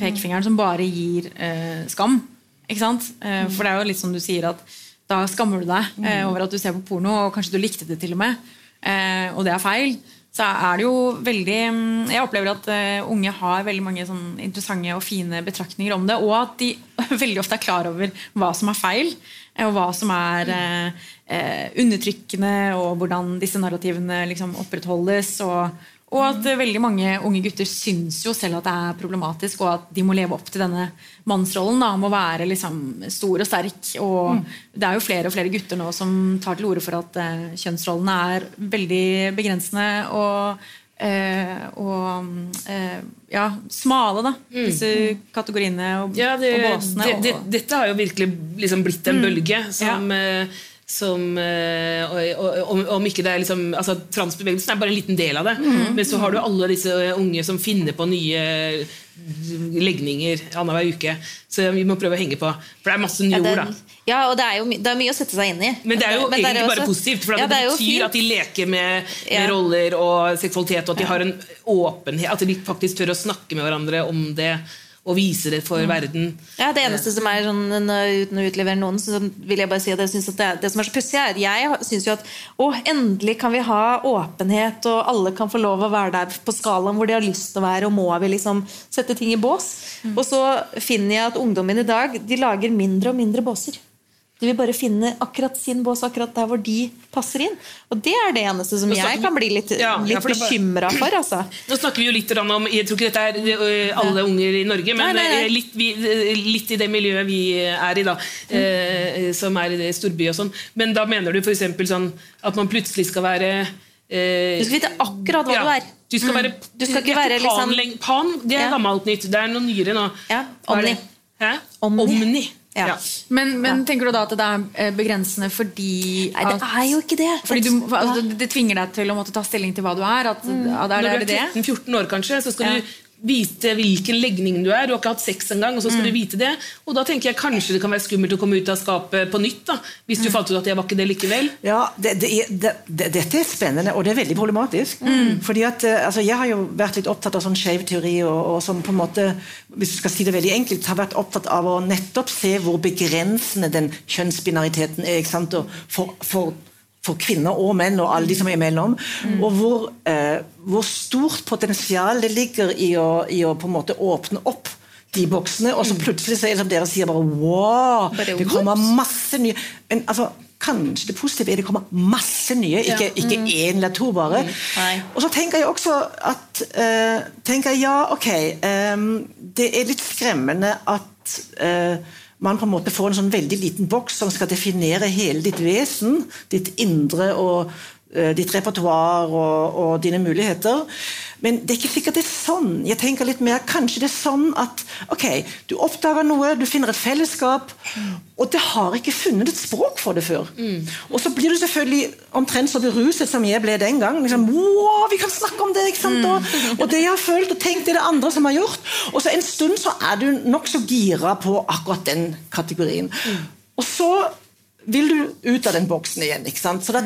pekefingeren 0.00 0.46
som 0.46 0.56
bare 0.56 0.86
gir 0.86 1.28
eh, 1.34 1.84
skam. 1.90 2.20
Ikke 2.68 2.80
sant? 2.80 3.10
Eh, 3.20 3.44
for 3.52 3.66
det 3.66 3.72
er 3.72 3.80
jo 3.80 3.88
litt 3.90 4.00
som 4.00 4.14
du 4.14 4.20
sier 4.22 4.48
at 4.50 4.62
da 5.10 5.20
skammer 5.28 5.60
du 5.60 5.68
deg 5.68 6.04
eh, 6.06 6.22
over 6.24 6.46
at 6.46 6.54
du 6.54 6.58
ser 6.60 6.72
på 6.78 6.84
porno, 6.88 7.26
og 7.26 7.34
kanskje 7.34 7.56
du 7.56 7.60
likte 7.60 7.88
det 7.88 7.98
til 8.00 8.14
og 8.16 8.22
med. 8.22 8.38
Eh, 8.80 9.28
og 9.34 9.44
det 9.44 9.52
er 9.52 9.60
feil. 9.62 9.98
Så 10.34 10.42
er 10.42 10.80
det 10.80 10.82
jo 10.82 10.94
veldig 11.22 11.58
mm, 11.70 12.10
Jeg 12.10 12.24
opplever 12.24 12.50
at 12.50 12.66
eh, 12.74 13.06
unge 13.06 13.30
har 13.38 13.66
veldig 13.68 13.84
mange 13.86 14.06
sånn 14.08 14.40
interessante 14.42 14.96
og 14.96 15.04
fine 15.06 15.42
betraktninger 15.46 15.94
om 15.94 16.08
det, 16.08 16.18
og 16.18 16.34
at 16.40 16.56
de 16.58 16.72
veldig 17.22 17.42
ofte 17.44 17.58
er 17.58 17.62
klar 17.62 17.88
over 17.90 18.10
hva 18.34 18.50
som 18.56 18.72
er 18.72 18.78
feil, 18.80 19.12
eh, 19.54 19.62
og 19.68 19.76
hva 19.76 19.86
som 19.94 20.10
er 20.14 20.50
eh, 20.56 21.06
eh, 21.30 21.66
undertrykkende, 21.84 22.54
og 22.80 22.98
hvordan 22.98 23.36
disse 23.42 23.62
narrativene 23.62 24.24
liksom 24.32 24.56
opprettholdes. 24.64 25.36
og 25.46 25.70
og 26.14 26.22
at 26.22 26.46
eh, 26.46 26.58
veldig 26.58 26.82
mange 26.82 27.16
unge 27.26 27.40
gutter 27.44 27.66
syns 27.68 28.20
jo 28.26 28.34
selv 28.36 28.60
at 28.60 28.68
det 28.68 28.74
er 28.74 28.98
problematisk, 29.00 29.64
og 29.64 29.72
at 29.72 29.88
de 29.96 30.04
må 30.06 30.14
leve 30.16 30.36
opp 30.36 30.46
til 30.46 30.62
denne 30.62 30.88
mannsrollen. 31.30 31.82
da, 31.82 31.90
Om 31.96 32.06
å 32.06 32.12
være 32.12 32.46
liksom 32.50 32.78
stor 33.10 33.42
og 33.42 33.48
sterk. 33.48 33.90
Og 34.04 34.44
det 34.74 34.86
er 34.86 34.98
jo 34.98 35.04
flere 35.04 35.30
og 35.30 35.34
flere 35.34 35.52
gutter 35.52 35.80
nå 35.80 35.90
som 35.96 36.14
tar 36.44 36.60
til 36.60 36.70
orde 36.70 36.84
for 36.84 37.00
at 37.00 37.18
eh, 37.20 37.44
kjønnsrollene 37.58 38.16
er 38.36 38.46
veldig 38.76 39.06
begrensende 39.34 39.88
og, 40.14 40.68
eh, 41.02 41.64
og 41.82 42.30
eh, 42.70 43.00
ja, 43.34 43.48
smale, 43.72 44.22
da. 44.28 44.34
Disse 44.54 44.92
kategoriene 45.34 45.90
og, 46.04 46.14
Ja, 46.20 46.36
det, 46.38 46.54
og 46.60 46.68
båsene. 46.76 47.08
det, 47.10 47.18
det, 47.26 47.34
og, 47.40 47.50
dette 47.58 47.80
har 47.80 47.90
jo 47.90 47.98
virkelig 47.98 48.30
liksom 48.62 48.86
blitt 48.86 49.10
en 49.10 49.20
bølge 49.24 49.64
som, 49.74 50.06
eh, 50.14 50.62
som 50.86 51.38
eh, 51.40 52.36
om, 52.68 53.06
ikke 53.08 53.22
det 53.24 53.30
er 53.32 53.40
liksom 53.40 53.70
altså, 53.74 53.94
Transbevegelsen 54.12 54.74
er 54.74 54.80
bare 54.82 54.92
en 54.92 54.98
liten 54.98 55.16
del 55.16 55.38
av 55.40 55.48
det. 55.48 55.54
Men 55.96 56.04
så 56.04 56.18
har 56.20 56.34
du 56.34 56.38
alle 56.42 56.68
disse 56.68 56.92
unge 57.16 57.44
som 57.46 57.56
finner 57.62 57.96
på 57.96 58.04
nye 58.10 58.84
legninger 59.80 60.42
annenhver 60.58 60.90
uke. 60.92 61.14
Så 61.48 61.70
vi 61.72 61.84
må 61.88 61.96
prøve 62.00 62.16
å 62.18 62.20
henge 62.20 62.36
på. 62.40 62.50
For 62.82 62.90
det 62.90 62.96
er 62.98 63.02
masse 63.04 63.24
nye 63.24 63.38
Ja, 63.38 63.42
ord, 63.54 63.60
da. 63.62 63.96
ja, 64.10 64.20
og 64.28 64.36
det 64.38 64.44
er 64.50 64.56
jo 64.58 64.68
det 64.74 64.92
er 64.92 64.98
mye 65.00 65.14
å 65.14 65.16
sette 65.16 65.38
seg 65.38 65.52
inn 65.54 65.62
i. 65.62 65.72
Men 65.88 66.00
det 66.02 66.08
er 66.08 66.16
jo 66.18 66.28
Men 66.28 66.36
det 66.36 66.44
er 66.44 66.58
egentlig 66.58 66.72
bare 66.74 66.86
positivt, 66.90 67.24
for 67.24 67.38
Ja, 67.38 67.46
det 67.46 67.56
det, 67.56 67.72
betyr 67.72 67.86
fint. 67.86 68.06
at 68.08 68.12
de 68.18 68.24
leker 68.28 68.66
med, 68.76 69.12
Ja. 69.30 69.40
med 69.40 69.50
roller 69.54 69.94
og 69.98 70.38
seksualitet, 70.38 70.88
og 70.88 70.96
at 70.96 70.98
de 70.98 71.04
har 71.12 71.20
en 71.24 71.34
åpenhet, 71.66 72.30
at 72.32 72.38
de 72.44 72.54
faktisk 72.66 72.98
tør 73.00 73.14
å 73.14 73.20
snakke 73.24 73.54
med 73.56 73.64
hverandre 73.64 74.04
om 74.08 74.34
det 74.34 74.58
og 75.04 75.16
vise 75.18 75.50
det 75.50 75.60
Mm. 75.62 75.66
for 75.66 75.84
verden. 75.86 76.38
Ja, 76.58 76.72
Det 76.72 76.82
eneste 76.82 77.12
som 77.12 77.26
er 77.26 77.42
sånn, 77.44 77.68
uten 77.68 78.38
å 78.38 78.46
utlevere 78.50 78.78
noen, 78.78 78.96
så 78.98 79.20
vil 79.20 79.58
jeg 79.58 79.68
bare 79.68 79.80
si 79.80 79.92
at 79.92 79.98
jeg 79.98 80.08
synes 80.08 80.28
at 80.30 80.36
det, 80.36 80.60
det 80.62 80.72
som 80.72 80.80
er 80.80 80.84
så 80.84 80.94
pussig, 80.94 81.18
er 81.20 81.34
jeg 81.36 81.78
syns 81.84 82.06
jo 82.06 82.12
at 82.12 82.24
å, 82.58 82.72
endelig 82.84 83.38
kan 83.38 83.52
vi 83.52 83.58
ha 83.60 84.00
åpenhet, 84.00 84.86
og 84.86 85.06
alle 85.06 85.32
kan 85.36 85.50
få 85.50 85.60
lov 85.60 85.80
å 85.84 85.90
være 85.92 86.12
der 86.12 86.26
på 86.44 86.52
skalaen 86.56 86.96
hvor 86.96 87.06
de 87.06 87.12
har 87.12 87.20
lyst 87.20 87.52
til 87.52 87.60
å 87.62 87.66
være, 87.66 87.86
og 87.86 87.92
må 87.92 88.08
vi 88.20 88.28
liksom 88.38 88.64
sette 88.90 89.14
ting 89.14 89.32
i 89.32 89.36
bås. 89.36 89.68
Og 90.16 90.24
så 90.24 90.40
finner 90.80 91.14
jeg 91.14 91.26
at 91.32 91.36
ungdommen 91.40 91.78
i 91.78 91.82
dag 91.84 92.16
de 92.26 92.36
lager 92.36 92.70
mindre 92.70 93.10
og 93.10 93.16
mindre 93.16 93.42
båser. 93.44 93.76
De 94.40 94.48
vil 94.48 94.56
bare 94.58 94.72
finne 94.74 95.12
akkurat 95.22 95.54
sin 95.56 95.82
bås 95.86 96.00
akkurat 96.02 96.32
der 96.34 96.48
hvor 96.50 96.58
de 96.60 96.90
passer 97.14 97.44
inn. 97.46 97.52
Og 97.88 98.00
det 98.02 98.12
er 98.18 98.32
det 98.34 98.42
eneste 98.50 98.76
som 98.80 98.90
jeg 98.92 99.20
kan 99.22 99.32
bli 99.36 99.46
litt, 99.54 99.70
Ja, 99.78 99.92
litt 100.02 100.18
for 100.20 100.34
bekymra 100.34 100.90
for, 100.90 101.14
altså. 101.20 101.38
Nå 101.70 101.78
snakker 101.78 102.02
vi 102.02 102.08
jo 102.08 102.14
litt 102.16 102.34
om 102.42 102.66
Jeg 102.66 102.88
tror 102.88 102.98
ikke 102.98 103.12
dette 103.14 103.22
er 103.30 103.38
ø, 103.54 103.70
alle 104.02 104.24
unger 104.26 104.58
i 104.58 104.64
Norge, 104.66 104.96
men 104.98 105.14
Nei, 105.14 105.22
nei, 105.22 105.28
nei. 105.36 105.48
Litt, 105.54 105.70
vi, 105.78 105.86
litt 106.50 106.74
i 106.74 106.80
det 106.82 106.88
miljøet 106.90 107.26
vi 107.30 107.38
er 107.62 108.00
i, 108.02 108.04
da. 108.10 108.16
eh, 108.50 109.30
som 109.38 109.56
er 109.62 109.76
i 109.78 109.92
storby 109.94 110.28
og 110.32 110.36
sånn. 110.40 110.50
Men 110.74 110.92
da 110.98 111.06
mener 111.06 111.32
du 111.32 111.38
f.eks. 111.40 111.62
sånn 111.94 112.10
at 112.42 112.58
man 112.58 112.68
plutselig 112.74 113.06
skal 113.12 113.22
være 113.30 113.52
eh, 113.62 114.58
Du 114.58 114.66
skal 114.66 114.76
vite 114.80 114.92
akkurat 115.06 115.46
hva 115.46 115.54
ja, 115.56 115.62
du 115.62 115.72
er. 115.76 115.86
Du 116.10 116.18
skal 116.20 116.36
være, 116.36 116.50
Mm. 116.54 116.68
Du 116.82 116.84
skal 116.90 117.00
ikke 117.06 117.16
være 117.16 117.38
liksom- 117.38 117.96
pan, 118.02 118.34
det 118.44 118.58
er 118.58 118.66
Ja. 118.66 118.70
gammelt 118.74 119.06
nytt. 119.08 119.30
Det 119.30 119.40
er 119.40 119.48
noe 119.48 119.62
nyere 119.62 119.94
nå. 119.96 120.10
Ja, 120.28 120.42
Omni. 120.68 120.96
omni. 121.80 122.18
Omni. 122.20 122.44
Ja. 122.74 122.88
Ja. 122.88 122.94
men 123.28 123.60
men 123.62 123.84
tenker 123.86 124.08
du 124.08 124.10
da 124.16 124.24
at 124.26 124.32
det 124.34 124.42
er 124.42 124.62
eh, 124.82 124.90
begrensende 124.98 125.46
fordi 125.54 126.32
Nei, 126.34 126.46
det 126.50 126.56
er 126.66 126.88
jo 126.90 126.98
ikke 127.04 127.18
det. 127.20 127.30
Fordi 127.46 127.62
du, 127.62 127.70
altså, 127.94 128.24
det, 128.34 128.48
tvinger 128.50 128.80
deg 128.80 128.96
til 128.96 129.12
å 129.12 129.14
måtte 129.14 129.34
ta 129.36 129.44
stilling 129.46 129.76
til 129.76 129.86
hva 129.86 129.92
du 129.94 130.02
er? 130.02 130.32
At, 130.32 130.42
at 130.42 130.90
det 130.90 130.98
er, 130.98 131.06
Når 131.06 131.22
du 131.22 131.34
er 131.36 131.54
13-14 131.54 131.98
år, 132.00 132.08
kanskje, 132.10 132.40
så 132.42 132.54
skal 132.56 132.66
Ja. 132.66 132.80
du 132.80 133.03
vite 133.24 133.72
hvilken 133.74 134.18
legning 134.20 134.58
du 134.64 134.68
er. 134.70 134.86
Du 134.86 134.92
har 134.92 135.00
ikke 135.00 135.14
hatt 135.14 135.22
sex 135.24 135.50
engang, 135.54 135.76
og 135.78 135.82
så 135.82 135.88
skal 135.90 136.04
Mm. 136.04 136.08
du 136.10 136.12
vite 136.12 136.36
det. 136.36 136.50
Og 136.86 136.94
da 136.94 137.04
tenker 137.04 137.30
jeg 137.30 137.36
kanskje 137.40 137.72
det 137.72 137.80
kan 137.80 137.90
være 137.90 138.04
skummelt 138.04 138.32
å 138.36 138.38
komme 138.38 138.58
ut 138.60 138.68
av 138.68 138.76
skapet 138.76 139.30
på 139.32 139.40
nytt. 139.40 139.64
da 139.66 139.78
Hvis 140.06 140.18
Mm. 140.18 140.24
du 140.24 140.30
fant 140.30 140.50
ut 140.50 140.58
at 140.58 140.64
jeg 140.66 140.76
var 140.76 140.84
ikke 140.84 140.96
det 140.96 141.08
likevel. 141.08 141.50
Ja, 141.64 141.88
det, 141.98 142.20
det 142.20 142.30
det, 142.60 142.72
det, 142.86 143.12
Dette 143.14 143.38
er 143.40 143.44
spennende, 143.44 143.94
og 143.94 144.04
det 144.04 144.12
er 144.12 144.22
veldig 144.24 144.36
problematisk. 144.36 144.98
Fordi 145.42 145.62
at, 145.64 145.84
eh, 145.84 146.06
altså, 146.06 146.20
Jeg 146.24 146.36
har 146.36 146.46
jo 146.46 146.68
vært 146.76 146.96
litt 146.96 147.06
opptatt 147.06 147.34
av 147.34 147.42
sånn 147.42 147.56
skeiv 147.56 147.84
teori, 147.86 148.22
og, 148.22 148.46
og 148.56 148.62
som 148.62 148.82
på 148.82 148.90
en 148.90 148.96
måte, 149.00 149.36
hvis 149.76 149.90
du 149.92 149.96
skal 149.96 150.10
si 150.10 150.24
det 150.24 150.34
veldig 150.34 150.52
enkelt, 150.52 150.84
har 150.86 150.96
vært 150.96 151.14
opptatt 151.16 151.46
av 151.46 151.64
å 151.64 151.80
nettopp 151.86 152.28
se 152.28 152.58
hvor 152.58 152.78
begrensende 152.78 153.70
den 153.72 153.90
kjønnsbinariteten 154.06 155.04
er. 155.04 155.18
ikke 155.22 155.30
sant? 155.30 155.54
Og 155.54 155.66
for, 155.88 156.14
for, 156.22 156.52
for 157.04 157.18
kvinner 157.20 157.52
og 157.60 157.74
menn 157.76 158.00
og 158.00 158.14
alle 158.16 158.30
de 158.30 158.36
som 158.38 158.48
er 158.48 158.56
imellom. 158.56 158.94
Og 159.40 159.50
hvor, 159.58 159.90
eh, 160.08 160.38
hvor 160.64 160.86
stort 160.88 161.42
potensial 161.48 162.22
det 162.24 162.30
ligger 162.32 162.72
i 162.72 162.94
å, 162.96 163.26
i 163.28 163.42
å 163.44 163.52
på 163.60 163.68
en 163.68 163.76
måte 163.76 163.98
åpne 164.00 164.40
opp 164.48 164.70
de 165.14 165.26
boksene, 165.30 165.70
og 165.78 165.84
så 165.86 165.94
plutselig 165.94 166.40
så 166.40 166.48
er 166.48 166.56
det 166.56 166.62
som 166.64 166.70
dere 166.72 166.86
sier, 166.90 167.06
bare 167.06 167.20
wow! 167.38 168.08
Det 168.16 168.48
kommer 168.50 168.74
masse 168.96 169.38
nye 169.38 169.54
Men 169.90 170.00
altså, 170.10 170.26
kanskje 170.64 171.12
det 171.12 171.16
positive 171.18 171.52
er 171.52 171.60
det 171.60 171.66
kommer 171.68 171.84
masse 171.92 172.56
nye, 172.58 172.80
ikke, 172.82 173.12
ikke 173.20 173.36
én 173.52 173.76
eller 173.78 173.92
to, 173.94 174.08
bare. 174.16 174.40
Og 175.14 175.22
så 175.22 175.30
tenker 175.30 175.60
jeg 175.60 175.68
også 175.70 175.94
at 176.32 176.64
eh, 176.74 177.28
tenker 177.46 177.76
jeg, 177.76 177.84
Ja, 177.84 178.08
ok. 178.16 178.26
eh, 178.26 179.06
det 179.54 179.70
er 179.70 179.86
litt 179.92 180.02
skremmende 180.02 180.72
at 180.90 181.38
eh, 181.62 181.98
man 182.44 182.60
på 182.60 182.68
en 182.68 182.74
måte 182.74 182.92
får 182.94 183.10
en 183.10 183.18
sånn 183.22 183.32
veldig 183.32 183.58
liten 183.60 183.90
boks 183.90 184.20
som 184.20 184.30
skal 184.32 184.50
definere 184.50 185.08
hele 185.10 185.42
ditt 185.44 185.60
vesen, 185.64 186.22
ditt 186.52 186.74
indre 186.82 187.32
og 187.40 187.72
ditt 188.38 188.52
repertoar 188.54 189.32
og, 189.32 189.78
og 189.84 189.94
dine 190.04 190.20
muligheter. 190.22 190.84
Men 191.44 191.58
det 191.60 191.74
er 191.74 191.80
ikke 191.80 191.92
sikkert 191.92 192.16
det 192.16 192.22
er 192.24 192.30
sånn. 192.30 192.68
Jeg 192.88 192.96
tenker 193.00 193.26
litt 193.28 193.40
mer, 193.44 193.60
Kanskje 193.68 194.00
det 194.00 194.06
er 194.08 194.14
sånn 194.14 194.46
at 194.60 194.80
ok, 195.12 195.24
du 195.68 195.74
oppdager 195.82 196.24
noe, 196.24 196.54
du 196.56 196.64
finner 196.68 196.88
et 196.88 196.96
fellesskap, 196.96 197.74
og 198.40 198.48
det 198.54 198.62
har 198.62 198.96
ikke 198.96 199.12
funnet 199.12 199.50
et 199.50 199.58
språk 199.58 200.00
for 200.00 200.16
det 200.16 200.24
før. 200.24 200.48
Og 201.10 201.20
så 201.20 201.32
blir 201.36 201.52
du 201.52 201.58
selvfølgelig 201.60 202.06
omtrent 202.40 202.72
så 202.72 202.80
beruset 202.80 203.28
som 203.28 203.44
jeg 203.44 203.60
ble 203.64 203.76
den 203.82 204.00
gang. 204.00 204.22
Liksom, 204.24 204.46
wow, 204.54 205.04
vi 205.12 205.20
kan 205.20 205.32
snakke 205.32 205.60
om 205.66 205.74
det! 205.76 205.84
ikke 205.90 206.04
sant? 206.06 206.24
Og, 206.30 206.48
og 206.78 206.88
det 206.94 207.02
jeg 207.02 207.12
har 207.12 207.20
følt 207.20 207.52
og 207.52 207.60
tenkt, 207.60 207.84
det 207.84 207.92
er 207.92 208.00
det 208.00 208.08
andre 208.14 208.32
som 208.32 208.48
har 208.48 208.56
gjort. 208.56 208.90
Og 209.12 209.20
så 209.20 209.34
en 209.34 209.44
stund 209.44 209.76
så 209.84 209.92
er 210.00 210.22
du 210.22 210.26
nokså 210.48 210.80
gira 210.88 211.36
på 211.44 211.58
akkurat 211.66 212.08
den 212.08 212.30
kategorien. 212.54 213.12
Og 213.76 213.84
så 213.84 214.10
vil 214.88 215.08
du 215.12 215.50
ut 215.52 215.66
av 215.66 215.76
den 215.76 215.88
boksen 215.90 216.24
igjen. 216.24 216.48
ikke 216.48 216.60
sant? 216.60 216.84
Så 216.84 216.96
det, 216.96 217.04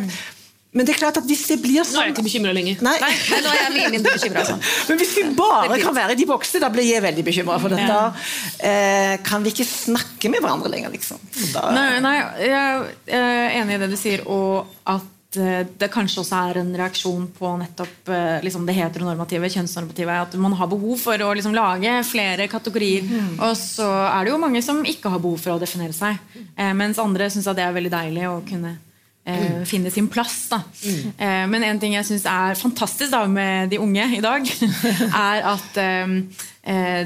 men 0.76 0.84
det 0.84 0.92
er 0.92 0.98
klart 1.00 1.16
at 1.16 1.24
hvis 1.24 1.46
det 1.48 1.56
blir 1.62 1.80
sånn 1.80 1.96
Nå 1.96 2.02
er 2.02 2.04
sånn 2.04 2.04
jeg 2.10 2.12
ikke 2.12 2.24
bekymra 2.26 2.52
lenger. 2.52 2.80
Nei. 2.84 2.96
Nei, 3.00 3.12
nå 3.40 3.52
er 3.54 3.60
jeg 3.62 3.72
mye 3.72 3.90
mindre 3.94 4.12
bekymra. 4.18 4.42
Altså. 4.44 4.56
Men 4.90 4.98
hvis 5.00 5.12
vi 5.16 5.22
bare 5.38 5.78
kan 5.80 5.94
være 5.96 6.12
i 6.12 6.18
de 6.20 6.26
boksene, 6.28 6.60
da 6.60 6.68
blir 6.74 6.84
jeg 6.84 7.04
veldig 7.04 7.24
bekymra. 7.24 7.56
For 7.62 7.72
dette 7.72 8.00
eh, 8.68 9.14
kan 9.24 9.46
vi 9.46 9.54
ikke 9.54 9.64
snakke 9.64 10.28
med 10.32 10.44
hverandre 10.44 10.72
lenger, 10.74 10.92
liksom. 10.92 11.22
Da, 11.54 11.62
Nei, 11.72 11.86
nei, 12.04 12.16
jeg 12.44 12.90
er 13.16 13.56
enig 13.62 13.78
i 13.78 13.80
det 13.80 13.88
du 13.94 13.96
sier, 13.96 14.26
og 14.28 14.68
at 14.92 15.38
eh, 15.40 15.62
det 15.80 15.88
kanskje 15.94 16.20
også 16.20 16.40
er 16.50 16.60
en 16.60 16.74
reaksjon 16.82 17.24
på 17.38 17.52
nettopp 17.62 18.12
eh, 18.12 18.34
liksom 18.44 18.66
det 18.68 18.76
heteronormative, 18.76 19.48
kjønnsnormative. 19.54 20.18
At 20.28 20.36
man 20.42 20.52
har 20.58 20.68
behov 20.68 21.00
for 21.00 21.24
å 21.24 21.30
liksom 21.38 21.56
lage 21.56 21.94
flere 22.10 22.44
kategorier. 22.52 23.08
Og 23.38 23.56
så 23.56 23.88
er 24.10 24.28
det 24.28 24.36
jo 24.36 24.42
mange 24.44 24.60
som 24.68 24.84
ikke 24.84 25.16
har 25.16 25.24
behov 25.24 25.40
for 25.46 25.56
å 25.56 25.62
definere 25.64 25.96
seg. 25.96 26.20
Eh, 26.52 26.74
mens 26.76 27.00
andre 27.00 27.30
syns 27.32 27.48
det 27.48 27.64
er 27.64 27.72
veldig 27.80 27.94
deilig 27.96 28.28
å 28.28 28.36
kunne 28.44 28.76
eh, 29.28 29.62
finne 29.68 29.92
sin 29.92 30.08
plass. 30.10 30.36
Da. 30.50 30.62
Eh, 30.84 31.44
men 31.50 31.66
en 31.66 31.80
ting 31.80 31.96
jeg 31.96 32.06
syns 32.08 32.26
er 32.28 32.58
fantastisk 32.58 33.12
da, 33.14 33.24
med 33.30 33.72
de 33.72 33.80
unge 33.82 34.06
i 34.16 34.22
dag, 34.24 34.48
er 35.30 35.48
at 35.52 35.80
eh, 35.82 36.14
eh, 36.74 37.02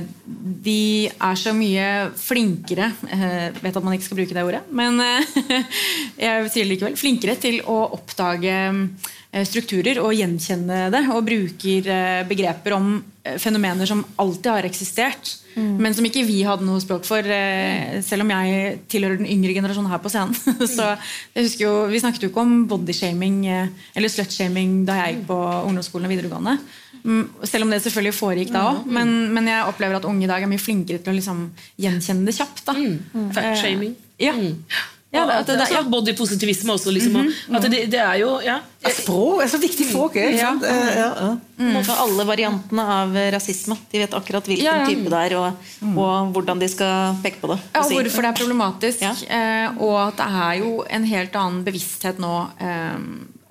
de 0.67 0.83
er 1.13 1.39
så 1.39 1.55
mye 1.57 1.89
flinkere 2.19 2.91
Jeg 3.11 3.55
vet 3.63 3.77
at 3.77 3.85
man 3.85 3.97
ikke 3.97 4.09
skal 4.09 4.21
bruke 4.21 4.37
det 4.37 4.47
ordet, 4.47 4.63
men 4.71 5.01
eh, 5.03 5.35
jeg 6.27 6.53
sier 6.53 6.63
det 6.65 6.71
likevel. 6.75 7.01
Flinkere 7.01 7.39
til 7.43 7.61
å 7.67 7.83
oppdage 7.99 8.55
eh, 8.69 9.11
strukturer 9.49 10.01
og 10.03 10.13
gjenkjenne 10.13 10.91
det. 10.93 11.03
Og 11.15 11.25
bruker 11.25 11.89
eh, 11.89 12.23
begreper 12.29 12.77
om 12.77 12.91
eh, 13.25 13.39
fenomener 13.41 13.89
som 13.89 14.05
alltid 14.21 14.51
har 14.53 14.69
eksistert. 14.69 15.39
Men 15.55 15.93
som 15.93 16.07
ikke 16.09 16.23
vi 16.25 16.39
hadde 16.47 16.65
noe 16.65 16.81
språk 16.81 17.05
for, 17.05 17.21
eh, 17.21 17.99
selv 18.05 18.25
om 18.25 18.31
jeg 18.33 18.79
tilhører 18.93 19.21
den 19.21 19.29
yngre 19.29 19.53
generasjonen 19.57 19.91
her 19.93 20.01
på 20.01 20.13
scenen. 20.13 20.37
Så 20.77 20.87
jeg 21.35 21.45
husker 21.49 21.67
jo, 21.67 21.73
Vi 21.93 22.01
snakket 22.01 22.25
jo 22.25 22.31
ikke 22.33 22.45
om 22.45 22.55
bodyshaming 22.71 23.43
eh, 23.49 23.75
eller 23.97 24.13
slutshaming 24.13 24.83
da 24.89 24.97
jeg 25.03 25.19
gikk 25.19 25.27
på 25.29 25.39
ungdomsskolen 25.69 26.09
og 26.09 26.15
videregående. 26.15 26.57
Mm, 27.03 27.25
Selv 27.49 27.67
om 27.67 27.75
det 27.75 27.83
selvfølgelig 27.83 28.17
foregikk 28.17 28.55
da 28.55 28.65
òg. 28.71 28.89
Men, 28.97 29.15
men 29.35 29.51
jeg 29.51 29.69
opplever 29.69 30.01
at 30.01 30.09
unge 30.09 30.25
i 30.25 30.31
dag 30.31 30.45
er 30.45 30.51
mye 30.51 30.63
flinkere 30.63 31.03
til 31.03 31.13
å 31.13 31.19
liksom 31.19 31.45
gjenkjenne 31.85 32.29
det 32.29 32.37
kjapt. 32.39 32.65
da. 32.69 32.77
Fact-shaming. 33.37 33.97
Ja. 34.23 34.37
Ja, 35.13 35.27
det, 35.29 35.35
det, 35.47 35.59
det, 35.61 35.67
ja. 35.75 35.83
Bodypositivisme 35.93 36.73
også, 36.73 36.93
liksom. 36.95 37.19
og 37.21 37.57
At 37.59 37.67
det, 37.69 37.83
det 37.93 37.99
er 38.01 38.15
jo 38.23 38.31
ja. 38.41 38.55
Språk 38.83 39.43
er 39.45 39.51
så 39.53 39.59
viktig 39.61 39.85
språk. 39.91 40.17
Ja. 40.17 40.31
sant? 40.49 40.65
Eh, 40.65 40.95
ja, 40.97 41.09
ja. 41.13 41.83
For 41.85 42.01
alle 42.07 42.25
variantene 42.27 42.87
av 42.97 43.19
rasisme. 43.35 43.77
De 43.93 44.01
vet 44.03 44.17
akkurat 44.17 44.49
hvilken 44.49 44.65
Ja, 44.65 44.79
ja. 44.81 44.87
type 44.89 45.13
det 45.13 45.21
er, 45.29 45.35
og, 45.39 45.69
og 45.93 46.33
hvordan 46.35 46.63
de 46.65 46.71
skal 46.73 47.21
peke 47.23 47.43
på 47.43 47.53
det. 47.53 47.59
Ja, 47.75 47.83
og 47.83 47.85
og 47.85 47.91
si. 47.93 47.99
hvorfor 48.01 48.25
det 48.25 48.33
er 48.33 48.41
problematisk. 48.41 49.05
Ja. 49.05 49.13
Eh, 49.37 49.85
og 49.85 49.99
at 50.09 50.19
det 50.23 50.31
er 50.49 50.57
jo 50.65 50.73
en 50.89 51.07
helt 51.13 51.39
annen 51.45 51.61
bevissthet 51.69 52.19
nå. 52.23 52.33
Eh, 52.59 52.99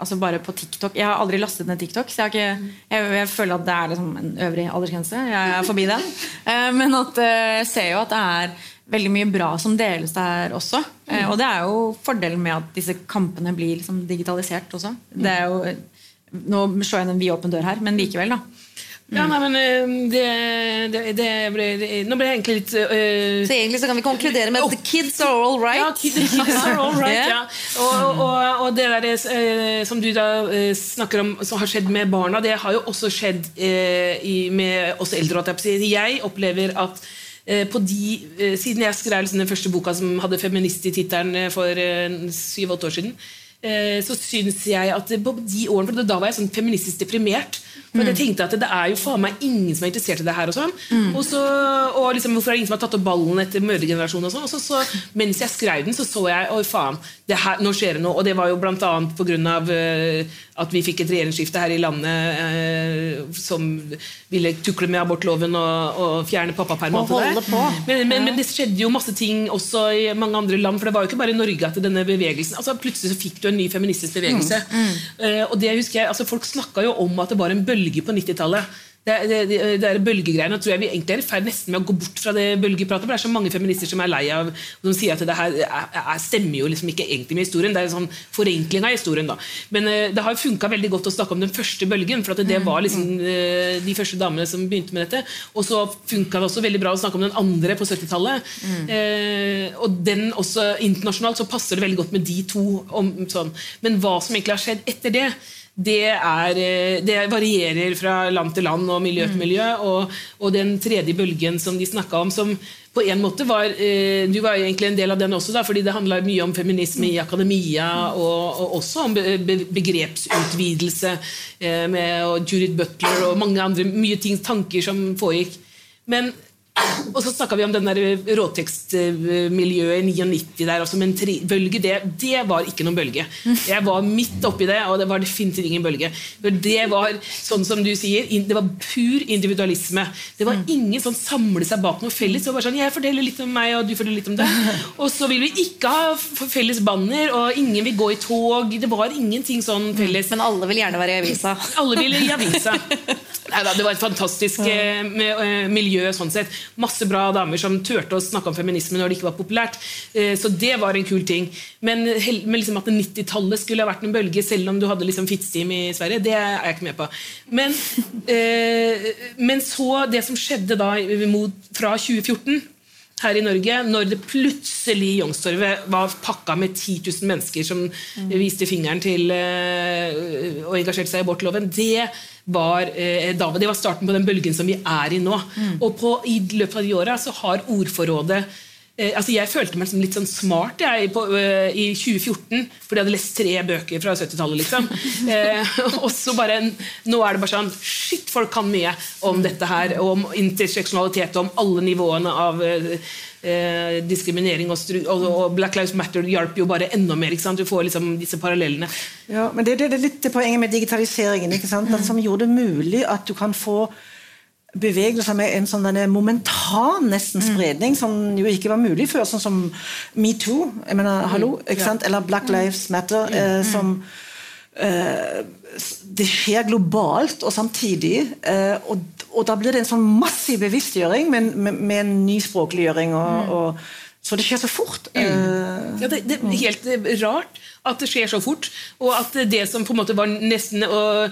altså 0.02 0.18
bare 0.18 0.42
på 0.42 0.52
TikTok. 0.58 0.98
Jeg 0.98 1.06
har 1.06 1.22
aldri 1.22 1.38
lastet 1.40 1.70
ned 1.70 1.80
TikTok, 1.80 2.10
så 2.10 2.24
jeg, 2.24 2.26
har 2.26 2.34
ikke, 2.34 2.74
jeg, 2.90 3.14
jeg 3.22 3.30
føler 3.30 3.60
at 3.60 3.68
det 3.70 3.78
er 3.78 3.94
liksom 3.94 4.12
en 4.18 4.32
øvrig 4.50 4.68
aldersgrense. 4.74 5.24
Jeg 5.30 5.56
er 5.60 5.70
forbi 5.70 5.88
den. 5.94 6.10
Eh, 6.52 6.72
men 6.74 6.90
at 6.98 7.20
jeg 7.22 7.68
ser 7.70 7.92
jo 7.94 8.00
at 8.02 8.10
det 8.10 8.20
er 8.20 8.54
veldig 8.92 9.12
mye 9.14 9.30
bra 9.32 9.52
som 9.62 9.78
deles 9.80 10.14
der 10.16 10.56
også. 10.58 10.84
Mm. 11.12 11.26
og 11.28 11.38
det 11.40 11.48
er 11.48 11.66
jo 11.68 11.80
fordelen 12.06 12.40
med 12.40 12.56
at 12.56 12.70
disse 12.76 12.96
kampene 13.10 13.52
blir 13.56 13.76
liksom 13.80 14.06
digitalisert 14.08 14.72
også. 14.78 14.94
Det 15.12 15.32
er 15.32 15.52
jo, 15.52 15.74
nå 16.32 16.66
slår 16.80 17.04
jeg 17.04 17.12
en 17.12 17.20
vid 17.20 17.34
åpen 17.34 17.52
dør 17.52 17.68
her, 17.68 17.82
men 17.84 18.00
likevel, 18.00 18.32
da. 18.32 18.40
Ja, 19.12 19.26
nei, 19.28 19.40
men 19.44 19.56
eh, 19.60 19.90
det, 20.12 20.28
det, 20.94 21.02
det 21.18 21.32
ble 21.52 21.66
det, 21.82 21.88
Nå 22.08 22.16
ble 22.16 22.30
jeg 22.30 22.38
egentlig 22.38 22.54
litt 22.62 22.70
uh, 22.80 23.42
Så 23.44 23.58
egentlig 23.58 23.82
så 23.82 23.90
kan 23.90 24.00
vi 24.00 24.04
konkludere 24.06 24.54
med 24.56 24.64
at 24.64 24.72
the 24.72 24.80
kids 24.88 25.18
are 25.26 25.36
all 25.36 25.60
right. 25.60 25.82
Ja, 25.82 25.90
the 25.92 26.28
kids 26.32 26.56
are 26.62 26.78
all 26.80 26.96
right. 26.96 27.18
yeah. 27.18 27.28
ja. 27.34 27.42
Og, 27.84 28.22
og, 28.24 28.62
og 28.68 28.78
det 28.78 28.88
der 28.88 29.10
uh, 29.12 29.82
som 29.90 30.00
du 30.00 30.14
da 30.16 30.28
uh, 30.48 30.72
snakker 30.78 31.26
om 31.26 31.34
som 31.44 31.60
har 31.60 31.68
skjedd 31.74 31.92
med 31.92 32.08
barna, 32.14 32.40
det 32.40 32.56
har 32.64 32.78
jo 32.78 32.86
også 32.88 33.12
skjedd 33.12 33.52
eh, 33.60 34.24
i, 34.24 34.38
med 34.54 35.02
oss 35.04 35.12
eldre. 35.18 35.44
Jeg, 35.68 36.22
opplever 36.24 36.72
at 36.80 37.04
eh, 37.04 37.12
på 37.46 37.82
de, 37.82 38.20
eh, 38.38 38.58
Siden 38.60 38.84
jeg 38.86 38.96
skrev 38.96 39.24
liksom 39.24 39.42
den 39.42 39.50
første 39.50 39.72
boka 39.74 39.94
som 39.98 40.20
hadde 40.22 40.40
feminist 40.42 40.86
i 40.86 40.94
tittelen 40.94 41.36
eh, 41.36 41.50
for 41.50 41.74
syv-åtte 42.32 42.86
år 42.86 42.94
siden, 42.94 43.16
eh, 43.64 43.98
så 44.06 44.18
syns 44.18 44.62
jeg 44.70 44.94
at 44.94 45.14
på 45.24 45.34
de 45.42 45.68
årene 45.70 45.90
For 45.90 46.04
da 46.04 46.20
var 46.20 46.30
jeg 46.30 46.40
sånn 46.42 46.54
feministisk 46.54 47.02
deprimert. 47.02 47.62
For 47.92 48.08
jeg 48.08 48.16
tenkte 48.16 48.46
at 48.46 48.54
det 48.56 48.70
er 48.72 48.92
jo 48.94 48.96
faen 48.96 49.20
meg 49.26 49.42
ingen 49.44 49.76
som 49.76 49.84
er 49.84 49.92
interessert 49.92 50.22
i 50.24 50.28
det 50.28 50.36
her. 50.38 50.48
Og 50.48 50.56
sånn 50.56 50.72
Og, 51.12 51.24
så, 51.28 51.42
og 52.00 52.14
liksom, 52.16 52.38
hvorfor 52.38 52.52
er 52.52 52.56
det 52.56 52.62
ingen 52.62 52.70
som 52.70 52.78
har 52.78 52.86
tatt 52.86 52.96
opp 52.96 53.04
ballen 53.04 53.42
etter 53.44 53.66
mødregenerasjonen? 53.66 54.30
Og 54.30 54.36
sånn 54.36 54.46
Og 54.48 54.54
så, 54.54 54.62
så, 54.64 55.02
mens 55.18 55.42
jeg 55.44 55.52
skrev 55.52 55.84
den, 55.86 55.98
så 55.98 56.06
så 56.08 56.24
jeg 56.30 56.54
oi 56.56 56.64
faen, 56.68 57.02
her, 57.38 57.62
nå 57.64 57.72
skjer 57.76 57.98
det 57.98 58.04
noe. 58.04 58.18
Og 58.20 58.26
det 58.28 58.36
var 58.38 58.50
jo 58.52 58.60
grunn 58.62 59.48
av 59.50 59.70
eh, 59.72 60.40
at 60.62 60.74
vi 60.74 60.82
fikk 60.86 61.04
et 61.04 61.12
regjeringsskifte 61.12 61.62
her 61.62 61.74
i 61.74 61.80
landet 61.82 62.42
uh, 62.42 63.32
som 63.34 63.64
ville 64.32 64.52
tukle 64.62 64.90
med 64.92 65.00
abortloven 65.02 65.56
og, 65.58 66.02
og 66.04 66.28
fjerne 66.30 66.54
pappaperm. 66.58 66.98
Og 67.00 67.02
alt 67.02 67.10
det 67.10 67.22
der. 67.22 67.32
holde 67.32 67.46
på. 67.48 67.64
Men, 67.88 68.04
men, 68.12 68.28
men 68.28 68.38
det 68.38 68.46
skjedde 68.50 68.84
jo 68.84 68.92
masse 68.94 69.16
ting 69.18 69.48
også 69.54 69.88
i 69.98 70.04
mange 70.18 70.38
andre 70.38 70.60
land. 70.62 70.82
For 70.82 70.90
det 70.90 70.96
var 70.96 71.06
jo 71.06 71.12
ikke 71.12 71.22
bare 71.24 71.34
i 71.34 71.40
Norge 71.40 71.72
at 71.72 71.82
denne 71.82 72.06
bevegelsen 72.08 72.60
altså 72.60 72.78
Plutselig 72.82 73.12
så 73.14 73.20
fikk 73.20 73.42
du 73.44 73.50
en 73.50 73.58
ny 73.60 73.68
feministisk 73.72 74.16
bevegelse. 74.18 74.62
Eh, 75.22 75.44
og 75.48 75.58
det 75.62 75.76
husker 75.78 76.02
jeg, 76.02 76.12
altså 76.12 76.28
Folk 76.30 76.46
snakka 76.48 76.86
jo 76.86 76.96
om 77.04 77.20
at 77.24 77.34
det 77.34 77.40
var 77.40 77.54
en 77.54 77.66
bølge 77.66 78.04
på 78.06 78.16
90-tallet. 78.16 78.80
Det, 79.02 79.16
det, 79.26 79.38
det, 79.50 79.58
det 79.82 79.92
bølgegreiene 80.06 80.60
tror 80.62 80.76
jeg 80.76 80.82
vi 80.84 80.88
egentlig 80.92 81.16
er 81.16 81.22
i 81.24 81.26
ferd 81.26 81.48
nesten 81.48 81.74
med 81.74 81.82
å 81.82 81.88
gå 81.90 81.96
bort 82.04 82.20
fra 82.22 82.34
det 82.38 82.46
bølgepratet. 82.62 83.08
For 83.08 83.10
det 83.10 83.16
er 83.16 83.24
så 83.24 83.32
mange 83.34 83.50
feminister 83.54 83.90
som 83.90 84.04
er 84.04 84.12
lei 84.12 84.28
av 84.30 84.52
og 84.52 84.86
de 84.86 84.94
sier 84.94 85.16
at 85.16 85.24
det 85.26 85.38
her 85.38 85.56
er, 85.66 85.88
er, 85.98 86.20
stemmer 86.22 86.60
jo 86.60 86.68
liksom 86.70 86.92
ikke 86.92 87.08
egentlig 87.08 87.38
med 87.38 87.48
historien. 87.48 87.74
Det 87.74 87.82
er 87.82 87.90
en 87.90 87.96
sånn 87.96 88.10
forenkling 88.36 88.86
av 88.86 88.94
historien. 88.94 89.32
da. 89.32 89.38
Men 89.74 89.90
eh, 89.90 90.12
det 90.14 90.26
har 90.26 90.38
funka 90.38 90.70
veldig 90.70 90.92
godt 90.94 91.10
å 91.10 91.14
snakke 91.16 91.34
om 91.34 91.42
den 91.42 91.54
første 91.54 91.88
bølgen. 91.90 92.22
For 92.26 92.36
at 92.36 92.44
det 92.46 92.60
var 92.66 92.84
liksom 92.86 93.08
eh, 93.18 93.80
de 93.82 93.96
første 93.98 94.20
damene 94.22 94.46
som 94.50 94.68
begynte 94.70 94.94
med 94.94 95.08
dette. 95.08 95.24
Og 95.56 95.66
så 95.66 95.82
funka 95.90 96.38
det 96.38 96.50
også 96.52 96.66
veldig 96.68 96.84
bra 96.84 96.94
å 96.94 97.02
snakke 97.02 97.18
om 97.18 97.26
den 97.26 97.40
andre 97.42 97.78
på 97.80 97.88
70-tallet. 97.90 98.52
Eh, 98.86 99.80
og 99.82 99.98
den 100.06 100.28
også 100.30 100.76
internasjonalt 100.86 101.42
så 101.42 101.50
passer 101.50 101.80
det 101.80 101.88
veldig 101.88 102.04
godt 102.04 102.14
med 102.14 102.28
de 102.30 102.38
to. 102.54 102.68
Om, 103.02 103.12
sånn. 103.32 103.50
Men 103.82 103.98
hva 104.04 104.20
som 104.22 104.38
egentlig 104.38 104.54
har 104.54 104.62
skjedd 104.62 104.86
etter 104.94 105.18
det, 105.18 105.26
det, 105.76 106.12
er, 106.12 106.58
eh, 106.60 107.00
det 107.06 107.18
varierer 107.32 107.96
fra 107.96 108.30
land 108.30 108.54
til 108.56 108.68
land 108.68 108.90
og 108.92 109.02
miljø 109.04 109.28
til 109.30 109.40
miljø. 109.40 109.68
Og, 109.88 110.12
og 110.40 110.54
den 110.54 110.76
tredje 110.84 111.16
bølgen 111.18 111.60
som 111.60 111.80
de 111.80 111.88
snakka 111.88 112.20
om, 112.22 112.32
som 112.34 112.54
på 112.92 113.06
en 113.08 113.22
måte 113.24 113.46
var 113.48 113.72
eh, 113.72 114.28
Du 114.28 114.42
var 114.44 114.58
jo 114.58 114.66
egentlig 114.66 114.90
en 114.90 115.00
del 115.00 115.14
av 115.14 115.20
den 115.22 115.34
også, 115.38 115.54
da, 115.56 115.64
fordi 115.64 115.84
det 115.86 115.96
handla 115.96 116.20
mye 116.26 116.44
om 116.44 116.54
feminisme 116.56 117.08
i 117.08 117.22
akademia, 117.24 117.88
og, 118.12 118.62
og 118.62 118.78
også 118.82 119.08
om 119.08 119.16
be, 119.16 119.38
be, 119.40 119.62
begrepsutvidelse 119.72 121.16
eh, 121.16 121.88
med 121.92 122.44
Judith 122.44 122.76
Butler 122.76 123.30
og 123.30 123.40
mange 123.40 123.64
andre 123.64 123.88
mye 123.88 124.20
ting, 124.20 124.42
tanker 124.44 124.84
som 124.84 125.04
foregikk. 125.20 125.56
Men 126.12 126.34
og 127.12 127.20
så 127.20 127.32
snakka 127.34 127.58
vi 127.60 127.66
om 127.66 127.74
den 127.74 127.88
der 127.88 128.00
råtekstmiljøet 128.38 130.00
i 130.00 130.06
99 130.08 130.64
der 130.64 130.84
også, 130.84 130.98
men 131.02 131.12
tri 131.18 131.40
bølge, 131.48 131.82
det, 131.84 131.98
det 132.22 132.44
var 132.48 132.68
ikke 132.68 132.86
noen 132.88 132.96
bølge. 132.98 133.26
Jeg 133.68 133.84
var 133.86 134.06
midt 134.06 134.46
oppi 134.48 134.68
det, 134.70 134.80
og 134.88 134.98
det 135.02 135.08
var 135.10 135.22
definitivt 135.22 135.68
ingen 135.68 135.84
bølge. 135.84 136.12
Det 136.40 136.86
var 136.92 137.18
sånn 137.28 137.66
som 137.68 137.84
du 137.84 137.92
sier, 137.98 138.30
det 138.30 138.56
var 138.56 138.70
pur 138.82 139.26
individualisme. 139.28 140.06
Det 140.40 140.48
var 140.48 140.62
ingen 140.64 141.04
sånn 141.04 141.18
samle 141.18 141.68
seg 141.68 141.84
bak 141.84 142.02
noe 142.06 142.14
felles. 142.14 142.46
Det 142.46 142.52
var 142.52 142.60
bare 142.60 142.70
sånn, 142.70 142.80
Jeg 142.82 142.96
forteller 142.96 143.28
litt 143.28 143.44
om 143.44 143.52
meg, 143.52 143.76
og 143.78 143.90
du 143.90 143.96
forteller 143.98 144.22
litt 144.22 144.32
om 144.32 144.40
deg. 144.40 144.56
Og 144.96 145.12
så 145.12 145.28
vil 145.32 145.44
vi 145.44 145.52
ikke 145.68 145.92
ha 145.92 146.16
felles 146.16 146.80
banner, 146.86 147.36
og 147.36 147.60
ingen 147.60 147.84
vil 147.90 148.00
gå 148.00 148.12
i 148.16 148.20
tog. 148.22 148.72
Det 148.72 148.90
var 148.92 149.12
ingenting 149.12 149.62
sånn 149.66 149.92
felles. 150.00 150.32
Men 150.32 150.46
alle 150.48 150.72
vil 150.72 150.82
gjerne 150.86 151.02
være 151.02 151.20
i 151.20 151.26
avisa. 151.26 151.58
Alle 151.82 152.00
vil 152.00 152.16
i 152.16 152.32
avisa. 152.32 152.78
Neida, 153.52 153.74
det 153.76 153.84
var 153.84 153.96
et 153.96 154.00
fantastisk 154.00 154.64
eh, 154.64 155.02
eh, 155.04 155.68
miljø. 155.72 156.08
sånn 156.16 156.32
sett 156.32 156.61
Masse 156.82 157.08
bra 157.10 157.28
damer 157.36 157.62
som 157.62 157.80
turte 157.86 158.18
å 158.18 158.24
snakke 158.24 158.52
om 158.52 158.58
feminisme 158.58 159.00
når 159.00 159.12
det 159.12 159.20
ikke 159.20 159.30
var 159.30 159.38
populært. 159.38 159.80
Eh, 160.14 160.34
så 160.40 160.52
det 160.52 160.76
var 160.82 160.98
en 160.98 161.08
kul 161.08 161.24
ting. 161.28 161.50
Men, 161.86 162.04
men 162.08 162.60
liksom 162.60 162.82
at 162.82 162.92
90-tallet 162.92 163.64
skulle 163.64 163.86
ha 163.86 163.92
vært 163.92 164.06
en 164.08 164.16
bølge, 164.16 164.44
selv 164.46 164.72
om 164.72 164.82
du 164.82 164.88
hadde 164.90 165.08
liksom 165.08 165.30
Fitz-team 165.30 165.72
i 165.76 165.82
Sverige, 165.98 166.24
det 166.26 166.36
er 166.38 166.60
jeg 166.60 166.78
ikke 166.78 166.90
med 166.90 167.00
på. 167.00 167.10
Men, 167.62 167.78
eh, 168.32 169.10
men 169.42 169.64
så 169.66 170.06
det 170.12 170.26
som 170.28 170.38
skjedde 170.40 170.80
da 170.80 170.94
fra 171.78 171.96
2014 171.98 172.62
her 173.22 173.38
i 173.38 173.44
Norge, 173.46 173.78
når 173.88 174.10
det 174.12 174.20
plutselig 174.24 175.12
Youngstorget 175.20 175.86
var 175.94 176.14
pakka 176.24 176.56
med 176.60 176.74
10 176.74 177.02
000 177.06 177.30
mennesker 177.30 177.66
som 177.66 177.84
viste 178.32 178.68
fingeren 178.70 179.02
til 179.04 179.32
eh, 179.36 180.62
og 180.66 180.78
engasjerte 180.80 181.12
seg 181.12 181.22
i 181.22 181.26
abortloven, 181.26 181.70
det 181.70 182.08
var, 182.54 182.90
eh, 182.96 183.32
det 183.36 183.70
var 183.70 183.78
starten 183.78 184.10
på 184.10 184.16
den 184.16 184.28
bølgen 184.28 184.58
som 184.58 184.68
vi 184.68 184.80
er 184.80 185.16
i 185.16 185.22
nå. 185.24 185.38
Og 185.80 185.96
på, 186.00 186.18
i 186.30 186.40
løpet 186.54 186.82
av 186.82 186.86
de 186.88 186.98
åra 186.98 187.18
så 187.22 187.34
har 187.44 187.66
ordforrådet 187.72 188.44
Eh, 189.02 189.14
altså 189.16 189.34
jeg 189.34 189.50
følte 189.50 189.80
meg 189.80 189.88
som 189.90 190.02
litt 190.02 190.16
sånn 190.18 190.28
smart 190.28 190.82
jeg, 190.84 191.10
på, 191.16 191.24
eh, 191.38 191.72
i 191.72 191.86
2014, 191.96 192.68
fordi 192.84 193.00
jeg 193.00 193.06
hadde 193.06 193.16
lest 193.16 193.38
tre 193.38 193.56
bøker 193.70 194.04
fra 194.04 194.16
70-tallet. 194.20 194.62
Liksom. 194.64 194.90
Eh, 195.32 195.76
og 196.02 196.10
så 196.12 196.34
bare, 196.36 196.58
Nå 197.08 197.20
er 197.24 197.36
det 197.36 197.42
bare 197.44 197.52
sånn 197.52 197.70
Shit, 197.72 198.30
folk 198.34 198.50
kan 198.52 198.68
mye 198.68 198.92
om 199.28 199.40
dette 199.44 199.68
her. 199.70 199.94
Om 200.02 200.26
interseksjonalitet, 200.38 201.38
og 201.38 201.46
om 201.46 201.62
alle 201.62 201.84
nivåene 201.86 202.34
av 202.46 202.64
eh, 203.42 204.00
diskriminering. 204.08 204.72
Og, 204.72 204.80
og, 205.06 205.26
og 205.32 205.58
Black 205.58 205.76
Lives 205.80 205.96
Matter 205.98 206.26
hjalp 206.28 206.58
jo 206.58 206.68
bare 206.70 206.92
enda 206.96 207.18
mer. 207.20 207.36
Du 207.58 207.66
får 207.66 207.90
liksom 207.90 208.16
disse 208.22 208.40
parallellene. 208.42 208.90
Ja, 209.32 209.50
men 209.54 209.68
det, 209.68 209.78
det, 209.82 209.92
er 209.92 210.02
litt 210.02 210.22
det 210.24 210.34
poenget 210.34 210.62
med 210.62 210.74
digitaliseringen, 210.74 211.54
som 211.62 212.20
gjorde 212.22 212.48
det 212.48 212.56
mulig 212.56 213.06
at 213.08 213.28
du 213.28 213.34
kan 213.38 213.54
få 213.54 213.86
bevegelser 214.72 215.36
med 215.36 215.52
en 215.58 215.66
sånn 215.68 215.88
momentan 216.08 217.10
nesten 217.12 217.44
spredning, 217.44 217.96
som 218.00 218.14
jo 218.40 218.48
ikke 218.48 218.72
var 218.72 218.80
mulig 218.80 219.10
før, 219.12 219.26
sånn 219.28 219.44
som 219.44 219.58
metoo, 220.16 220.70
jeg 220.88 220.96
mener, 220.96 221.28
hallo, 221.28 221.58
ikke 221.66 221.84
sant? 221.84 222.06
eller 222.08 222.24
Black 222.24 222.48
Lives 222.52 222.86
Matter, 222.94 223.28
eh, 223.36 223.60
som 223.68 223.98
Det 224.82 226.26
skjer 226.28 226.66
globalt 226.68 227.44
og 227.48 227.54
samtidig, 227.56 228.26
eh, 228.44 228.78
og, 228.92 229.04
og 229.32 229.46
da 229.48 229.56
blir 229.60 229.72
det 229.76 229.84
en 229.86 229.90
sånn 229.94 230.04
massiv 230.20 230.60
bevisstgjøring 230.66 231.30
med, 231.32 231.52
med, 231.56 231.78
med 231.80 232.02
en 232.04 232.14
ny 232.26 232.40
språkliggjøring. 232.44 233.14
og, 233.16 233.54
og 233.56 233.80
så 234.22 234.38
det 234.38 234.44
skjer 234.46 234.60
så 234.62 234.70
fort. 234.70 235.08
Eh, 235.18 236.02
Ja, 236.02 236.08
det, 236.12 236.20
det 236.30 236.38
er 236.42 236.60
helt 236.66 236.86
eh, 236.92 237.08
rart 237.24 237.62
at 237.88 238.02
det 238.04 238.10
skjer 238.12 238.30
så 238.30 238.42
fort, 238.44 238.68
og 239.02 239.16
at 239.18 239.34
det 239.50 239.64
som 239.70 239.86
på 239.88 239.96
en 239.96 240.02
måte 240.04 240.18
var 240.18 240.30
nesten 240.30 240.84
og, 240.86 241.32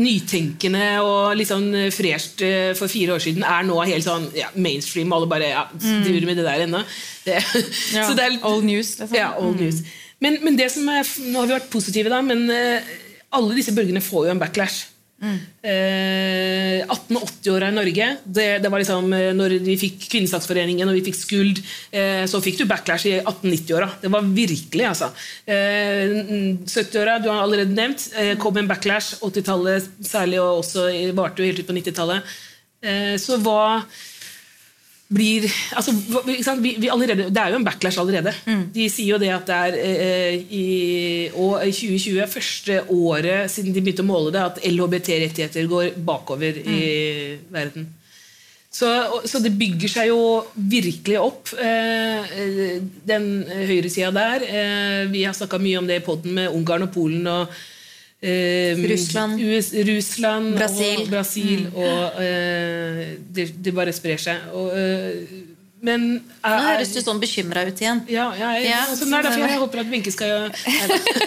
nytenkende 0.00 0.84
og 1.02 1.32
litt 1.38 1.50
sånn 1.50 1.72
fresht 1.92 2.42
eh, 2.46 2.70
for 2.78 2.86
fire 2.92 3.16
år 3.16 3.22
siden, 3.24 3.42
er 3.42 3.64
nå 3.66 3.78
helt 3.82 4.06
sånn 4.06 4.28
ja, 4.38 4.46
mainstream. 4.54 5.10
Alle 5.16 5.26
bare 5.30 5.48
ja, 5.50 5.64
driver 5.74 6.28
med 6.30 6.38
det 6.38 6.46
der 6.46 6.62
ennå. 6.68 6.82
Ja, 7.26 7.40
så 8.06 8.14
det 8.16 8.28
litt- 8.36 8.46
old 8.46 8.64
news, 8.68 8.94
liksom. 9.00 9.16
Ja, 9.18 9.32
old 9.40 9.58
news. 9.60 9.82
Men, 10.20 10.38
men 10.44 10.56
det 10.58 10.68
som 10.74 10.88
er, 10.92 11.04
nå 11.30 11.40
har 11.40 11.48
vi 11.48 11.56
vært 11.56 11.72
positive, 11.72 12.12
da, 12.12 12.20
men 12.24 12.44
eh, 12.52 12.88
alle 13.36 13.56
disse 13.56 13.74
bølgene 13.76 14.02
får 14.04 14.28
jo 14.28 14.34
en 14.34 14.42
backlash. 14.42 14.86
Eh, 15.20 16.80
1880-åra 16.86 17.68
i 17.68 17.74
Norge, 17.76 18.06
det, 18.24 18.46
det 18.64 18.70
var 18.72 18.80
liksom 18.80 19.10
eh, 19.12 19.32
når 19.36 19.58
vi 19.66 19.74
fikk 19.80 20.06
Kvinnesaksforeningen 20.14 20.88
og 20.88 20.96
vi 20.96 21.02
fikk 21.10 21.18
Skuld, 21.18 21.60
eh, 21.92 22.24
så 22.30 22.40
fikk 22.40 22.62
du 22.62 22.64
backlash 22.70 23.04
i 23.10 23.18
1890-åra. 23.18 23.90
Det 24.00 24.12
var 24.12 24.30
virkelig, 24.32 24.86
altså. 24.88 25.10
Eh, 25.44 26.14
70-åra, 26.64 27.18
du 27.20 27.28
har 27.28 27.42
allerede 27.44 27.76
nevnt, 27.76 28.06
eh, 28.16 28.32
kom 28.40 28.56
en 28.56 28.70
backlash. 28.70 29.18
80-tallet 29.20 29.90
særlig, 30.08 30.40
og 30.40 30.62
også 30.62 30.88
varte 31.16 31.44
jo 31.44 31.50
helt 31.50 31.60
ut 31.60 31.68
på 31.68 31.76
90-tallet. 31.76 32.32
Eh, 32.80 33.14
så 33.20 33.36
hva 33.44 33.82
blir 35.10 35.44
altså? 35.74 35.90
Vi, 36.62 36.76
vi 36.78 36.88
allerede, 36.88 37.24
Det 37.34 37.36
er 37.42 37.50
jo 37.50 37.56
en 37.58 37.64
backlash 37.66 37.98
allerede. 37.98 38.32
De 38.74 38.84
sier 38.88 39.08
jo 39.16 39.18
det 39.18 39.30
at 39.34 39.46
det 39.48 39.56
er 39.56 39.78
eh, 39.82 40.34
i, 40.54 40.66
og 41.34 41.64
i 41.66 41.72
2020, 41.74 42.26
første 42.30 42.76
året 42.94 43.50
siden 43.50 43.74
de 43.74 43.82
begynte 43.82 44.04
å 44.04 44.10
måle 44.10 44.30
det, 44.34 44.40
at 44.44 44.60
LHBT-rettigheter 44.70 45.66
går 45.70 45.96
bakover 46.06 46.60
i 46.62 47.38
verden. 47.50 47.88
Så, 48.70 48.86
og- 48.86 49.24
så 49.26 49.40
det 49.42 49.50
bygger 49.58 49.90
seg 49.90 50.12
jo 50.12 50.44
virkelig 50.54 51.18
opp, 51.18 51.50
eh, 51.58 52.22
eh, 52.38 52.78
den 53.10 53.44
høyresida 53.50 54.12
der. 54.14 54.44
Eh, 54.46 55.06
vi 55.10 55.24
har 55.26 55.34
snakka 55.34 55.58
mye 55.58 55.78
om 55.82 55.88
det 55.90 55.96
i 56.02 56.06
poden 56.06 56.32
med 56.38 56.54
Ungarn 56.54 56.86
og 56.86 56.92
Polen. 56.94 57.26
og 57.26 57.48
eh, 58.22 58.76
Russland. 58.90 59.40
US, 59.40 59.70
Russland 59.88 60.54
Brasil. 60.58 61.00
og 61.02 61.08
Brasil. 61.12 61.66
Og 61.74 62.20
eh, 62.22 63.16
det, 63.32 63.50
det 63.64 63.74
bare 63.76 63.92
sprer 63.96 64.20
seg. 64.20 64.50
Og, 64.52 64.70
eh, 64.76 65.46
men 65.80 66.02
Nå 66.20 66.56
høres 66.60 66.90
du 66.92 66.98
sånn 67.00 67.20
bekymra 67.22 67.62
ut 67.64 67.78
igjen. 67.80 68.02
ja, 68.12 68.26
jeg, 68.36 68.66
Ja, 68.68 68.82
Altså, 68.90 69.06
nei, 69.08 69.22
derfor 69.24 69.46
jeg 69.48 69.60
håper 69.62 69.80
at 69.80 69.88
Wenche 69.94 70.12
skal 70.12 70.50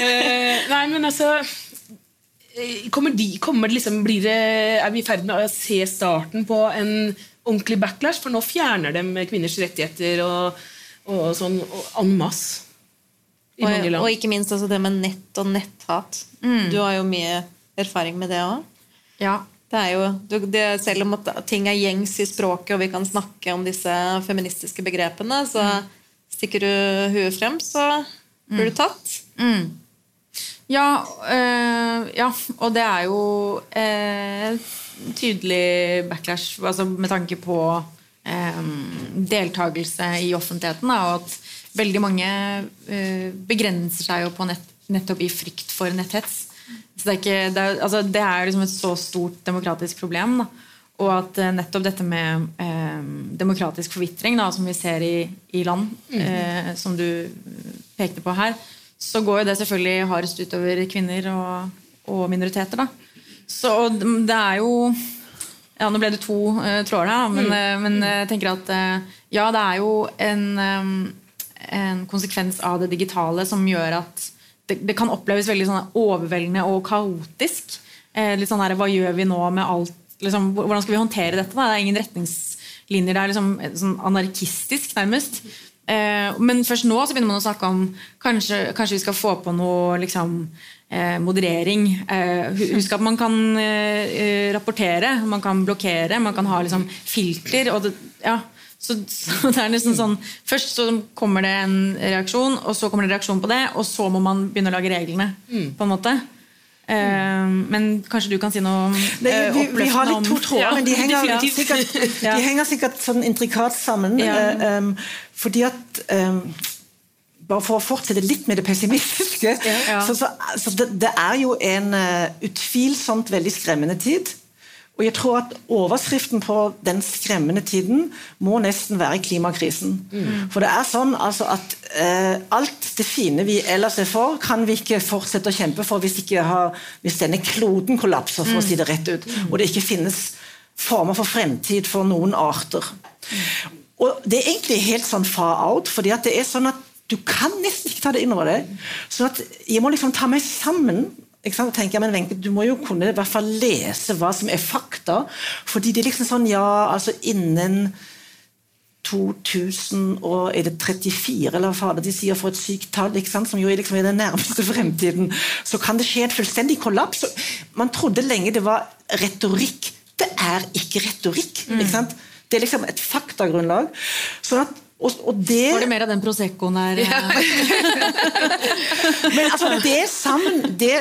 Eh, 0.00 0.62
Nei, 0.70 0.84
men 0.88 1.04
altså 1.04 1.26
eh, 1.42 2.86
Kommer 2.94 3.12
de, 3.12 3.26
kommer 3.42 3.68
det 3.68 3.76
liksom, 3.76 3.98
blir 4.06 4.22
det, 4.24 4.36
Er 4.80 4.88
vi 4.94 5.02
i 5.02 5.04
ferd 5.04 5.26
med 5.28 5.42
å 5.44 5.50
se 5.52 5.80
starten 5.90 6.46
på 6.48 6.62
en 6.72 6.92
ordentlig 7.44 7.76
backlash? 7.82 8.22
For 8.22 8.32
nå 8.32 8.40
fjerner 8.44 8.94
de 8.96 9.04
kvinners 9.28 9.58
rettigheter 9.60 10.22
og, 10.24 10.56
og 11.10 11.30
sånn 11.36 11.58
en 12.00 12.16
masse. 12.16 12.69
I 13.60 13.68
mange 13.68 13.92
land. 13.92 14.02
og 14.02 14.10
ikke 14.10 14.30
minst 14.32 14.52
altså 14.54 14.68
det 14.70 14.80
med 14.82 14.98
nett 15.02 15.40
og 15.40 15.48
netthat. 15.52 16.24
Du 16.40 16.78
har 16.80 16.96
jo 16.96 17.06
mye 17.06 17.42
erfaring 17.80 18.16
med 18.20 18.32
det 18.32 18.40
òg. 18.42 18.62
Ja. 19.20 19.40
Det 19.70 19.82
jo, 19.92 20.06
det, 20.50 20.64
selv 20.82 21.04
om 21.04 21.14
at 21.14 21.28
ting 21.46 21.68
er 21.70 21.78
gjengs 21.78 22.16
i 22.18 22.26
språket, 22.26 22.72
og 22.74 22.80
vi 22.82 22.88
kan 22.90 23.04
snakke 23.06 23.52
om 23.54 23.62
disse 23.62 23.92
feministiske 24.26 24.82
begrepene, 24.82 25.44
så 25.46 25.62
stikker 26.32 26.64
du 26.64 26.72
huet 27.14 27.36
frem, 27.36 27.60
så 27.62 28.00
blir 28.50 28.72
du 28.72 28.74
tatt. 28.74 29.12
Mm. 29.38 29.68
Ja, 30.70 30.88
øh, 31.26 32.10
ja, 32.14 32.28
og 32.58 32.74
det 32.74 32.82
er 32.82 33.06
jo 33.06 33.22
øh, 33.58 34.58
tydelig 35.18 36.08
backlash 36.10 36.62
altså 36.62 36.84
med 36.84 37.08
tanke 37.10 37.36
på 37.36 37.58
eh, 38.26 38.60
deltakelse 39.14 40.12
i 40.22 40.34
offentligheten. 40.34 40.90
Da, 40.90 40.98
og 41.10 41.14
at 41.22 41.39
veldig 41.76 42.02
mange 42.02 42.28
uh, 42.66 43.28
begrenser 43.46 44.06
seg 44.06 44.24
jo 44.24 44.32
på 44.34 44.46
nett, 44.48 44.64
nettopp 44.90 45.22
i 45.22 45.30
frykt 45.32 45.70
for 45.74 45.92
netthets. 45.94 46.46
Så 46.96 47.06
det 47.06 47.12
er, 47.12 47.20
ikke, 47.20 47.38
det 47.54 47.62
er, 47.62 47.78
altså, 47.84 48.02
det 48.04 48.24
er 48.24 48.48
liksom 48.48 48.64
et 48.66 48.72
så 48.72 48.90
stort 48.98 49.38
demokratisk 49.46 50.02
problem. 50.02 50.40
Da. 50.42 50.48
Og 51.00 51.12
at 51.14 51.38
uh, 51.40 51.52
nettopp 51.56 51.86
dette 51.86 52.06
med 52.06 52.48
uh, 52.60 53.06
demokratisk 53.40 53.96
forvitring, 53.96 54.36
da, 54.40 54.50
som 54.52 54.66
vi 54.68 54.76
ser 54.76 55.04
i, 55.06 55.14
i 55.56 55.64
land, 55.66 55.88
eh, 56.12 56.74
som 56.76 56.96
du 56.98 57.06
pekte 57.96 58.22
på 58.24 58.34
her, 58.36 58.58
så 59.00 59.22
går 59.24 59.40
jo 59.40 59.46
det 59.48 59.56
selvfølgelig 59.56 60.10
hardest 60.10 60.42
utover 60.42 60.82
kvinner 60.92 61.30
og, 61.32 61.70
og 62.12 62.26
minoriteter. 62.28 62.82
Da. 62.82 63.16
Så 63.48 63.72
det 63.96 64.36
er 64.36 64.60
jo 64.60 64.92
ja, 65.80 65.88
Nå 65.88 65.96
ble 65.96 66.10
det 66.12 66.20
to 66.20 66.36
tråder 66.84 67.08
her, 67.08 67.30
men, 67.32 67.48
eh, 67.56 67.78
men 67.80 67.96
jeg 68.04 68.28
tenker 68.28 68.52
at 68.52 68.68
ja, 69.30 69.46
det 69.54 69.60
er 69.62 69.78
jo 69.78 69.90
en, 70.18 70.44
eh, 70.58 70.90
en 71.68 72.04
konsekvens 72.10 72.60
av 72.64 72.80
det 72.82 72.90
digitale 72.92 73.44
som 73.48 73.66
gjør 73.68 74.00
at 74.00 74.26
det, 74.70 74.80
det 74.86 74.96
kan 74.98 75.10
oppleves 75.12 75.48
veldig 75.50 75.66
sånn 75.68 75.94
overveldende 75.98 76.64
og 76.68 76.84
kaotisk. 76.86 77.78
Eh, 78.14 78.36
litt 78.38 78.50
sånn 78.50 78.62
her, 78.62 78.76
Hva 78.78 78.88
gjør 78.90 79.16
vi 79.16 79.26
nå 79.28 79.40
med 79.54 79.64
alt 79.64 79.96
liksom, 80.20 80.52
Hvordan 80.56 80.82
skal 80.84 80.94
vi 80.94 81.00
håndtere 81.00 81.38
dette? 81.38 81.54
Da? 81.56 81.68
Det 81.70 81.78
er 81.78 81.84
ingen 81.84 81.98
retningslinjer. 82.00 83.14
Det 83.14 83.22
er 83.22 83.32
liksom 83.32 83.50
sånn 83.82 83.96
anarkistisk, 84.10 84.94
nærmest. 84.98 85.40
Eh, 85.90 86.36
men 86.38 86.62
først 86.66 86.86
nå 86.86 86.98
så 87.02 87.14
begynner 87.14 87.32
man 87.32 87.40
å 87.40 87.44
snakke 87.44 87.70
om 87.70 87.80
kanskje, 88.22 88.60
kanskje 88.76 88.98
vi 88.98 89.02
skal 89.04 89.16
få 89.16 89.34
på 89.44 89.54
noe 89.56 89.98
liksom, 90.02 90.36
eh, 90.90 91.18
moderering. 91.22 91.88
Eh, 92.06 92.62
husk 92.76 92.94
at 92.94 93.02
man 93.02 93.18
kan 93.18 93.34
eh, 93.58 94.14
eh, 94.22 94.52
rapportere, 94.54 95.16
man 95.26 95.42
kan 95.42 95.64
blokkere, 95.66 96.20
man 96.22 96.36
kan 96.36 96.46
ha 96.46 96.62
liksom, 96.62 96.86
filter. 96.88 97.72
Og 97.74 97.88
det, 97.88 97.94
ja, 98.22 98.38
så, 98.80 98.96
så 99.12 99.50
det 99.52 99.60
er 99.60 99.72
liksom 99.74 99.92
sånn 99.92 100.14
Først 100.48 100.70
så 100.72 100.86
kommer 101.14 101.44
det 101.44 101.52
en 101.66 101.78
reaksjon, 102.00 102.58
og 102.64 102.76
så 102.76 102.88
kommer 102.88 103.04
det 103.04 103.14
reaksjon 103.14 103.42
på 103.42 103.50
det, 103.50 103.62
og 103.76 103.84
så 103.84 104.08
må 104.08 104.22
man 104.24 104.46
begynne 104.50 104.72
å 104.72 104.78
lage 104.78 104.92
reglene. 104.92 105.34
på 105.76 105.84
en 105.84 105.92
måte 105.92 106.14
Eh, 106.90 107.50
men 107.70 107.84
kanskje 108.10 108.32
du 108.32 108.38
kan 108.42 108.50
si 108.50 108.62
noe 108.64 108.88
det, 109.22 109.30
eh, 109.30 109.52
vi, 109.54 109.66
vi 109.78 109.86
har 109.92 110.08
litt 110.10 110.26
to 110.26 110.40
tråder, 110.42 110.64
Ja, 110.64 110.72
men 110.74 110.86
de 110.88 110.96
henger, 110.98 111.28
ja, 111.28 111.38
sikkert, 111.38 111.94
Ja. 112.26 112.34
de 112.34 112.42
henger 112.48 112.66
sikkert 112.66 112.98
sånn 112.98 113.22
intrikat 113.26 113.76
sammen. 113.76 114.18
Ja. 114.18 114.78
um, 114.80 114.96
fordi 115.36 115.64
at 115.68 116.02
um, 116.10 116.42
Bare 117.50 117.62
for 117.66 117.80
å 117.80 117.82
fortsette 117.82 118.22
litt 118.22 118.44
med 118.46 118.60
det 118.60 118.62
pessimistiske. 118.62 119.56
Ja. 119.66 120.02
Så, 120.06 120.14
så, 120.14 120.28
så 120.54 120.70
det, 120.78 120.86
det 121.02 121.08
er 121.18 121.38
jo 121.40 121.56
en 121.58 121.88
uh, 121.94 122.28
utvilsomt 122.46 123.32
veldig 123.34 123.50
skremmende 123.50 123.96
tid. 123.98 124.30
Og 125.00 125.06
jeg 125.06 125.14
tror 125.16 125.38
at 125.38 125.54
overskriften 125.72 126.42
på 126.44 126.54
den 126.84 126.98
skremmende 127.00 127.62
tiden 127.64 128.10
må 128.44 128.58
nesten 128.60 128.98
være 129.00 129.22
klimakrisen. 129.24 129.94
For 130.52 130.60
det 130.60 130.68
er 130.68 130.84
sånn 130.84 131.14
altså 131.16 131.46
at 131.54 131.76
eh, 131.96 132.36
alt 132.52 132.90
det 132.98 133.06
fine 133.08 133.46
vi 133.48 133.62
ellers 133.64 133.96
er 134.02 134.08
for, 134.10 134.36
kan 134.42 134.66
vi 134.68 134.76
ikke 134.76 135.00
fortsette 135.00 135.48
å 135.48 135.56
kjempe 135.56 135.86
for 135.88 136.04
hvis, 136.04 136.18
ikke 136.20 136.44
har, 136.44 136.76
hvis 137.00 137.16
denne 137.22 137.40
kloden 137.40 137.96
kollapser, 138.00 138.44
for 138.44 138.60
å 138.60 138.66
si 138.66 138.76
det 138.76 138.90
rett 138.90 139.08
ut. 139.08 139.24
Og 139.48 139.56
det 139.56 139.70
ikke 139.70 139.86
finnes 139.88 140.20
former 140.76 141.16
for 141.16 141.28
fremtid 141.28 141.88
for 141.88 142.04
noen 142.04 142.36
arter. 142.36 142.84
Og 144.04 144.20
det 144.28 144.42
er 144.42 144.52
egentlig 144.52 144.82
helt 144.84 145.08
sånn 145.08 145.24
far 145.24 145.64
out, 145.64 145.88
fordi 145.88 146.12
det 146.28 146.36
er 146.36 146.44
sånn 146.44 146.68
at 146.68 146.86
du 147.10 147.16
kan 147.24 147.56
nesten 147.64 147.90
ikke 147.90 148.04
ta 148.04 148.12
det 148.14 148.22
inn 148.24 148.36
over 148.36 148.52
deg. 148.52 148.68
Så 149.08 149.26
at 149.32 149.40
jeg 149.64 149.80
må 149.80 149.90
liksom 149.96 150.12
ta 150.12 150.28
meg 150.30 150.44
sammen? 150.44 151.08
Tenker 151.42 151.96
jeg, 151.96 152.00
men 152.00 152.12
Venke, 152.12 152.36
Du 152.36 152.50
må 152.50 152.66
jo 152.68 152.76
kunne 152.76 153.10
i 153.10 153.16
hvert 153.16 153.28
fall 153.28 153.46
lese 153.60 154.14
hva 154.18 154.32
som 154.36 154.48
er 154.48 154.60
fakta. 154.60 155.26
Fordi 155.66 155.92
det 155.92 156.02
er 156.02 156.10
liksom 156.10 156.28
sånn 156.28 156.48
Ja, 156.50 156.92
altså 156.92 157.12
innen 157.22 157.94
2000, 159.10 160.20
er 160.54 160.66
det 160.66 160.74
34 160.78 161.48
eller 161.48 161.70
hva 161.70 161.74
fader 161.74 162.04
de 162.04 162.12
sier 162.12 162.36
for 162.36 162.52
et 162.52 162.58
sykt 162.58 162.90
tall, 162.92 163.14
som 163.24 163.58
jo 163.58 163.70
er 163.70 163.80
liksom 163.80 163.96
i 163.96 164.04
den 164.04 164.20
nærmeste 164.20 164.62
fremtiden, 164.70 165.32
så 165.64 165.80
kan 165.80 165.98
det 165.98 166.06
skje 166.06 166.26
et 166.26 166.36
fullstendig 166.36 166.78
kollaps. 166.82 167.24
Man 167.74 167.88
trodde 167.88 168.22
lenge 168.22 168.52
det 168.52 168.62
var 168.62 168.90
retorikk. 169.22 169.92
Det 170.20 170.28
er 170.36 170.66
ikke 170.76 171.00
retorikk. 171.06 171.64
ikke 171.80 171.88
sant? 171.88 172.14
Det 172.50 172.58
er 172.58 172.66
liksom 172.66 172.84
et 172.84 173.00
faktagrunnlag. 173.00 173.88
Sånn 174.42 174.66
at, 174.66 174.78
og, 175.00 175.12
og 175.24 175.36
det, 175.48 175.72
Var 175.72 175.80
det 175.80 175.88
mer 175.88 176.02
av 176.04 176.10
den 176.10 176.20
Proseccoen 176.20 176.76
der? 176.76 176.98
Ja. 177.00 177.20
men 179.36 179.46
altså, 179.46 179.70
det 179.80 180.02
sammen, 180.12 180.74
det, 180.80 180.98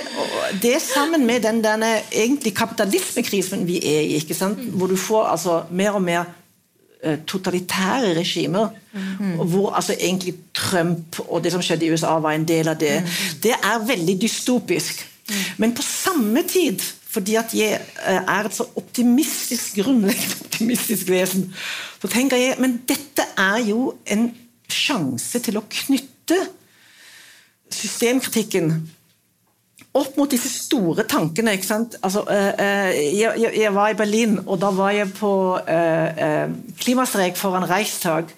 det 0.63 0.77
sammen 0.83 1.25
med 1.27 1.43
den 1.43 1.59
denne 1.63 1.89
egentlig 2.07 2.53
kapitalismekrisen 2.55 3.65
vi 3.67 3.81
er 3.83 4.05
i, 4.07 4.15
ikke 4.21 4.37
sant? 4.37 4.61
hvor 4.71 4.87
du 4.87 4.95
får 4.95 5.33
altså 5.33 5.57
mer 5.75 5.97
og 5.99 6.05
mer 6.05 6.23
eh, 7.03 7.19
totalitære 7.27 8.13
regimer, 8.21 8.71
og 9.37 9.45
hvor 9.51 9.75
altså 9.75 9.93
egentlig 9.99 10.33
Trump 10.55 11.19
og 11.27 11.43
det 11.43 11.51
som 11.51 11.61
skjedde 11.61 11.85
i 11.85 11.91
USA, 11.91 12.15
var 12.23 12.37
en 12.37 12.47
del 12.47 12.71
av 12.71 12.79
det. 12.79 12.95
Det 13.43 13.51
er 13.53 13.85
veldig 13.87 14.15
dystopisk. 14.21 15.03
Men 15.57 15.75
på 15.75 15.83
samme 15.85 16.41
tid, 16.47 16.81
fordi 17.09 17.35
at 17.39 17.53
jeg 17.57 17.79
eh, 17.79 18.21
er 18.21 18.45
et 18.45 18.55
så 18.55 18.67
optimistisk, 18.77 19.79
grunnleggende 19.81 20.37
optimistisk 20.45 21.09
vesen, 21.09 21.49
så 22.01 22.07
tenker 22.11 22.37
jeg 22.37 22.59
men 22.61 22.79
dette 22.89 23.25
er 23.37 23.63
jo 23.69 23.95
en 24.05 24.29
sjanse 24.69 25.41
til 25.41 25.57
å 25.57 25.65
knytte 25.65 26.37
systemkritikken 27.73 28.73
opp 29.97 30.17
mot 30.19 30.29
disse 30.29 30.49
store 30.53 31.03
tankene 31.09 31.55
ikke 31.57 31.65
sant? 31.65 31.95
Altså, 32.05 32.21
eh, 32.29 32.49
eh, 32.61 32.97
jeg, 33.17 33.31
jeg, 33.41 33.53
jeg 33.57 33.73
var 33.73 33.89
i 33.89 33.97
Berlin, 33.97 34.35
og 34.45 34.59
da 34.61 34.69
var 34.75 34.91
jeg 34.93 35.09
på 35.17 35.31
eh, 35.65 36.51
klimastreik 36.83 37.39
foran 37.39 37.65
Reichstag 37.69 38.29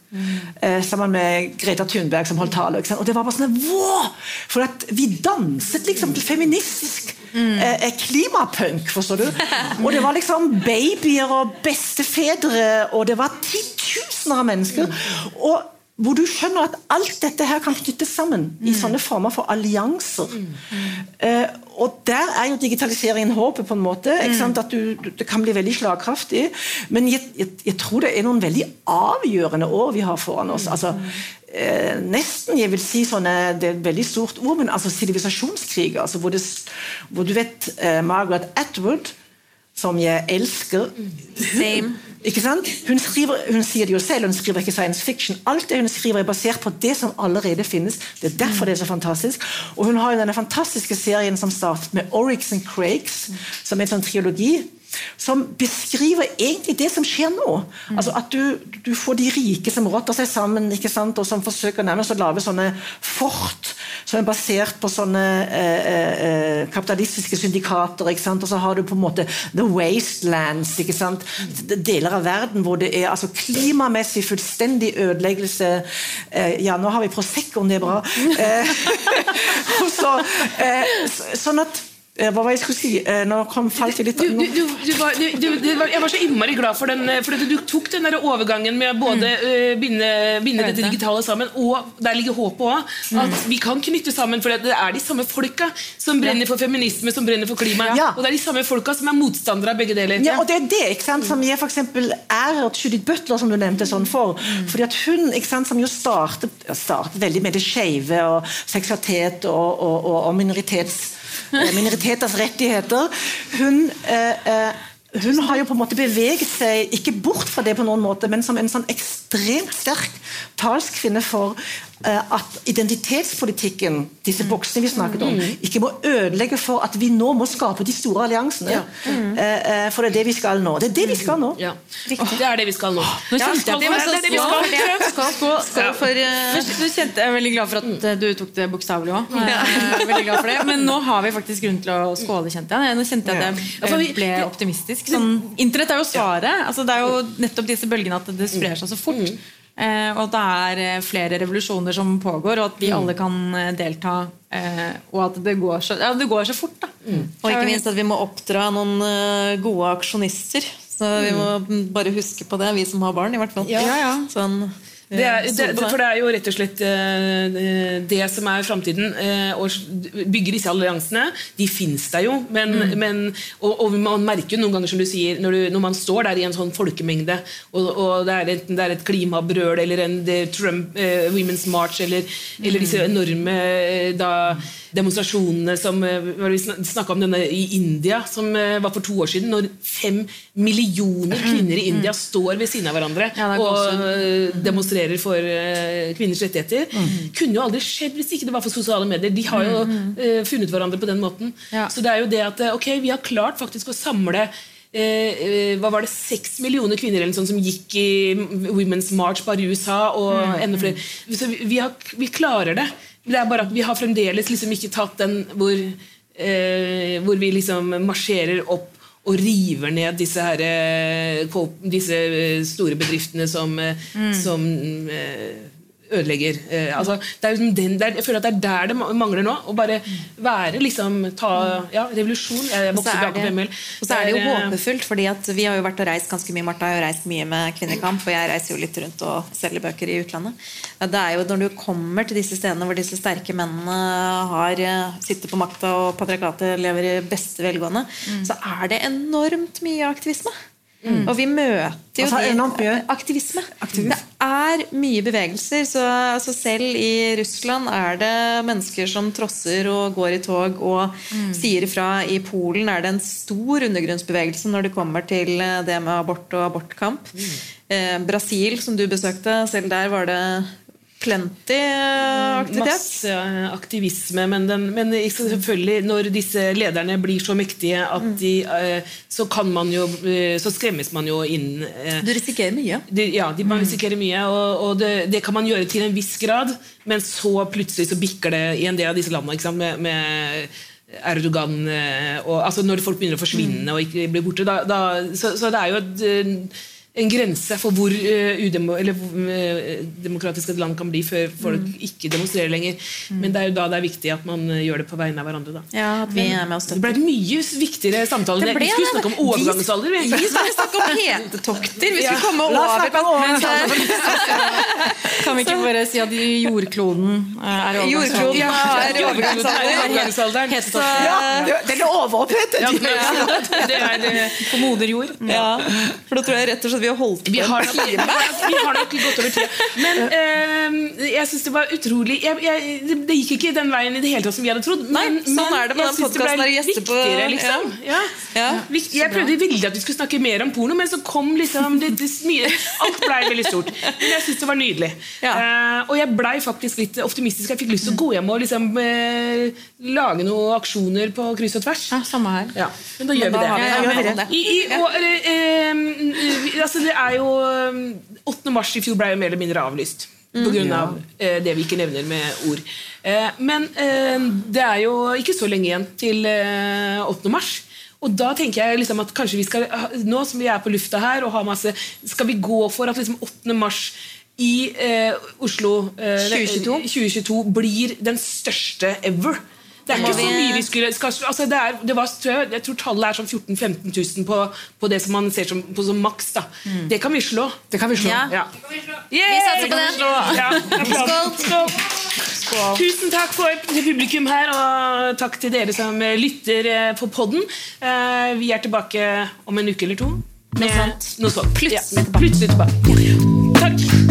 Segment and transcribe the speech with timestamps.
[0.63, 2.79] eh, sammen med Greta Thunberg som holdt tale.
[2.79, 3.03] ikke sant?
[3.03, 4.07] Og det var bare sånn wow!
[4.51, 9.43] For at vi danset liksom feministisk eh, klimapunk, forstår du?
[9.83, 15.03] Og det var liksom babyer og bestefedre, og det var titusener av mennesker.
[15.35, 18.69] og hvor du skjønner at alt dette her kan knyttes sammen mm.
[18.69, 20.31] i sånne former for allianser.
[20.33, 20.47] Mm.
[21.21, 24.15] Uh, og der er jo digitaliseringen håpet, på en måte.
[24.17, 24.55] Mm.
[24.57, 26.47] At du, det kan bli veldig slagkraftig.
[26.89, 30.67] Men jeg, jeg, jeg, tror det er noen veldig avgjørende år vi har foran oss.
[30.67, 30.95] altså
[31.51, 35.97] Eh, Nesten, jeg vil si sånne, Det er et veldig stort ord, men altså sivilisasjonskrig.
[35.99, 36.41] Altså hvor, det,
[37.09, 39.11] hvor du vet eh, Margaret Atwood
[39.75, 40.89] som jeg elsker.
[41.35, 41.95] Same.
[42.23, 42.67] Ikke sant?
[42.87, 45.37] Hun, skriver, hun, sier det jo selv, hun skriver ikke science fiction.
[45.49, 47.97] Alt det hun skriver er basert på det som allerede finnes.
[48.21, 49.41] Det er derfor det er så fantastisk.
[49.75, 53.31] Og hun har jo denne fantastiske serien som startet med Oryx and Craigs,
[53.63, 54.59] som er en sånn triologi
[55.17, 57.61] som beskriver egentlig det som skjer nå.
[57.89, 57.97] Mm.
[57.97, 61.19] Altså At du, du, får de rike som rotter seg sammen ikke sant?
[61.19, 63.73] og som forsøker nærmest å lage sånne fort
[64.05, 68.09] som er basert på sånne eh, eh, kapitalistiske syndikater.
[68.11, 68.43] ikke sant?
[68.43, 70.73] Og så har du på en måte the wastelands.
[70.81, 71.25] ikke sant?
[71.71, 75.71] Deler av verden hvor det er altså klimamessig fullstendig ødeleggelse.
[76.31, 78.01] Eh, ja, nå har vi Proseccoen, det er bra.
[78.41, 78.69] Eh,
[79.99, 80.11] så,
[80.63, 80.87] eh,
[81.37, 81.81] sånn at
[82.19, 82.89] hva var jeg skulle si?
[83.07, 86.57] Eh, nå kom falt jeg litt du, du, du, var, var, Jeg var så innmari
[86.57, 90.09] glad for den, eh, for du tok den der overgangen med å både uh, binde,
[90.43, 92.91] binde dette digitale sammen, og der ligger håpet òg.
[93.15, 93.37] At mm.
[93.47, 97.25] vi kan knytte sammen, for det er de samme folka som brenner for feminisme, som
[97.27, 97.93] brenner for klima.
[97.95, 98.11] Ja.
[98.17, 100.19] Og det er de samme folka som er motstandere av begge deler.
[100.25, 103.49] Ja, og det er det ikke sant, som jeg for eksempel til Judith Butler, som
[103.51, 104.35] du nevnte, sånn for.
[104.35, 104.67] Mm.
[104.73, 109.47] fordi at hun ikke sant, som jo startet, startet veldig med det skeive og seksualitet
[109.47, 111.20] og, og, og, og minoritets Eh,
[111.51, 113.11] minoriteters rettigheter.
[113.59, 117.73] Hun eh, eh, hun har jo på en måte beveget seg ikke bort fra det
[117.75, 120.13] på noen måte, men som en sånn ekstremt sterk
[120.59, 121.57] talskvinne for
[122.07, 125.61] at identitetspolitikken, disse boksene vi snakket om, mm.
[125.67, 128.71] ikke må ødelegge for at vi nå må skape de store alliansene.
[128.73, 128.81] Ja.
[129.05, 129.33] Mm.
[129.37, 130.73] Uh, uh, for det er det vi skal nå.
[130.81, 131.51] Det er det vi skal nå.
[131.61, 131.73] Ja.
[132.17, 133.05] Oh, det er det vi skal nå.
[133.31, 133.39] Nå
[136.91, 139.23] kjente jeg er veldig glad for at du tok det bokstavelig òg.
[140.67, 142.97] Men nå har vi faktisk grunn til å skåle, kjente jeg.
[142.97, 145.31] Nå kjente jeg at jeg ble optimistisk sånn
[145.61, 146.67] Internett er jo svaret.
[146.67, 149.27] Altså, det er jo nettopp disse bølgene at det sprer seg så fort.
[149.81, 149.87] Mm.
[149.87, 152.97] Eh, og at det er eh, flere revolusjoner som pågår, og at vi mm.
[152.99, 154.19] alle kan eh, delta.
[155.15, 156.75] Og at det går så, ja, det går så fort.
[156.83, 157.21] da mm.
[157.39, 158.99] Og ikke minst at vi må oppdra noen
[159.63, 160.65] gode aksjonister.
[160.91, 163.69] Så vi må bare huske på det, vi som har barn, i hvert fall.
[163.71, 163.81] Ja.
[163.81, 164.65] Ja, sånn
[165.11, 167.57] det er, det, for det er jo rett og slett uh,
[168.07, 169.15] det som er framtiden.
[169.57, 171.27] Og å bygge disse alliansene.
[171.57, 172.93] De fins der jo, men, mm.
[172.99, 173.21] men
[173.59, 176.29] og, og, man merker jo noen ganger, som du sier, når, du, når man står
[176.29, 177.37] der i en sånn folkemengde,
[177.75, 180.17] og, og det er enten det er et klimabrøl eller en
[180.53, 182.69] Trump uh, Women's March eller, mm.
[182.69, 183.57] eller disse enorme
[184.17, 184.31] da,
[184.95, 189.69] demonstrasjonene som Vi snakka om denne i India, som var for to år siden, når
[189.85, 190.21] fem
[190.59, 192.19] millioner kvinner i India mm.
[192.19, 196.89] står ved siden av hverandre ja, og demonstrerer demonstrerer for uh, kvinners rettigheter.
[196.91, 197.31] Mm.
[197.37, 199.33] Kunne jo aldri skjedd hvis ikke det var for sosiale medier.
[199.33, 201.55] De har jo uh, funnet hverandre på den måten.
[201.71, 201.87] Ja.
[201.91, 204.49] Så det er jo det at eh, ok, vi har klart faktisk å samle
[204.91, 209.63] Eh, hva var det, seks millioner kvinner eller sånn som gikk i Women's March bare
[209.63, 210.11] i USA.
[210.19, 210.55] og mm.
[210.65, 211.05] enda flere.
[211.31, 212.89] Så vi, vi, har, vi, klarer det.
[213.25, 217.51] Det er bare at vi har fremdeles liksom ikke tatt den hvor, eh, hvor vi
[217.57, 218.89] liksom marsjerer opp
[219.21, 224.31] og river ned disse, her, eh, disse eh, store bedriftene som, eh, mm.
[224.33, 224.63] som
[226.11, 226.59] ødelegger.
[226.69, 229.55] Eh, altså, det liksom den der, jeg føler at det er der det mangler nå.
[229.67, 229.99] Å bare
[230.41, 231.51] være liksom ta,
[231.93, 232.63] ja, revolusjon.
[232.71, 233.71] Jeg vokste opp i ML.
[234.01, 236.67] Og så er det jo håpefullt, fordi vi har jo vært og reist ganske mye.
[236.67, 239.85] Martha har jo reist mye med Kvinnekamp, og jeg reiser jo litt rundt og selger
[239.85, 240.71] bøker i utlandet.
[241.01, 243.95] Det er jo Når du kommer til disse stedene hvor disse sterke mennene
[244.51, 248.43] har eh, sitter på makta og patriarkatet lever i beste velgående, mm.
[248.47, 250.53] så er det enormt mye aktivisme.
[251.01, 251.23] Mm.
[251.25, 253.63] Og vi møter jo altså, aktivisme.
[253.81, 254.13] aktivisme.
[254.13, 255.85] Det er mye bevegelser.
[255.89, 258.35] Så altså, selv i Russland er det
[258.67, 261.51] mennesker som trosser og går i tog og mm.
[261.57, 262.21] sier ifra.
[262.21, 266.53] I Polen er det en stor undergrunnsbevegelse når det kommer til eh, det med abort
[266.57, 267.33] og abortkamp.
[267.33, 267.53] Mm.
[267.91, 270.41] Eh, Brasil, som du besøkte, selv der var det
[271.21, 272.91] plenty eh, aktivitet.
[272.91, 273.35] Masse
[273.71, 278.35] aktivisme, men, den, men, selvfølgelig når disse lederne blir så mektige at mm.
[278.41, 281.83] de eh, Så kan man jo eh, Så skremmes man jo inn.
[282.25, 283.01] Du risikerer mye?
[283.09, 283.85] De, ja, de, man mm.
[283.85, 284.45] risikerer mye.
[284.49, 286.73] Og, og det, det, kan man gjøre til en viss grad,
[287.09, 290.79] men så plutselig så bikker det i en del av disse landene med, med
[291.27, 294.65] Erdogan eh, og, altså Når folk begynner å forsvinne og ikke blir borte.
[294.67, 295.01] Da, da,
[295.37, 296.81] så, så det er jo et, eh,
[297.13, 301.83] en grense for hvor uh, udemo, eller, uh, demokratisk et land kan bli før folk
[302.07, 302.95] ikke demonstrerer lenger.
[303.35, 305.43] Men det er jo da det er viktig at man uh, gjør det på vegne
[305.43, 305.73] av hverandre.
[305.75, 305.81] da.
[305.91, 308.63] Ja, at vi er med og Det ble et mye viktigere samtale.
[308.63, 310.15] Det ble Vi skulle snakke om overgangsalder.
[310.15, 310.47] Vi Vi.
[310.47, 312.15] skulle snakke om hetetokter!
[312.15, 313.99] Vi skulle komme over snakke.
[315.43, 319.99] Kan vi ikke bare si at jordkloden er er Jordkloden Ja, er overgangsalder.
[320.07, 320.69] overgangsalderen.
[320.71, 321.37] Ja,
[321.67, 322.79] det- den er overopphetet!
[322.81, 325.27] Ja, det er, eh, på moder jord.
[325.47, 325.77] ja,
[326.27, 328.77] for da tror jeg rett og slett vi har holdt på vi, har nok, vi
[328.77, 329.87] har nok gått over tida.
[330.01, 334.23] Men eh, jeg syns det var utrolig jeg, jeg, det, gikk ikke den veien i
[334.23, 335.03] det hele tatt som vi hadde trodd.
[335.11, 337.91] Nei, sånn men er det med jeg den synes det ble viktigere, liksom.
[338.05, 338.11] Ja.
[338.11, 338.21] Ja,
[338.61, 338.69] Ja.
[338.91, 342.13] Jeg prøvde veldig at vi skulle snakke mer om porno, men så kom liksom det,
[342.19, 342.67] det, mye,
[343.05, 343.91] Alt blei veldig stort.
[343.91, 345.11] Men jeg syns det var nydelig.
[345.43, 345.53] Ja.
[345.53, 347.71] Eh, og jeg blei faktisk litt optimistisk.
[347.71, 349.85] Jeg fikk lyst til å gå hjem og liksom, uh,
[350.17, 352.03] lage noen aksjoner på kryss og tvers.
[352.11, 352.73] Ja, samme her.
[352.83, 352.89] Ja,
[353.19, 353.71] men da gjør da vi det.
[353.71, 354.51] vi- men-.
[354.51, 355.07] I, i, og,
[356.91, 358.73] altså, det er jo eh, 8.
[358.75, 360.27] mars i fjor ble jo mer eller mindre avlyst.
[360.51, 362.81] På grunn av eh, det vi ikke nevner med ord.
[363.23, 367.47] Eh, men eh, det er jo ikke så lenge igjen til eh, 8.
[367.53, 367.69] mars.
[368.21, 369.87] Og da tenker jeg liksom at kanskje vi skal,
[370.27, 371.95] nå som vi er på lufta her og har masse,
[372.27, 373.77] skal vi gå for at liksom 8.
[373.79, 374.03] mars
[374.61, 376.99] i eh, Oslo eh, 2022?
[377.07, 379.57] 2022 blir den største ever.
[380.11, 381.11] Det er ikke så mye vi skulle
[381.47, 384.57] altså det er, det var, jeg, tror tallet er sånn 14 000-15 000 på,
[384.99, 386.51] på det som man ser som, på som maks.
[386.57, 386.65] da.
[387.11, 387.69] Det kan vi slå.
[387.91, 388.31] Det kan vi slå.
[388.33, 388.45] Ja.
[388.51, 388.65] Ja.
[389.31, 390.09] Vi satser på det.
[390.59, 390.69] Ja,
[391.61, 391.89] Skål.
[392.61, 392.97] Skål.
[392.99, 397.63] Tusen takk for publikum her, og takk til dere som eh, lytter eh, på podden.
[397.99, 399.27] Eh, Vi er tilbake
[399.65, 400.31] om en uke eller to.
[400.79, 401.31] Med.
[401.43, 401.73] Noe sånt.
[401.75, 403.31] Plutselig Ja, plutselig tilbake.
[403.81, 404.30] Takk.